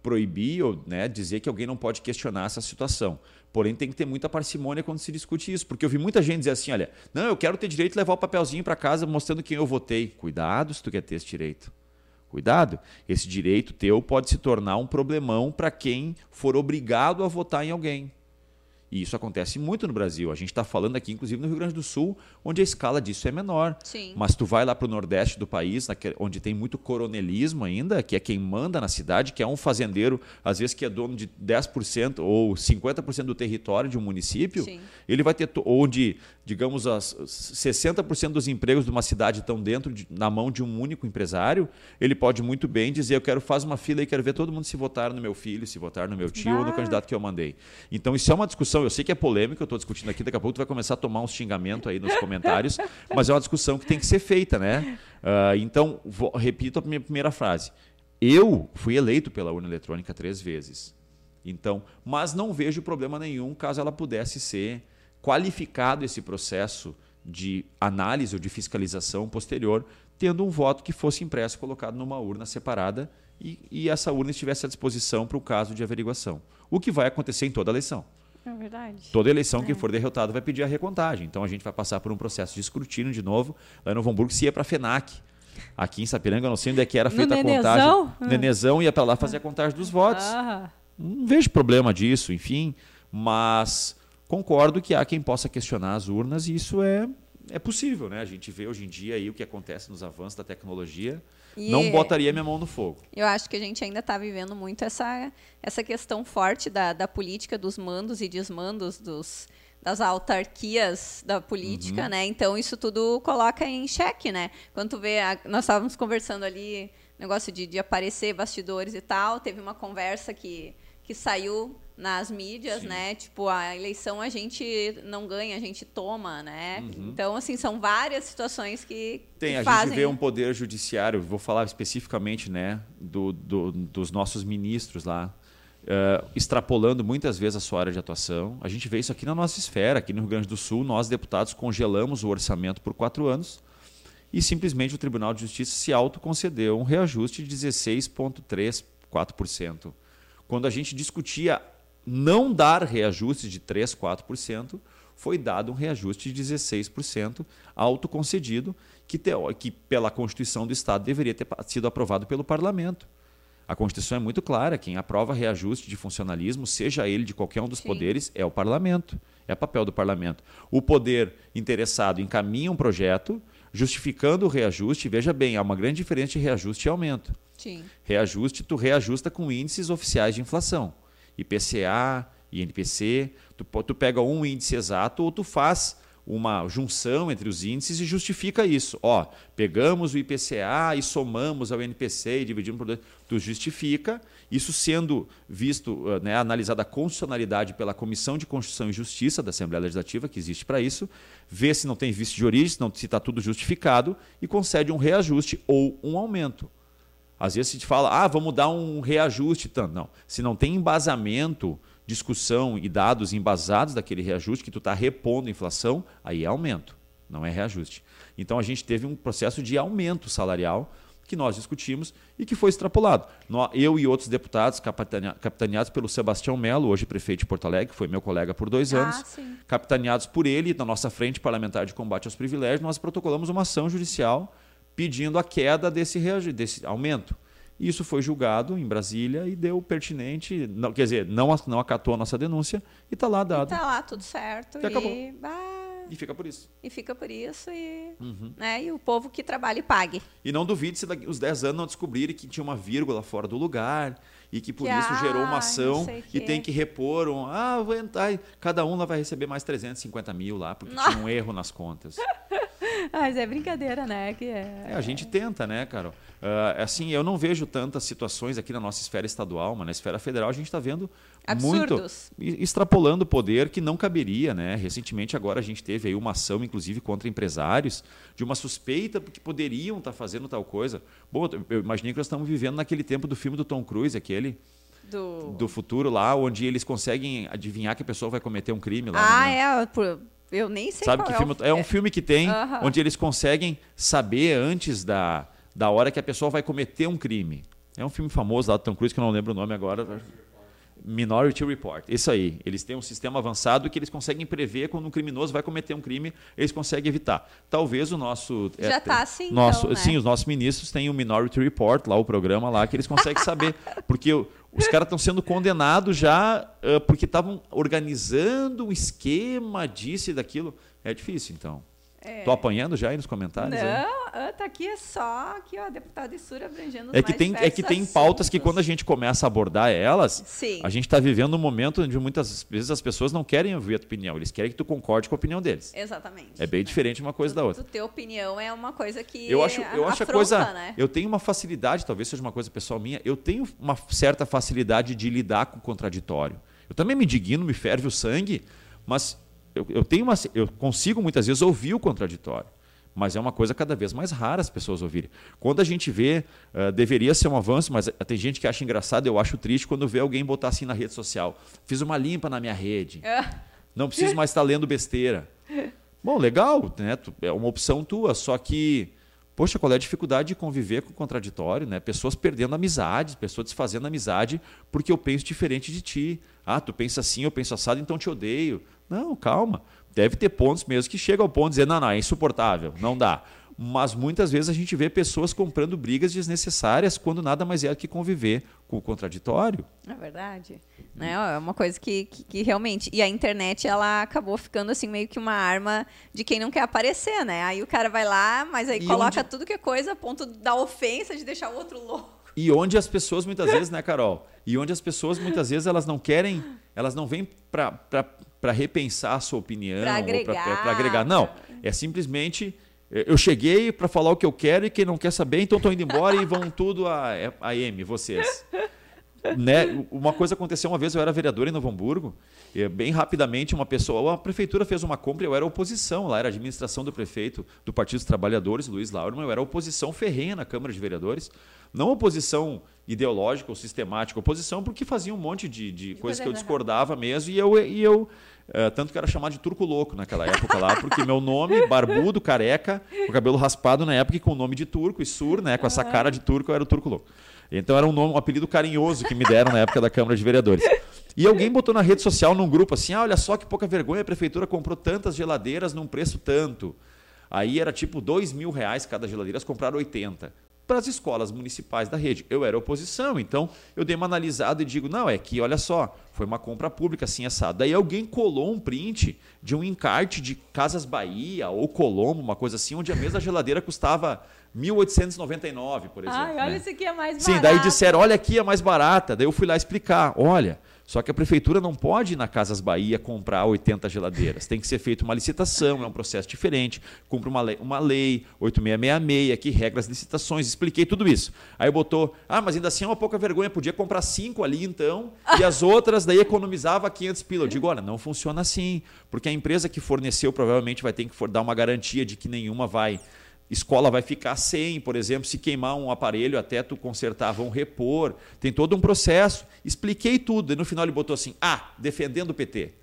[0.03, 3.19] proibir ou né, dizer que alguém não pode questionar essa situação.
[3.51, 6.39] Porém, tem que ter muita parcimônia quando se discute isso, porque eu vi muita gente
[6.39, 9.41] dizer assim: olha, não, eu quero ter direito de levar o papelzinho para casa mostrando
[9.41, 10.09] quem eu votei.
[10.09, 11.71] Cuidado se tu quer ter esse direito.
[12.27, 12.77] Cuidado,
[13.07, 17.71] esse direito teu pode se tornar um problemão para quem for obrigado a votar em
[17.71, 18.11] alguém.
[18.91, 20.31] E isso acontece muito no Brasil.
[20.31, 23.27] A gente está falando aqui, inclusive, no Rio Grande do Sul, onde a escala disso
[23.27, 23.75] é menor.
[23.83, 24.13] Sim.
[24.15, 25.87] Mas tu vai lá para o Nordeste do país,
[26.19, 30.21] onde tem muito coronelismo ainda, que é quem manda na cidade, que é um fazendeiro,
[30.43, 34.63] às vezes que é dono de 10% ou 50% do território de um município.
[34.63, 34.79] Sim.
[35.07, 40.07] Ele vai ter, onde, digamos, as 60% dos empregos de uma cidade estão dentro de,
[40.11, 41.67] na mão de um único empresário.
[41.99, 44.63] Ele pode muito bem dizer: Eu quero fazer uma fila e quero ver todo mundo
[44.63, 47.19] se votar no meu filho, se votar no meu tio ou no candidato que eu
[47.19, 47.55] mandei.
[47.91, 50.37] Então, isso é uma discussão eu sei que é polêmica, eu estou discutindo aqui, daqui
[50.37, 52.77] a pouco tu vai começar a tomar uns xingamentos aí nos comentários,
[53.13, 54.99] mas é uma discussão que tem que ser feita, né?
[55.23, 57.71] Uh, então, vou, repito a minha primeira frase.
[58.21, 60.93] Eu fui eleito pela urna eletrônica três vezes.
[61.43, 64.83] Então, mas não vejo problema nenhum caso ela pudesse ser
[65.25, 66.95] qualificado esse processo
[67.25, 69.83] de análise ou de fiscalização posterior,
[70.19, 73.09] tendo um voto que fosse impresso colocado numa urna separada
[73.41, 76.39] e, e essa urna estivesse à disposição para o caso de averiguação.
[76.69, 78.05] O que vai acontecer em toda eleição.
[78.45, 79.09] É verdade.
[79.11, 79.65] Toda eleição, é.
[79.65, 81.25] quem for derrotado vai pedir a recontagem.
[81.25, 83.55] Então a gente vai passar por um processo de escrutínio de novo.
[83.83, 85.11] Lá em Novo Hamburgo se ia para a FENAC.
[85.75, 88.09] Aqui em Sapiranga, eu não sei onde é que era feita a nenezão?
[88.09, 88.27] contagem.
[88.29, 90.23] Nenezão ia para lá fazer a contagem dos votos.
[90.25, 90.69] Ah.
[90.99, 92.75] Não vejo problema disso, enfim.
[93.11, 93.95] Mas
[94.27, 97.07] concordo que há quem possa questionar as urnas e isso é,
[97.49, 98.09] é possível.
[98.09, 98.19] Né?
[98.19, 101.21] A gente vê hoje em dia aí o que acontece nos avanços da tecnologia.
[101.57, 103.01] E não botaria minha mão no fogo.
[103.15, 105.31] Eu acho que a gente ainda está vivendo muito essa,
[105.63, 109.47] essa questão forte da, da política dos mandos e desmandos dos,
[109.81, 112.09] das autarquias da política, uhum.
[112.09, 112.25] né?
[112.25, 114.51] Então isso tudo coloca em xeque, né?
[114.73, 119.39] Quando tu vê, a, nós estávamos conversando ali, negócio de, de aparecer bastidores e tal,
[119.39, 122.87] teve uma conversa que, que saiu nas mídias, Sim.
[122.87, 123.15] né?
[123.15, 126.81] Tipo, a eleição a gente não ganha, a gente toma, né?
[126.81, 127.09] Uhum.
[127.09, 129.21] Então, assim, são várias situações que.
[129.39, 129.89] Tem, que a fazem...
[129.89, 135.33] gente vê um poder judiciário, vou falar especificamente, né, do, do dos nossos ministros lá.
[135.83, 138.57] Uh, extrapolando muitas vezes a sua área de atuação.
[138.59, 141.07] A gente vê isso aqui na nossa esfera, aqui no Rio Grande do Sul, nós
[141.07, 143.63] deputados congelamos o orçamento por quatro anos
[144.33, 149.93] e simplesmente o Tribunal de Justiça se autoconcedeu um reajuste de 16,34%.
[150.47, 151.61] Quando a gente discutia
[152.05, 154.79] não dar reajuste de 3, 4%,
[155.15, 157.45] foi dado um reajuste de 16%
[157.75, 158.75] autoconcedido,
[159.07, 163.07] que, te, que pela Constituição do Estado deveria ter sido aprovado pelo Parlamento.
[163.67, 167.67] A Constituição é muito clara: quem aprova reajuste de funcionalismo, seja ele de qualquer um
[167.67, 167.87] dos Sim.
[167.87, 169.19] poderes, é o Parlamento.
[169.47, 170.43] É papel do Parlamento.
[170.71, 173.41] O poder interessado encaminha um projeto
[173.71, 175.07] justificando o reajuste.
[175.07, 177.33] Veja bem, há uma grande diferença de reajuste e aumento.
[177.55, 177.83] Sim.
[178.03, 180.93] Reajuste, tu reajusta com índices oficiais de inflação.
[181.37, 187.63] IPCA, INPC, tu, tu pega um índice exato ou tu faz uma junção entre os
[187.63, 188.97] índices e justifica isso.
[189.03, 189.25] Ó,
[189.55, 192.99] pegamos o IPCA e somamos ao INPC e dividimos por dois.
[193.27, 199.43] Tu justifica, isso sendo visto, né, analisada a constitucionalidade pela Comissão de Constituição e Justiça
[199.43, 201.07] da Assembleia Legislativa, que existe para isso,
[201.47, 205.59] vê se não tem vício de origem, se está tudo justificado e concede um reajuste
[205.67, 206.69] ou um aumento.
[207.45, 209.93] Às vezes se te fala, ah, vamos dar um reajuste tanto.
[209.93, 210.09] Não.
[210.27, 215.51] Se não tem embasamento, discussão e dados embasados daquele reajuste que tu está repondo a
[215.51, 216.95] inflação, aí é aumento,
[217.29, 218.03] não é reajuste.
[218.37, 220.91] Então a gente teve um processo de aumento salarial
[221.27, 223.27] que nós discutimos e que foi extrapolado.
[223.73, 228.07] Eu e outros deputados, capitaneados pelo Sebastião Melo, hoje prefeito de Porto Alegre, que foi
[228.07, 229.57] meu colega por dois ah, anos, sim.
[229.67, 233.89] capitaneados por ele, na nossa frente parlamentar de combate aos privilégios, nós protocolamos uma ação
[233.89, 234.53] judicial
[234.95, 236.19] pedindo a queda desse,
[236.53, 237.35] desse aumento.
[237.79, 242.17] Isso foi julgado em Brasília e deu pertinente, não, quer dizer, não, não acatou a
[242.17, 242.81] nossa denúncia
[243.11, 243.73] e está lá dado.
[243.73, 244.79] Está lá tudo certo.
[244.79, 245.11] E, acabou.
[246.09, 246.69] E fica por isso.
[246.81, 248.53] E fica por isso e, uhum.
[248.55, 250.21] né, e o povo que trabalha e pague.
[250.43, 253.47] E não duvide se daqui, os 10 anos não descobrirem que tinha uma vírgula fora
[253.47, 254.17] do lugar
[254.51, 257.45] e que por que, isso ah, gerou uma ação e tem que repor um.
[257.47, 258.37] Ah, vou entrar.
[258.59, 262.15] Cada um lá vai receber mais 350 mil lá, porque tinha um erro nas contas.
[263.11, 264.33] Mas é brincadeira, né?
[264.33, 264.87] Que é...
[264.89, 266.13] é a gente tenta, né, Carol?
[266.41, 270.19] Uh, assim, eu não vejo tantas situações aqui na nossa esfera estadual, mas na esfera
[270.19, 271.09] federal a gente está vendo
[271.47, 272.31] Absurdos.
[272.37, 274.75] muito extrapolando o poder que não caberia, né?
[274.75, 278.03] Recentemente agora a gente teve aí uma ação, inclusive, contra empresários
[278.35, 281.01] de uma suspeita que poderiam estar tá fazendo tal coisa.
[281.31, 284.57] Bom, eu imaginei que nós estamos vivendo naquele tempo do filme do Tom Cruise, aquele
[285.09, 285.53] do...
[285.53, 289.19] do futuro lá, onde eles conseguem adivinhar que a pessoa vai cometer um crime lá.
[289.19, 289.81] Ah, né?
[289.81, 289.85] é.
[289.85, 290.19] Por
[290.55, 291.55] eu nem sei Sabe que é filme?
[291.61, 292.47] É, um filme que tem,
[292.81, 297.63] onde eles conseguem saber antes da, da hora que a pessoa vai cometer um crime.
[297.97, 300.21] É um filme famoso lá do Tom Cruise, que eu não lembro o nome agora.
[301.05, 302.03] Minority Report.
[302.09, 302.59] Isso aí.
[302.65, 306.01] Eles têm um sistema avançado que eles conseguem prever quando um criminoso vai cometer um
[306.01, 307.47] crime, eles conseguem evitar.
[307.69, 308.71] Talvez o nosso.
[308.77, 309.51] É, Já está assim.
[309.51, 309.95] Nosso, então, né?
[309.97, 313.41] Sim, os nossos ministros têm o Minority Report, lá o programa lá, que eles conseguem
[313.43, 313.75] saber.
[314.07, 314.31] Porque
[314.75, 320.75] os caras estão sendo condenados já uh, porque estavam organizando um esquema disso e daquilo.
[321.03, 321.81] É difícil, então.
[322.25, 322.43] É.
[322.43, 323.79] Tô apanhando já aí nos comentários?
[323.79, 324.51] Não, é?
[324.51, 328.05] tá aqui é só aqui, ó, deputado Isura abrangendo é que tem É que tem
[328.05, 330.81] pautas que quando a gente começa a abordar elas, Sim.
[330.83, 333.99] a gente está vivendo um momento onde muitas vezes as pessoas não querem ouvir a
[333.99, 335.93] tua opinião, eles querem que tu concorde com a opinião deles.
[335.95, 336.51] Exatamente.
[336.57, 337.83] É bem diferente uma coisa tu, da outra.
[337.83, 340.93] Tu ter opinião é uma coisa que Eu acho, eu acho afronta, a coisa, né?
[340.97, 345.13] eu tenho uma facilidade, talvez seja uma coisa pessoal minha, eu tenho uma certa facilidade
[345.15, 346.59] de lidar com o contraditório.
[346.89, 348.63] Eu também me digno, me ferve o sangue,
[349.05, 349.37] mas
[349.75, 352.67] eu, eu tenho uma, eu consigo muitas vezes ouvir o contraditório
[353.15, 355.29] mas é uma coisa cada vez mais rara as pessoas ouvirem.
[355.57, 356.43] Quando a gente vê,
[356.73, 360.05] uh, deveria ser um avanço, mas tem gente que acha engraçado, eu acho triste quando
[360.05, 361.57] vê alguém botar assim na rede social.
[361.87, 363.21] Fiz uma limpa na minha rede.
[363.23, 363.49] É.
[363.95, 365.49] Não preciso mais estar lendo besteira.
[366.21, 367.17] Bom, legal, né?
[367.41, 369.13] É uma opção tua, só que
[369.55, 372.01] Poxa, qual é a dificuldade de conviver com o contraditório, né?
[372.01, 374.59] Pessoas perdendo amizade, pessoas desfazendo amizade
[374.91, 376.41] porque eu penso diferente de ti.
[376.65, 378.81] Ah, tu pensa assim, eu penso assado, então te odeio.
[379.09, 379.81] Não, calma.
[380.13, 383.17] Deve ter pontos mesmo que chegam ao ponto de dizer, não, não, é insuportável, não
[383.17, 383.43] dá
[383.77, 387.95] mas muitas vezes a gente vê pessoas comprando brigas desnecessárias quando nada mais é do
[387.95, 389.85] que conviver com o contraditório.
[390.07, 390.81] É verdade.
[391.13, 391.33] Né?
[391.33, 393.09] É uma coisa que, que, que, realmente.
[393.11, 396.81] E a internet ela acabou ficando assim meio que uma arma de quem não quer
[396.81, 397.63] aparecer, né?
[397.63, 399.49] Aí o cara vai lá, mas aí e coloca onde...
[399.49, 402.33] tudo que é coisa a ponto da ofensa de deixar o outro louco.
[402.55, 404.47] E onde as pessoas muitas vezes, né, Carol?
[404.65, 406.63] E onde as pessoas muitas vezes elas não querem,
[406.95, 407.99] elas não vêm para
[408.71, 410.87] repensar a sua opinião, para agregar.
[410.87, 411.25] Agregar.
[411.25, 411.49] Não,
[411.83, 412.75] é simplesmente
[413.11, 415.93] eu cheguei para falar o que eu quero e quem não quer saber, então estou
[415.93, 418.65] indo embora e vão tudo a, a M, vocês.
[419.57, 420.05] né?
[420.09, 422.35] Uma coisa aconteceu uma vez, eu era vereador em Novo Hamburgo,
[422.73, 426.47] e bem rapidamente uma pessoa, a prefeitura fez uma compra, eu era oposição, lá era
[426.47, 430.65] a administração do prefeito do Partido dos Trabalhadores, Luiz Laurman, eu era oposição ferrenha na
[430.65, 431.51] Câmara de Vereadores,
[431.93, 436.53] não oposição ideológica ou sistemática, oposição porque fazia um monte de, de coisas que eu
[436.53, 438.27] discordava mesmo e eu, e eu
[438.67, 442.41] Uh, tanto que era chamado de turco louco naquela época lá, porque meu nome, barbudo,
[442.41, 445.77] careca, com cabelo raspado na época e com o nome de turco e sur, né,
[445.77, 447.27] com essa cara de turco, eu era o turco louco.
[447.71, 450.43] Então era um nome, um apelido carinhoso que me deram na época da Câmara de
[450.43, 450.83] Vereadores.
[451.37, 454.21] E alguém botou na rede social, num grupo, assim: ah, olha só que pouca vergonha,
[454.21, 456.95] a prefeitura comprou tantas geladeiras num preço tanto.
[457.51, 460.51] Aí era tipo dois mil reais cada geladeira, eles compraram 80
[460.87, 462.45] para as escolas municipais da rede.
[462.49, 466.15] Eu era oposição, então eu dei uma analisada e digo, não, é que, olha só,
[466.31, 467.79] foi uma compra pública assim assada.
[467.79, 472.75] Daí alguém colou um print de um encarte de Casas Bahia ou Colombo, uma coisa
[472.75, 474.43] assim, onde a mesma geladeira custava
[474.77, 476.41] 1.899, por exemplo.
[476.41, 476.77] Ai, olha, né?
[476.77, 477.51] isso aqui é mais barato.
[477.51, 479.35] Sim, daí disseram, olha aqui é mais barata.
[479.35, 482.81] Daí eu fui lá explicar, olha, só que a prefeitura não pode ir na Casas
[482.81, 484.65] Bahia comprar 80 geladeiras.
[484.65, 486.99] Tem que ser feita uma licitação, é um processo diferente.
[487.29, 490.67] Cumpre uma lei, uma lei 8666, que regra as licitações.
[490.67, 491.53] Expliquei tudo isso.
[491.77, 495.31] Aí botou, ah, mas ainda assim é uma pouca vergonha, podia comprar cinco ali então,
[495.59, 497.63] e as outras daí economizava 500 pila.
[497.65, 501.47] Eu digo, olha, não funciona assim, porque a empresa que forneceu provavelmente vai ter que
[501.47, 503.19] dar uma garantia de que nenhuma vai
[503.69, 508.35] escola vai ficar sem, por exemplo, se queimar um aparelho até tu consertar, vão repor.
[508.59, 509.65] Tem todo um processo.
[509.83, 510.73] Expliquei tudo.
[510.73, 512.93] E no final ele botou assim: ah, defendendo o PT.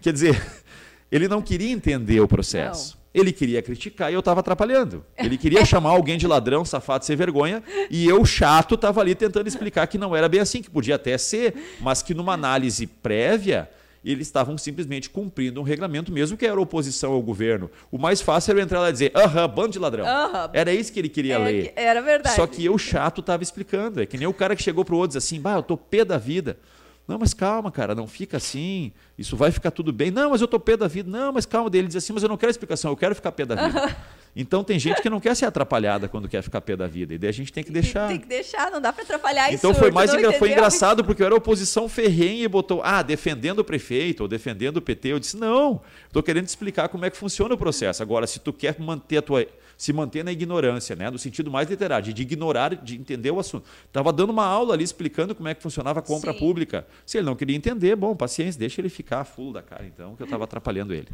[0.00, 0.40] Quer dizer,
[1.10, 2.94] ele não queria entender o processo.
[2.94, 3.00] Não.
[3.12, 5.04] Ele queria criticar e eu estava atrapalhando.
[5.18, 9.48] Ele queria chamar alguém de ladrão, safado, sem vergonha, e eu, chato, estava ali tentando
[9.48, 13.68] explicar que não era bem assim, que podia até ser, mas que numa análise prévia
[14.04, 17.70] eles estavam simplesmente cumprindo um regulamento, mesmo que era oposição ao governo.
[17.90, 20.04] O mais fácil era entrar lá e dizer, aham, bando de ladrão.
[20.52, 21.72] Era isso que ele queria é, ler.
[21.76, 22.34] Era verdade.
[22.34, 24.00] Só que eu, chato, estava explicando.
[24.00, 25.62] É que nem o cara que chegou para o outro e disse assim, bah, eu
[25.62, 26.58] tô pé da vida.
[27.06, 28.92] Não, mas calma, cara, não fica assim.
[29.18, 30.10] Isso vai ficar tudo bem.
[30.10, 31.10] Não, mas eu tô pé da vida.
[31.10, 31.68] Não, mas calma.
[31.72, 33.96] Ele diz assim, mas eu não quero explicação, eu quero ficar pé da vida.
[34.34, 37.14] Então tem gente que não quer ser atrapalhada quando quer ficar pé da vida.
[37.14, 38.08] E daí a gente tem que deixar.
[38.08, 39.66] Tem que deixar, não dá para atrapalhar isso.
[39.66, 40.32] Então foi mais engra...
[40.32, 44.78] foi engraçado porque eu era oposição ferrenha e botou, ah, defendendo o prefeito ou defendendo
[44.78, 45.08] o PT.
[45.08, 48.02] Eu disse, não, estou querendo te explicar como é que funciona o processo.
[48.02, 49.46] Agora, se tu quer manter a tua
[49.80, 51.08] se manter na ignorância, né?
[51.08, 53.64] no sentido mais literário, de ignorar, de entender o assunto.
[53.86, 56.38] Estava dando uma aula ali explicando como é que funcionava a compra Sim.
[56.38, 56.86] pública.
[57.06, 60.22] Se ele não queria entender, bom, paciência, deixa ele ficar full da cara, então, que
[60.22, 61.08] eu estava atrapalhando ele.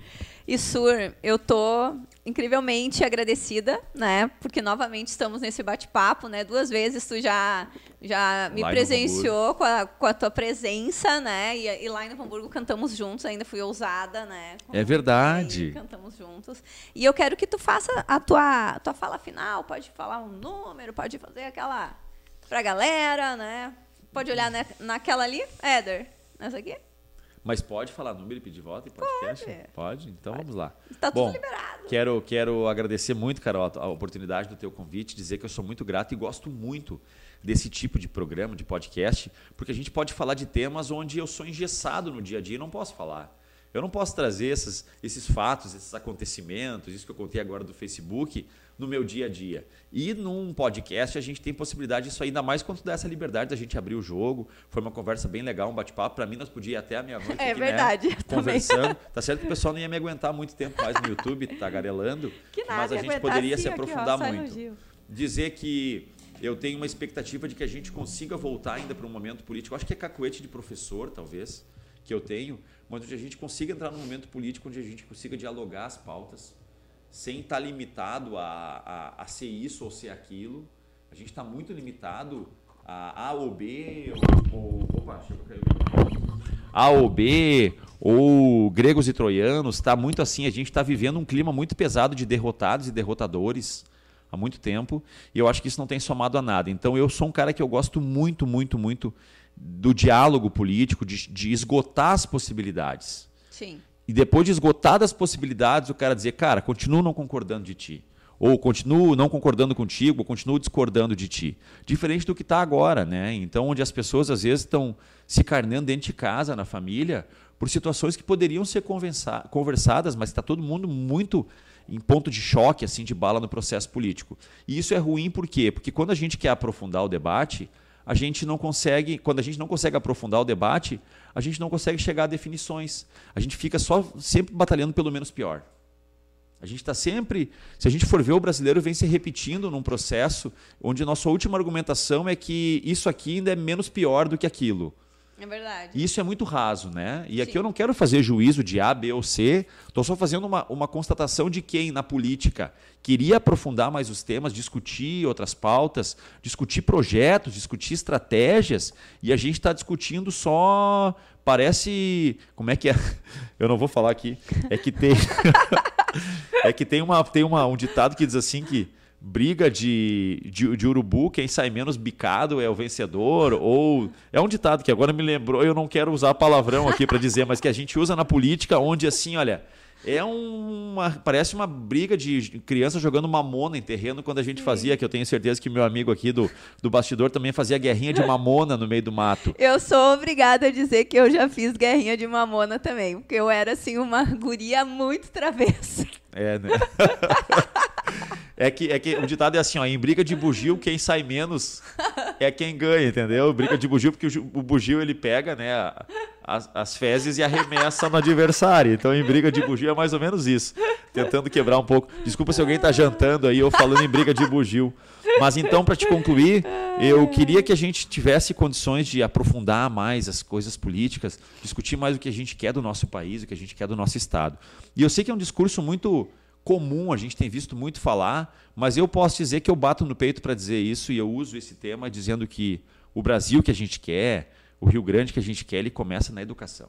[0.49, 1.95] E Sur, eu tô
[2.27, 4.31] incrivelmente agradecida, né?
[4.41, 6.45] Porque novamente estamos nesse bate-papo, né?
[6.45, 7.69] Duas vezes tu já
[8.03, 11.57] já me lá presenciou com a, com a tua presença, né?
[11.57, 14.57] E, e, lá em Novo Hamburgo cantamos juntos, ainda fui ousada, né?
[14.73, 15.73] é verdade.
[15.73, 16.63] cantamos juntos.
[16.95, 20.93] E eu quero que tu faça a tua, tua fala final, pode falar um número,
[20.93, 21.97] pode fazer aquela
[22.49, 23.73] pra galera, né?
[24.13, 26.07] Pode olhar na, naquela ali, Éder,
[26.39, 26.77] nessa aqui?
[27.47, 29.45] Mas pode falar número e pedir voto em podcast?
[29.45, 29.69] Pode.
[29.73, 30.09] pode?
[30.09, 30.45] Então pode.
[30.45, 30.75] vamos lá.
[30.91, 31.87] Está tudo Bom, liberado.
[31.89, 35.85] Quero, quero agradecer muito, Carol, a oportunidade do teu convite, dizer que eu sou muito
[35.85, 37.01] grato e gosto muito
[37.41, 41.27] desse tipo de programa, de podcast, porque a gente pode falar de temas onde eu
[41.29, 43.33] sou engessado no dia a dia e não posso falar.
[43.73, 47.73] Eu não posso trazer esses, esses fatos, esses acontecimentos, isso que eu contei agora do
[47.73, 48.45] Facebook,
[48.79, 49.67] no meu dia a dia.
[49.93, 53.57] E num podcast a gente tem possibilidade disso ainda mais quando dá essa liberdade da
[53.57, 54.49] gente abrir o jogo.
[54.69, 56.17] Foi uma conversa bem legal, um bate-papo.
[56.17, 57.41] Para mim, nós podíamos ir até a meia-noite.
[57.41, 58.09] É aqui, verdade.
[58.09, 58.17] Né?
[58.27, 58.97] Conversando.
[59.13, 62.31] Tá certo que o pessoal não ia me aguentar muito tempo mais no YouTube, tagarelando.
[62.53, 64.79] Que nada, mas a gente poderia assim, se aprofundar aqui, ó, muito.
[65.09, 66.09] Dizer que
[66.43, 69.75] eu tenho uma expectativa de que a gente consiga voltar ainda para um momento político.
[69.75, 71.65] Eu acho que é cacuete de professor, talvez,
[72.05, 72.59] que eu tenho,
[72.91, 75.97] mas onde a gente consiga entrar num momento político onde a gente consiga dialogar as
[75.97, 76.55] pautas
[77.17, 78.43] sem estar tá limitado a,
[79.17, 80.69] a, a ser isso ou ser aquilo.
[81.11, 82.47] A gente está muito limitado
[82.85, 84.13] a A ou B,
[84.53, 85.25] ou, ou opa,
[86.71, 91.25] A ou B, ou gregos e troianos, está muito assim, a gente está vivendo um
[91.25, 93.87] clima muito pesado de derrotados e derrotadores
[94.31, 95.03] há muito tempo,
[95.35, 96.71] e eu acho que isso não tem somado a nada.
[96.71, 99.13] Então eu sou um cara que eu gosto muito, muito, muito
[99.57, 103.27] do diálogo político, de, de esgotar as possibilidades.
[103.51, 103.81] Sim.
[104.09, 108.05] E depois de esgotadas as possibilidades, o cara dizer, cara, continuo não concordando de ti.
[108.39, 111.57] Ou continuo não concordando contigo, ou continuo discordando de ti.
[111.85, 113.33] Diferente do que está agora, né?
[113.33, 114.95] Então, onde as pessoas às vezes estão
[115.27, 117.27] se carnando dentro de casa, na família,
[117.59, 118.83] por situações que poderiam ser
[119.51, 121.47] conversadas, mas está todo mundo muito
[121.89, 124.37] em ponto de choque, assim, de bala no processo político.
[124.69, 125.71] E isso é ruim por quê?
[125.71, 127.71] Porque quando a gente quer aprofundar o debate,
[128.07, 131.01] a gente não consegue, quando a gente não consegue aprofundar o debate,
[131.35, 133.05] a gente não consegue chegar a definições.
[133.35, 135.63] A gente fica só sempre batalhando pelo menos pior.
[136.63, 139.83] A gente está sempre, se a gente for ver, o brasileiro vem se repetindo num
[139.83, 144.47] processo onde nossa última argumentação é que isso aqui ainda é menos pior do que
[144.47, 144.95] aquilo.
[145.39, 145.91] É verdade.
[145.95, 147.27] E isso é muito raso, né?
[147.29, 147.59] E aqui Sim.
[147.59, 150.89] eu não quero fazer juízo de A, B ou C, estou só fazendo uma, uma
[150.89, 152.73] constatação de quem, na política,
[153.03, 159.55] queria aprofundar mais os temas, discutir outras pautas, discutir projetos, discutir estratégias, e a gente
[159.55, 161.15] está discutindo só.
[161.45, 162.39] Parece.
[162.57, 162.95] Como é que é?
[163.61, 164.39] Eu não vou falar aqui.
[164.71, 165.13] É que tem.
[166.65, 168.89] é que tem, uma, tem uma, um ditado que diz assim que
[169.27, 174.47] briga de, de, de, urubu, quem sai menos bicado é o vencedor, ou é um
[174.47, 177.67] ditado que agora me lembrou, eu não quero usar palavrão aqui para dizer, mas que
[177.67, 179.65] a gente usa na política, onde assim, olha,
[180.07, 184.97] é uma parece uma briga de criança jogando mamona em terreno quando a gente fazia,
[184.97, 186.49] que eu tenho certeza que meu amigo aqui do,
[186.81, 189.53] do bastidor também fazia guerrinha de mamona no meio do mato.
[189.59, 193.51] Eu sou obrigada a dizer que eu já fiz guerrinha de mamona também, porque eu
[193.51, 196.07] era assim uma guria muito travessa.
[196.33, 196.69] É, né?
[198.59, 201.23] É que, é que o ditado é assim, ó, em briga de bugio, quem sai
[201.23, 201.83] menos
[202.41, 203.53] é quem ganha, entendeu?
[203.53, 205.93] Briga de bugio, porque o, bugio ele pega, né,
[206.43, 208.95] as, as fezes e arremessa no adversário.
[208.95, 210.75] Então, em briga de bugio é mais ou menos isso.
[211.13, 212.09] Tentando quebrar um pouco.
[212.25, 214.91] Desculpa se alguém está jantando aí ou falando em briga de bugio.
[215.39, 216.65] Mas então, para te concluir,
[216.99, 222.17] eu queria que a gente tivesse condições de aprofundar mais as coisas políticas, discutir mais
[222.17, 224.17] o que a gente quer do nosso país, o que a gente quer do nosso
[224.17, 224.57] Estado.
[224.97, 226.27] E eu sei que é um discurso muito
[226.67, 230.17] comum, a gente tem visto muito falar, mas eu posso dizer que eu bato no
[230.17, 232.81] peito para dizer isso e eu uso esse tema dizendo que
[233.15, 236.33] o Brasil que a gente quer, o Rio Grande que a gente quer, ele começa
[236.33, 236.89] na educação.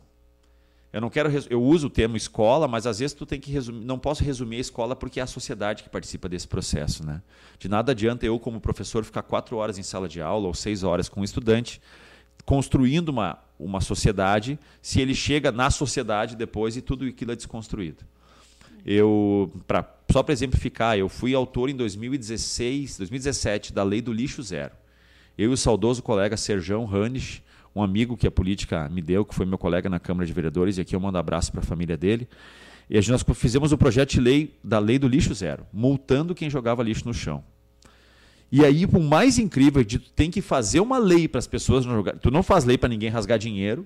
[0.91, 3.85] Eu não quero eu uso o termo escola, mas às vezes tu tem que resumir,
[3.85, 7.21] não posso resumir a escola porque é a sociedade que participa desse processo, né?
[7.59, 10.81] De nada adianta eu como professor ficar quatro horas em sala de aula ou seis
[10.81, 11.79] horas com um estudante
[12.45, 18.03] construindo uma uma sociedade se ele chega na sociedade depois e tudo aquilo é desconstruído.
[18.85, 24.41] Eu, pra, só para exemplificar, eu fui autor em 2016, 2017 da Lei do Lixo
[24.41, 24.73] Zero.
[25.37, 27.41] Eu e o saudoso colega Serjão Ranisch,
[27.75, 30.77] um amigo que a política me deu, que foi meu colega na Câmara de Vereadores,
[30.77, 32.27] e aqui eu mando abraço para a família dele.
[32.89, 36.81] E nós fizemos o projeto de lei da Lei do Lixo Zero, multando quem jogava
[36.81, 37.43] lixo no chão.
[38.51, 41.95] E aí, o mais incrível tu tem que fazer uma lei para as pessoas não
[41.95, 42.17] jogar.
[42.17, 43.85] Tu não faz lei para ninguém rasgar dinheiro,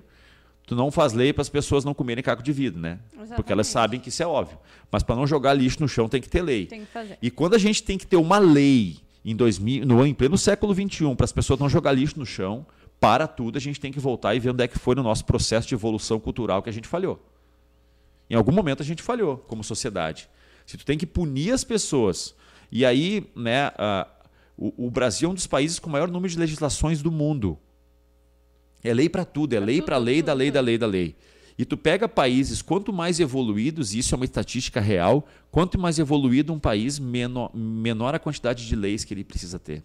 [0.66, 2.98] tu não faz lei para as pessoas não comerem caco de vidro, né?
[3.12, 3.36] Exatamente.
[3.36, 4.58] Porque elas sabem que isso é óbvio.
[4.90, 6.66] Mas para não jogar lixo no chão tem que ter lei.
[6.66, 7.18] Tem que fazer.
[7.20, 10.74] E quando a gente tem que ter uma lei em 2000, no em pleno século
[10.74, 12.66] 21 para as pessoas não jogar lixo no chão,
[13.00, 15.24] para tudo a gente tem que voltar e ver onde é que foi no nosso
[15.24, 17.20] processo de evolução cultural que a gente falhou.
[18.30, 20.28] Em algum momento a gente falhou como sociedade.
[20.64, 22.34] Se tu tem que punir as pessoas
[22.70, 24.08] e aí, né, uh,
[24.56, 27.58] o, o Brasil é um dos países com o maior número de legislações do mundo.
[28.82, 31.16] É lei para tudo, é pra lei para lei, da lei, da lei, da lei.
[31.58, 35.98] E tu pega países, quanto mais evoluídos, e isso é uma estatística real, quanto mais
[35.98, 39.82] evoluído um país, menor, menor a quantidade de leis que ele precisa ter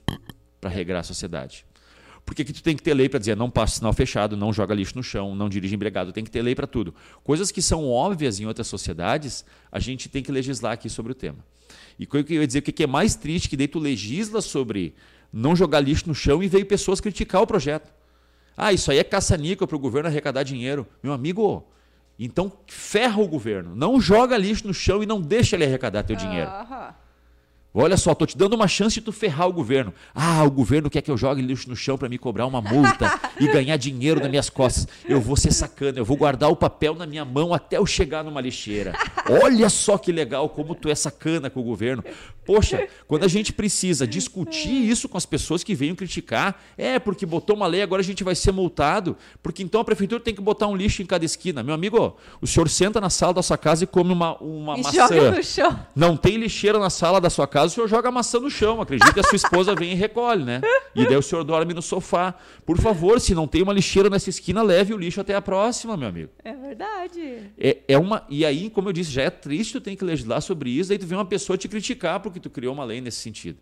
[0.60, 1.66] para regrar a sociedade.
[2.26, 4.76] Porque que tu tem que ter lei para dizer não passa sinal fechado, não joga
[4.76, 6.94] lixo no chão, não dirige embriagado, tem que ter lei para tudo.
[7.24, 11.16] Coisas que são óbvias em outras sociedades, a gente tem que legislar aqui sobre o
[11.16, 11.40] tema.
[11.98, 14.42] E o que eu ia dizer, o que é mais triste, que daí tu legisla
[14.42, 14.94] sobre
[15.32, 17.94] não jogar lixo no chão e veio pessoas criticar o projeto.
[18.58, 20.88] Ah, isso aí é caça-níquel para o governo arrecadar dinheiro.
[21.04, 21.64] Meu amigo,
[22.18, 23.76] então ferra o governo.
[23.76, 26.50] Não joga lixo no chão e não deixa ele arrecadar teu dinheiro.
[27.80, 29.94] Olha só, tô te dando uma chance de tu ferrar o governo.
[30.16, 33.20] Ah, o governo quer que eu jogue lixo no chão para me cobrar uma multa
[33.40, 34.88] e ganhar dinheiro nas minhas costas.
[35.08, 38.24] Eu vou ser sacana, eu vou guardar o papel na minha mão até eu chegar
[38.24, 38.94] numa lixeira.
[39.44, 42.04] Olha só que legal como tu é sacana com o governo.
[42.44, 47.26] Poxa, quando a gente precisa discutir isso com as pessoas que venham criticar, é porque
[47.28, 50.42] botou uma lei, agora a gente vai ser multado, porque então a prefeitura tem que
[50.42, 51.62] botar um lixo em cada esquina.
[51.62, 54.82] Meu amigo, o senhor senta na sala da sua casa e come uma, uma e
[54.82, 55.08] maçã.
[55.10, 55.80] Joga no chão.
[55.96, 58.50] Não tem lixeira na sala da sua casa casa, o senhor joga a maçã no
[58.50, 58.82] chão.
[58.82, 60.62] Acredito que a sua esposa vem e recolhe, né?
[60.96, 62.34] E daí o senhor dorme no sofá.
[62.66, 65.96] Por favor, se não tem uma lixeira nessa esquina, leve o lixo até a próxima,
[65.96, 66.32] meu amigo.
[66.44, 67.52] É verdade.
[67.58, 70.42] É, é uma, e aí, como eu disse, já é triste tu tem que legislar
[70.42, 73.20] sobre isso, daí tu vê uma pessoa te criticar porque tu criou uma lei nesse
[73.20, 73.60] sentido.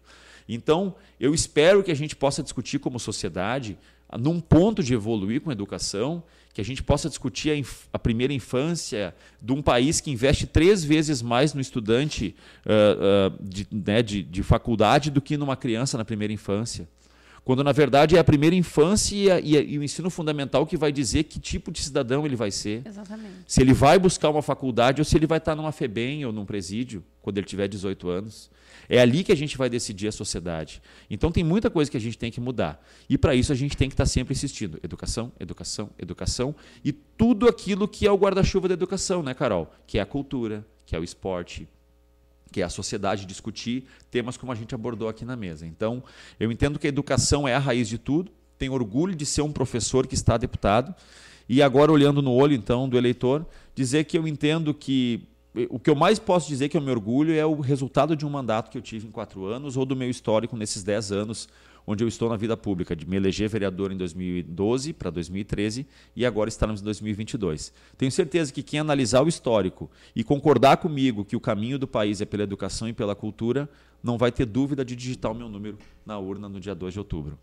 [0.47, 3.77] Então, eu espero que a gente possa discutir como sociedade,
[4.19, 6.23] num ponto de evoluir com a educação,
[6.55, 10.47] que a gente possa discutir a, inf a, primeira infância de um país que investe
[10.47, 12.33] três vezes mais no estudante
[12.65, 16.87] uh, uh, de, né, de, de, faculdade do que numa criança na primeira infância.
[17.45, 20.65] Quando, na verdade, é a primeira infância e, a, e, a, e, o ensino fundamental
[20.65, 22.81] que vai dizer que tipo de cidadão ele vai ser.
[22.83, 23.35] Exatamente.
[23.47, 26.43] Se ele vai buscar uma faculdade ou se ele vai estar numa FEBEM ou num
[26.43, 28.49] presídio, quando ele tiver 18 anos.
[28.89, 30.81] É ali que a gente vai decidir a sociedade.
[31.07, 32.83] Então tem muita coisa que a gente tem que mudar.
[33.07, 34.79] E para isso a gente tem que estar sempre insistindo.
[34.83, 39.71] Educação, educação, educação e tudo aquilo que é o guarda-chuva da educação, né, Carol?
[39.85, 41.67] Que é a cultura, que é o esporte,
[42.55, 45.67] que é a sociedade discutir temas como a gente abordou aqui na mesa.
[45.67, 46.01] Então,
[46.39, 48.31] eu entendo que a educação é a raiz de tudo.
[48.57, 50.95] Tenho orgulho de ser um professor que está deputado.
[51.49, 53.45] E agora, olhando no olho, então, do eleitor,
[53.75, 55.27] dizer que eu entendo que
[55.69, 58.29] o que eu mais posso dizer que eu me orgulho é o resultado de um
[58.29, 61.49] mandato que eu tive em quatro anos ou do meu histórico nesses dez anos
[61.87, 65.85] onde eu estou na vida pública, de me eleger vereador em 2012 para 2013
[66.15, 67.73] e agora estamos em 2022.
[67.97, 72.21] Tenho certeza que quem analisar o histórico e concordar comigo que o caminho do país
[72.21, 73.69] é pela educação e pela cultura,
[74.03, 76.99] não vai ter dúvida de digitar o meu número na urna no dia 2 de
[76.99, 77.37] outubro.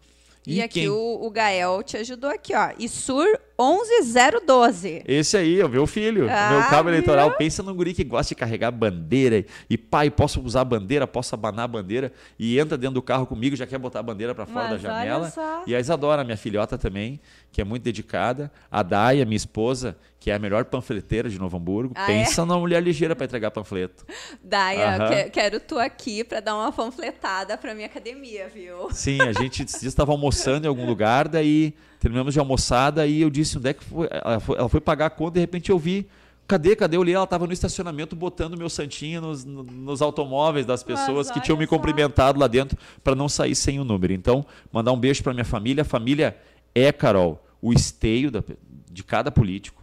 [0.46, 0.88] E, e aqui quem...
[0.88, 2.70] o, o, Gael te ajudou aqui, ó.
[2.76, 5.02] ISUR 11012.
[5.06, 6.26] Esse aí, é o meu filho.
[6.28, 7.36] Ah, meu cabo eleitoral.
[7.36, 9.44] Pensa num guri que gosta de carregar bandeira.
[9.70, 12.12] E pai, posso usar bandeira, posso abanar a bandeira.
[12.36, 14.88] E entra dentro do carro comigo, já quer botar a bandeira para fora Mas da
[14.88, 15.32] janela.
[15.64, 17.20] E a Isadora, minha filhota também,
[17.52, 18.50] que é muito dedicada.
[18.68, 21.94] A Daia, minha esposa, que é a melhor panfleteira de Novo Hamburgo.
[21.96, 22.44] Ah, Pensa é?
[22.44, 24.06] numa mulher ligeira para entregar panfleto.
[24.40, 28.88] Daia, que, quero tu aqui para dar uma panfletada para minha academia, viu?
[28.92, 33.58] Sim, a gente estava almoçando em algum lugar, daí terminamos de almoçada e eu disse
[33.58, 34.06] onde é que foi.
[34.12, 36.08] Ela foi, ela foi pagar a conta e de repente eu vi
[36.46, 36.96] Cadê, cadê?
[36.96, 41.40] Eu olhei, ela estava no estacionamento botando meu santinho nos, nos automóveis das pessoas que
[41.40, 44.12] tinham me cumprimentado lá dentro para não sair sem o número.
[44.12, 45.82] Então, mandar um beijo para minha família.
[45.82, 46.36] A família
[46.74, 48.42] é, Carol, o esteio da,
[48.90, 49.81] de cada político.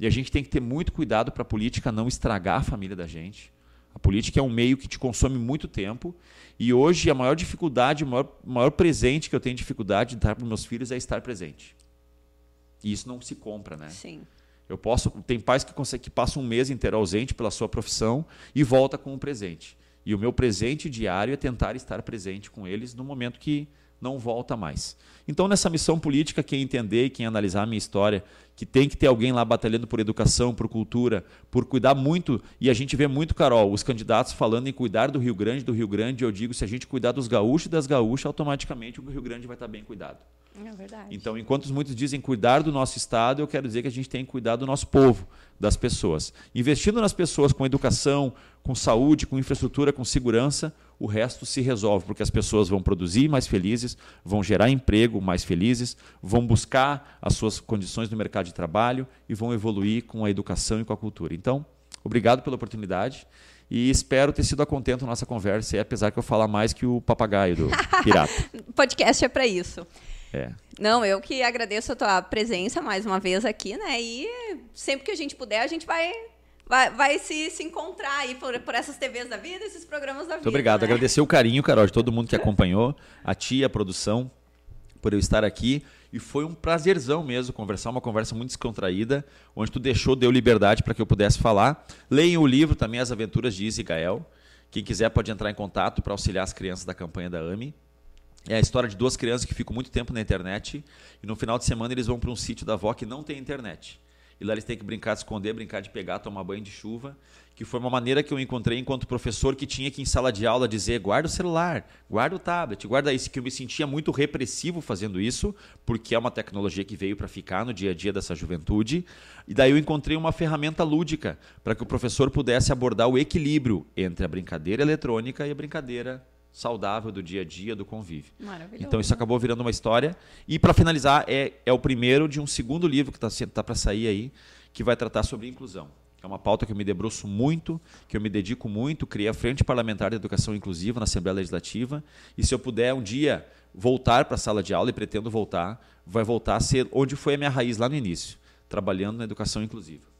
[0.00, 2.96] E a gente tem que ter muito cuidado para a política não estragar a família
[2.96, 3.52] da gente.
[3.94, 6.16] A política é um meio que te consome muito tempo.
[6.58, 10.34] E hoje a maior dificuldade, o maior, maior presente que eu tenho dificuldade de dar
[10.34, 11.76] para meus filhos é estar presente.
[12.82, 13.90] E isso não se compra, né?
[13.90, 14.22] Sim.
[14.66, 15.10] Eu posso.
[15.26, 18.24] Tem pais que, conseguem, que passam um mês inteiro ausente pela sua profissão
[18.54, 19.76] e volta com um presente.
[20.06, 23.68] E o meu presente diário é tentar estar presente com eles no momento que
[24.00, 24.96] não volta mais.
[25.28, 28.24] Então, nessa missão política, quem entender e quem analisar a minha história,
[28.56, 32.68] que tem que ter alguém lá batalhando por educação, por cultura, por cuidar muito, e
[32.68, 35.88] a gente vê muito, Carol, os candidatos falando em cuidar do Rio Grande, do Rio
[35.88, 39.22] Grande, eu digo, se a gente cuidar dos gaúchos e das gaúchas, automaticamente o Rio
[39.22, 40.18] Grande vai estar bem cuidado.
[40.58, 41.06] É verdade.
[41.10, 44.24] Então, enquanto muitos dizem cuidar do nosso Estado, eu quero dizer que a gente tem
[44.24, 45.26] que cuidar do nosso povo,
[45.58, 46.32] das pessoas.
[46.54, 48.32] Investindo nas pessoas com educação,
[48.62, 53.26] com saúde, com infraestrutura, com segurança, o resto se resolve, porque as pessoas vão produzir
[53.26, 58.54] mais felizes, vão gerar emprego mais felizes, vão buscar as suas condições no mercado de
[58.54, 61.34] trabalho e vão evoluir com a educação e com a cultura.
[61.34, 61.64] Então,
[62.04, 63.26] obrigado pela oportunidade
[63.70, 67.00] e espero ter sido a contento nossa conversa, apesar que eu falar mais que o
[67.00, 67.70] papagaio do
[68.04, 68.32] pirata.
[68.76, 69.86] Podcast é para isso.
[70.34, 70.52] É.
[70.78, 74.00] Não, eu que agradeço a tua presença mais uma vez aqui, né?
[74.00, 74.28] E
[74.74, 76.12] sempre que a gente puder, a gente vai
[76.70, 80.34] vai, vai se, se encontrar aí por, por essas TVs da vida, esses programas da
[80.34, 80.36] vida.
[80.36, 80.82] Muito obrigado.
[80.82, 80.86] Né?
[80.86, 84.30] Agradecer o carinho, Carol, de todo mundo que acompanhou, a tia, a produção,
[85.02, 85.82] por eu estar aqui.
[86.12, 90.84] E foi um prazerzão mesmo conversar, uma conversa muito descontraída, onde tu deixou, deu liberdade
[90.84, 91.84] para que eu pudesse falar.
[92.08, 94.24] Leiam o livro também, As Aventuras de Izzy Gael.
[94.70, 97.74] Quem quiser pode entrar em contato para auxiliar as crianças da campanha da AMI.
[98.48, 100.84] É a história de duas crianças que ficam muito tempo na internet
[101.20, 103.36] e no final de semana eles vão para um sítio da avó que não tem
[103.36, 104.00] internet
[104.40, 107.16] e lá eles têm que brincar de esconder, brincar de pegar, tomar banho de chuva,
[107.54, 110.46] que foi uma maneira que eu encontrei enquanto professor que tinha que em sala de
[110.46, 114.10] aula dizer guarda o celular, guarda o tablet, guarda isso, que eu me sentia muito
[114.10, 115.54] repressivo fazendo isso,
[115.84, 119.04] porque é uma tecnologia que veio para ficar no dia a dia dessa juventude,
[119.46, 123.86] e daí eu encontrei uma ferramenta lúdica para que o professor pudesse abordar o equilíbrio
[123.94, 128.32] entre a brincadeira eletrônica e a brincadeira saudável do dia a dia, do convívio.
[128.78, 130.16] Então isso acabou virando uma história.
[130.46, 133.74] E para finalizar, é, é o primeiro de um segundo livro que está tá para
[133.74, 134.32] sair aí,
[134.72, 135.88] que vai tratar sobre inclusão.
[136.22, 139.06] É uma pauta que eu me debruço muito, que eu me dedico muito.
[139.06, 142.04] Criei a Frente Parlamentar de Educação Inclusiva na Assembleia Legislativa.
[142.36, 145.80] E se eu puder um dia voltar para a sala de aula, e pretendo voltar,
[146.06, 148.36] vai voltar a ser onde foi a minha raiz lá no início,
[148.68, 150.10] trabalhando na educação inclusiva.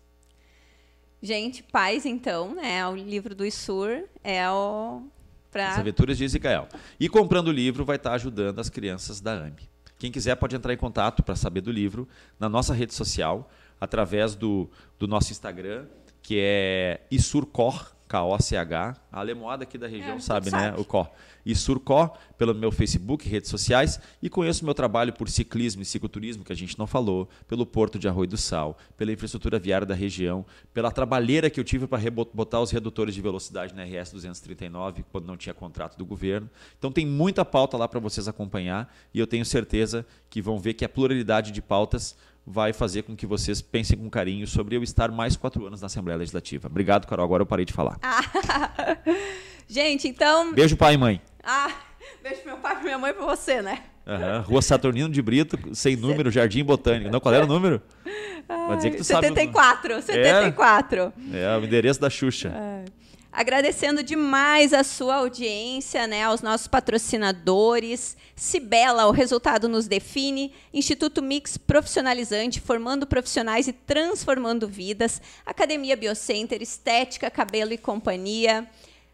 [1.22, 2.86] Gente, pais, então, né?
[2.86, 5.02] O livro do ISUR é o
[5.50, 5.70] Pra...
[5.70, 6.68] As Aventuras de Ezequiel.
[6.98, 9.60] E comprando o livro vai estar ajudando as crianças da AMB.
[9.98, 12.08] Quem quiser pode entrar em contato para saber do livro
[12.38, 13.50] na nossa rede social,
[13.80, 15.86] através do, do nosso Instagram,
[16.22, 18.96] que é Isurcor, K-O-C-H.
[19.12, 20.62] A alemoada aqui da região É, sabe, sabe.
[20.62, 20.74] né?
[20.76, 21.08] O Có.
[21.46, 26.44] E Surcó, pelo meu Facebook, redes sociais, e conheço meu trabalho por ciclismo e cicloturismo,
[26.44, 29.94] que a gente não falou, pelo Porto de Arroio do Sal, pela infraestrutura viária da
[29.94, 32.02] região, pela trabalheira que eu tive para
[32.34, 36.50] botar os redutores de velocidade na RS 239, quando não tinha contrato do governo.
[36.78, 40.74] Então tem muita pauta lá para vocês acompanhar, e eu tenho certeza que vão ver
[40.74, 42.16] que a pluralidade de pautas
[42.50, 45.86] vai fazer com que vocês pensem com carinho sobre eu estar mais quatro anos na
[45.86, 46.66] Assembleia Legislativa.
[46.66, 47.24] Obrigado, Carol.
[47.24, 47.98] Agora eu parei de falar.
[49.68, 50.52] Gente, então.
[50.52, 51.20] Beijo, pai e mãe.
[51.44, 51.70] Ah,
[52.22, 53.84] beijo pro meu pai e pra minha mãe e pra você, né?
[54.06, 54.40] Aham.
[54.40, 57.10] Rua Saturnino de Brito, sem número, Jardim Botânico.
[57.10, 57.80] Não, qual era o número?
[58.48, 59.26] Vai dizer que tu sabe.
[59.26, 61.12] o- 74, 74.
[61.32, 62.52] É, o endereço da Xuxa.
[63.32, 68.16] Agradecendo demais a sua audiência, né, aos nossos patrocinadores.
[68.34, 70.52] Cibela, o resultado nos define.
[70.74, 75.22] Instituto Mix Profissionalizante, formando profissionais e transformando vidas.
[75.46, 78.68] Academia Biocenter, Estética, Cabelo e Companhia.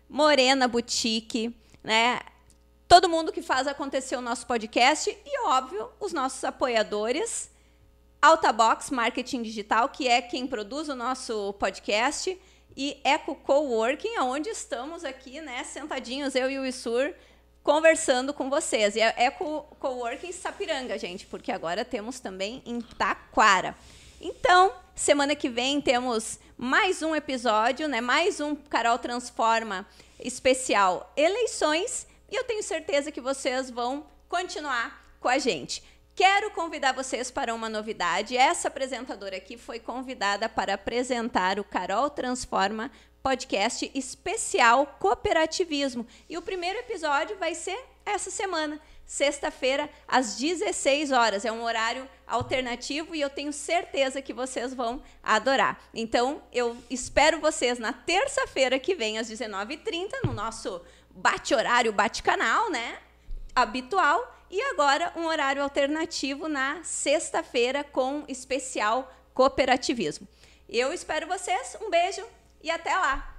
[0.09, 2.21] Morena Boutique, né?
[2.89, 7.51] Todo mundo que faz acontecer o nosso podcast e, óbvio, os nossos apoiadores.
[8.23, 12.39] Altabox Marketing Digital, que é quem produz o nosso podcast,
[12.77, 17.15] e Eco Coworking, onde estamos aqui, né, sentadinhos, eu e o Isur,
[17.63, 18.95] conversando com vocês.
[18.95, 23.75] E é Eco Coworking Sapiranga, gente, porque agora temos também em Taquara.
[24.21, 29.87] Então, semana que vem temos mais um episódio, né, mais um Carol Transforma
[30.21, 35.83] especial eleições, e eu tenho certeza que vocês vão continuar com a gente.
[36.17, 38.39] Quero convidar vocês para uma novidade.
[38.39, 42.91] Essa apresentadora aqui foi convidada para apresentar o Carol Transforma
[43.23, 46.07] podcast especial cooperativismo.
[46.27, 51.45] E o primeiro episódio vai ser essa semana, sexta-feira, às 16 horas.
[51.45, 55.79] É um horário alternativo e eu tenho certeza que vocês vão adorar.
[55.93, 60.81] Então, eu espero vocês na terça-feira que vem, às 19h30, no nosso
[61.11, 63.01] bate-horário, bate-canal, né?
[63.55, 64.36] Habitual.
[64.51, 70.27] E agora, um horário alternativo na sexta-feira com especial cooperativismo.
[70.69, 71.77] Eu espero vocês.
[71.81, 72.25] Um beijo
[72.63, 73.36] e até lá!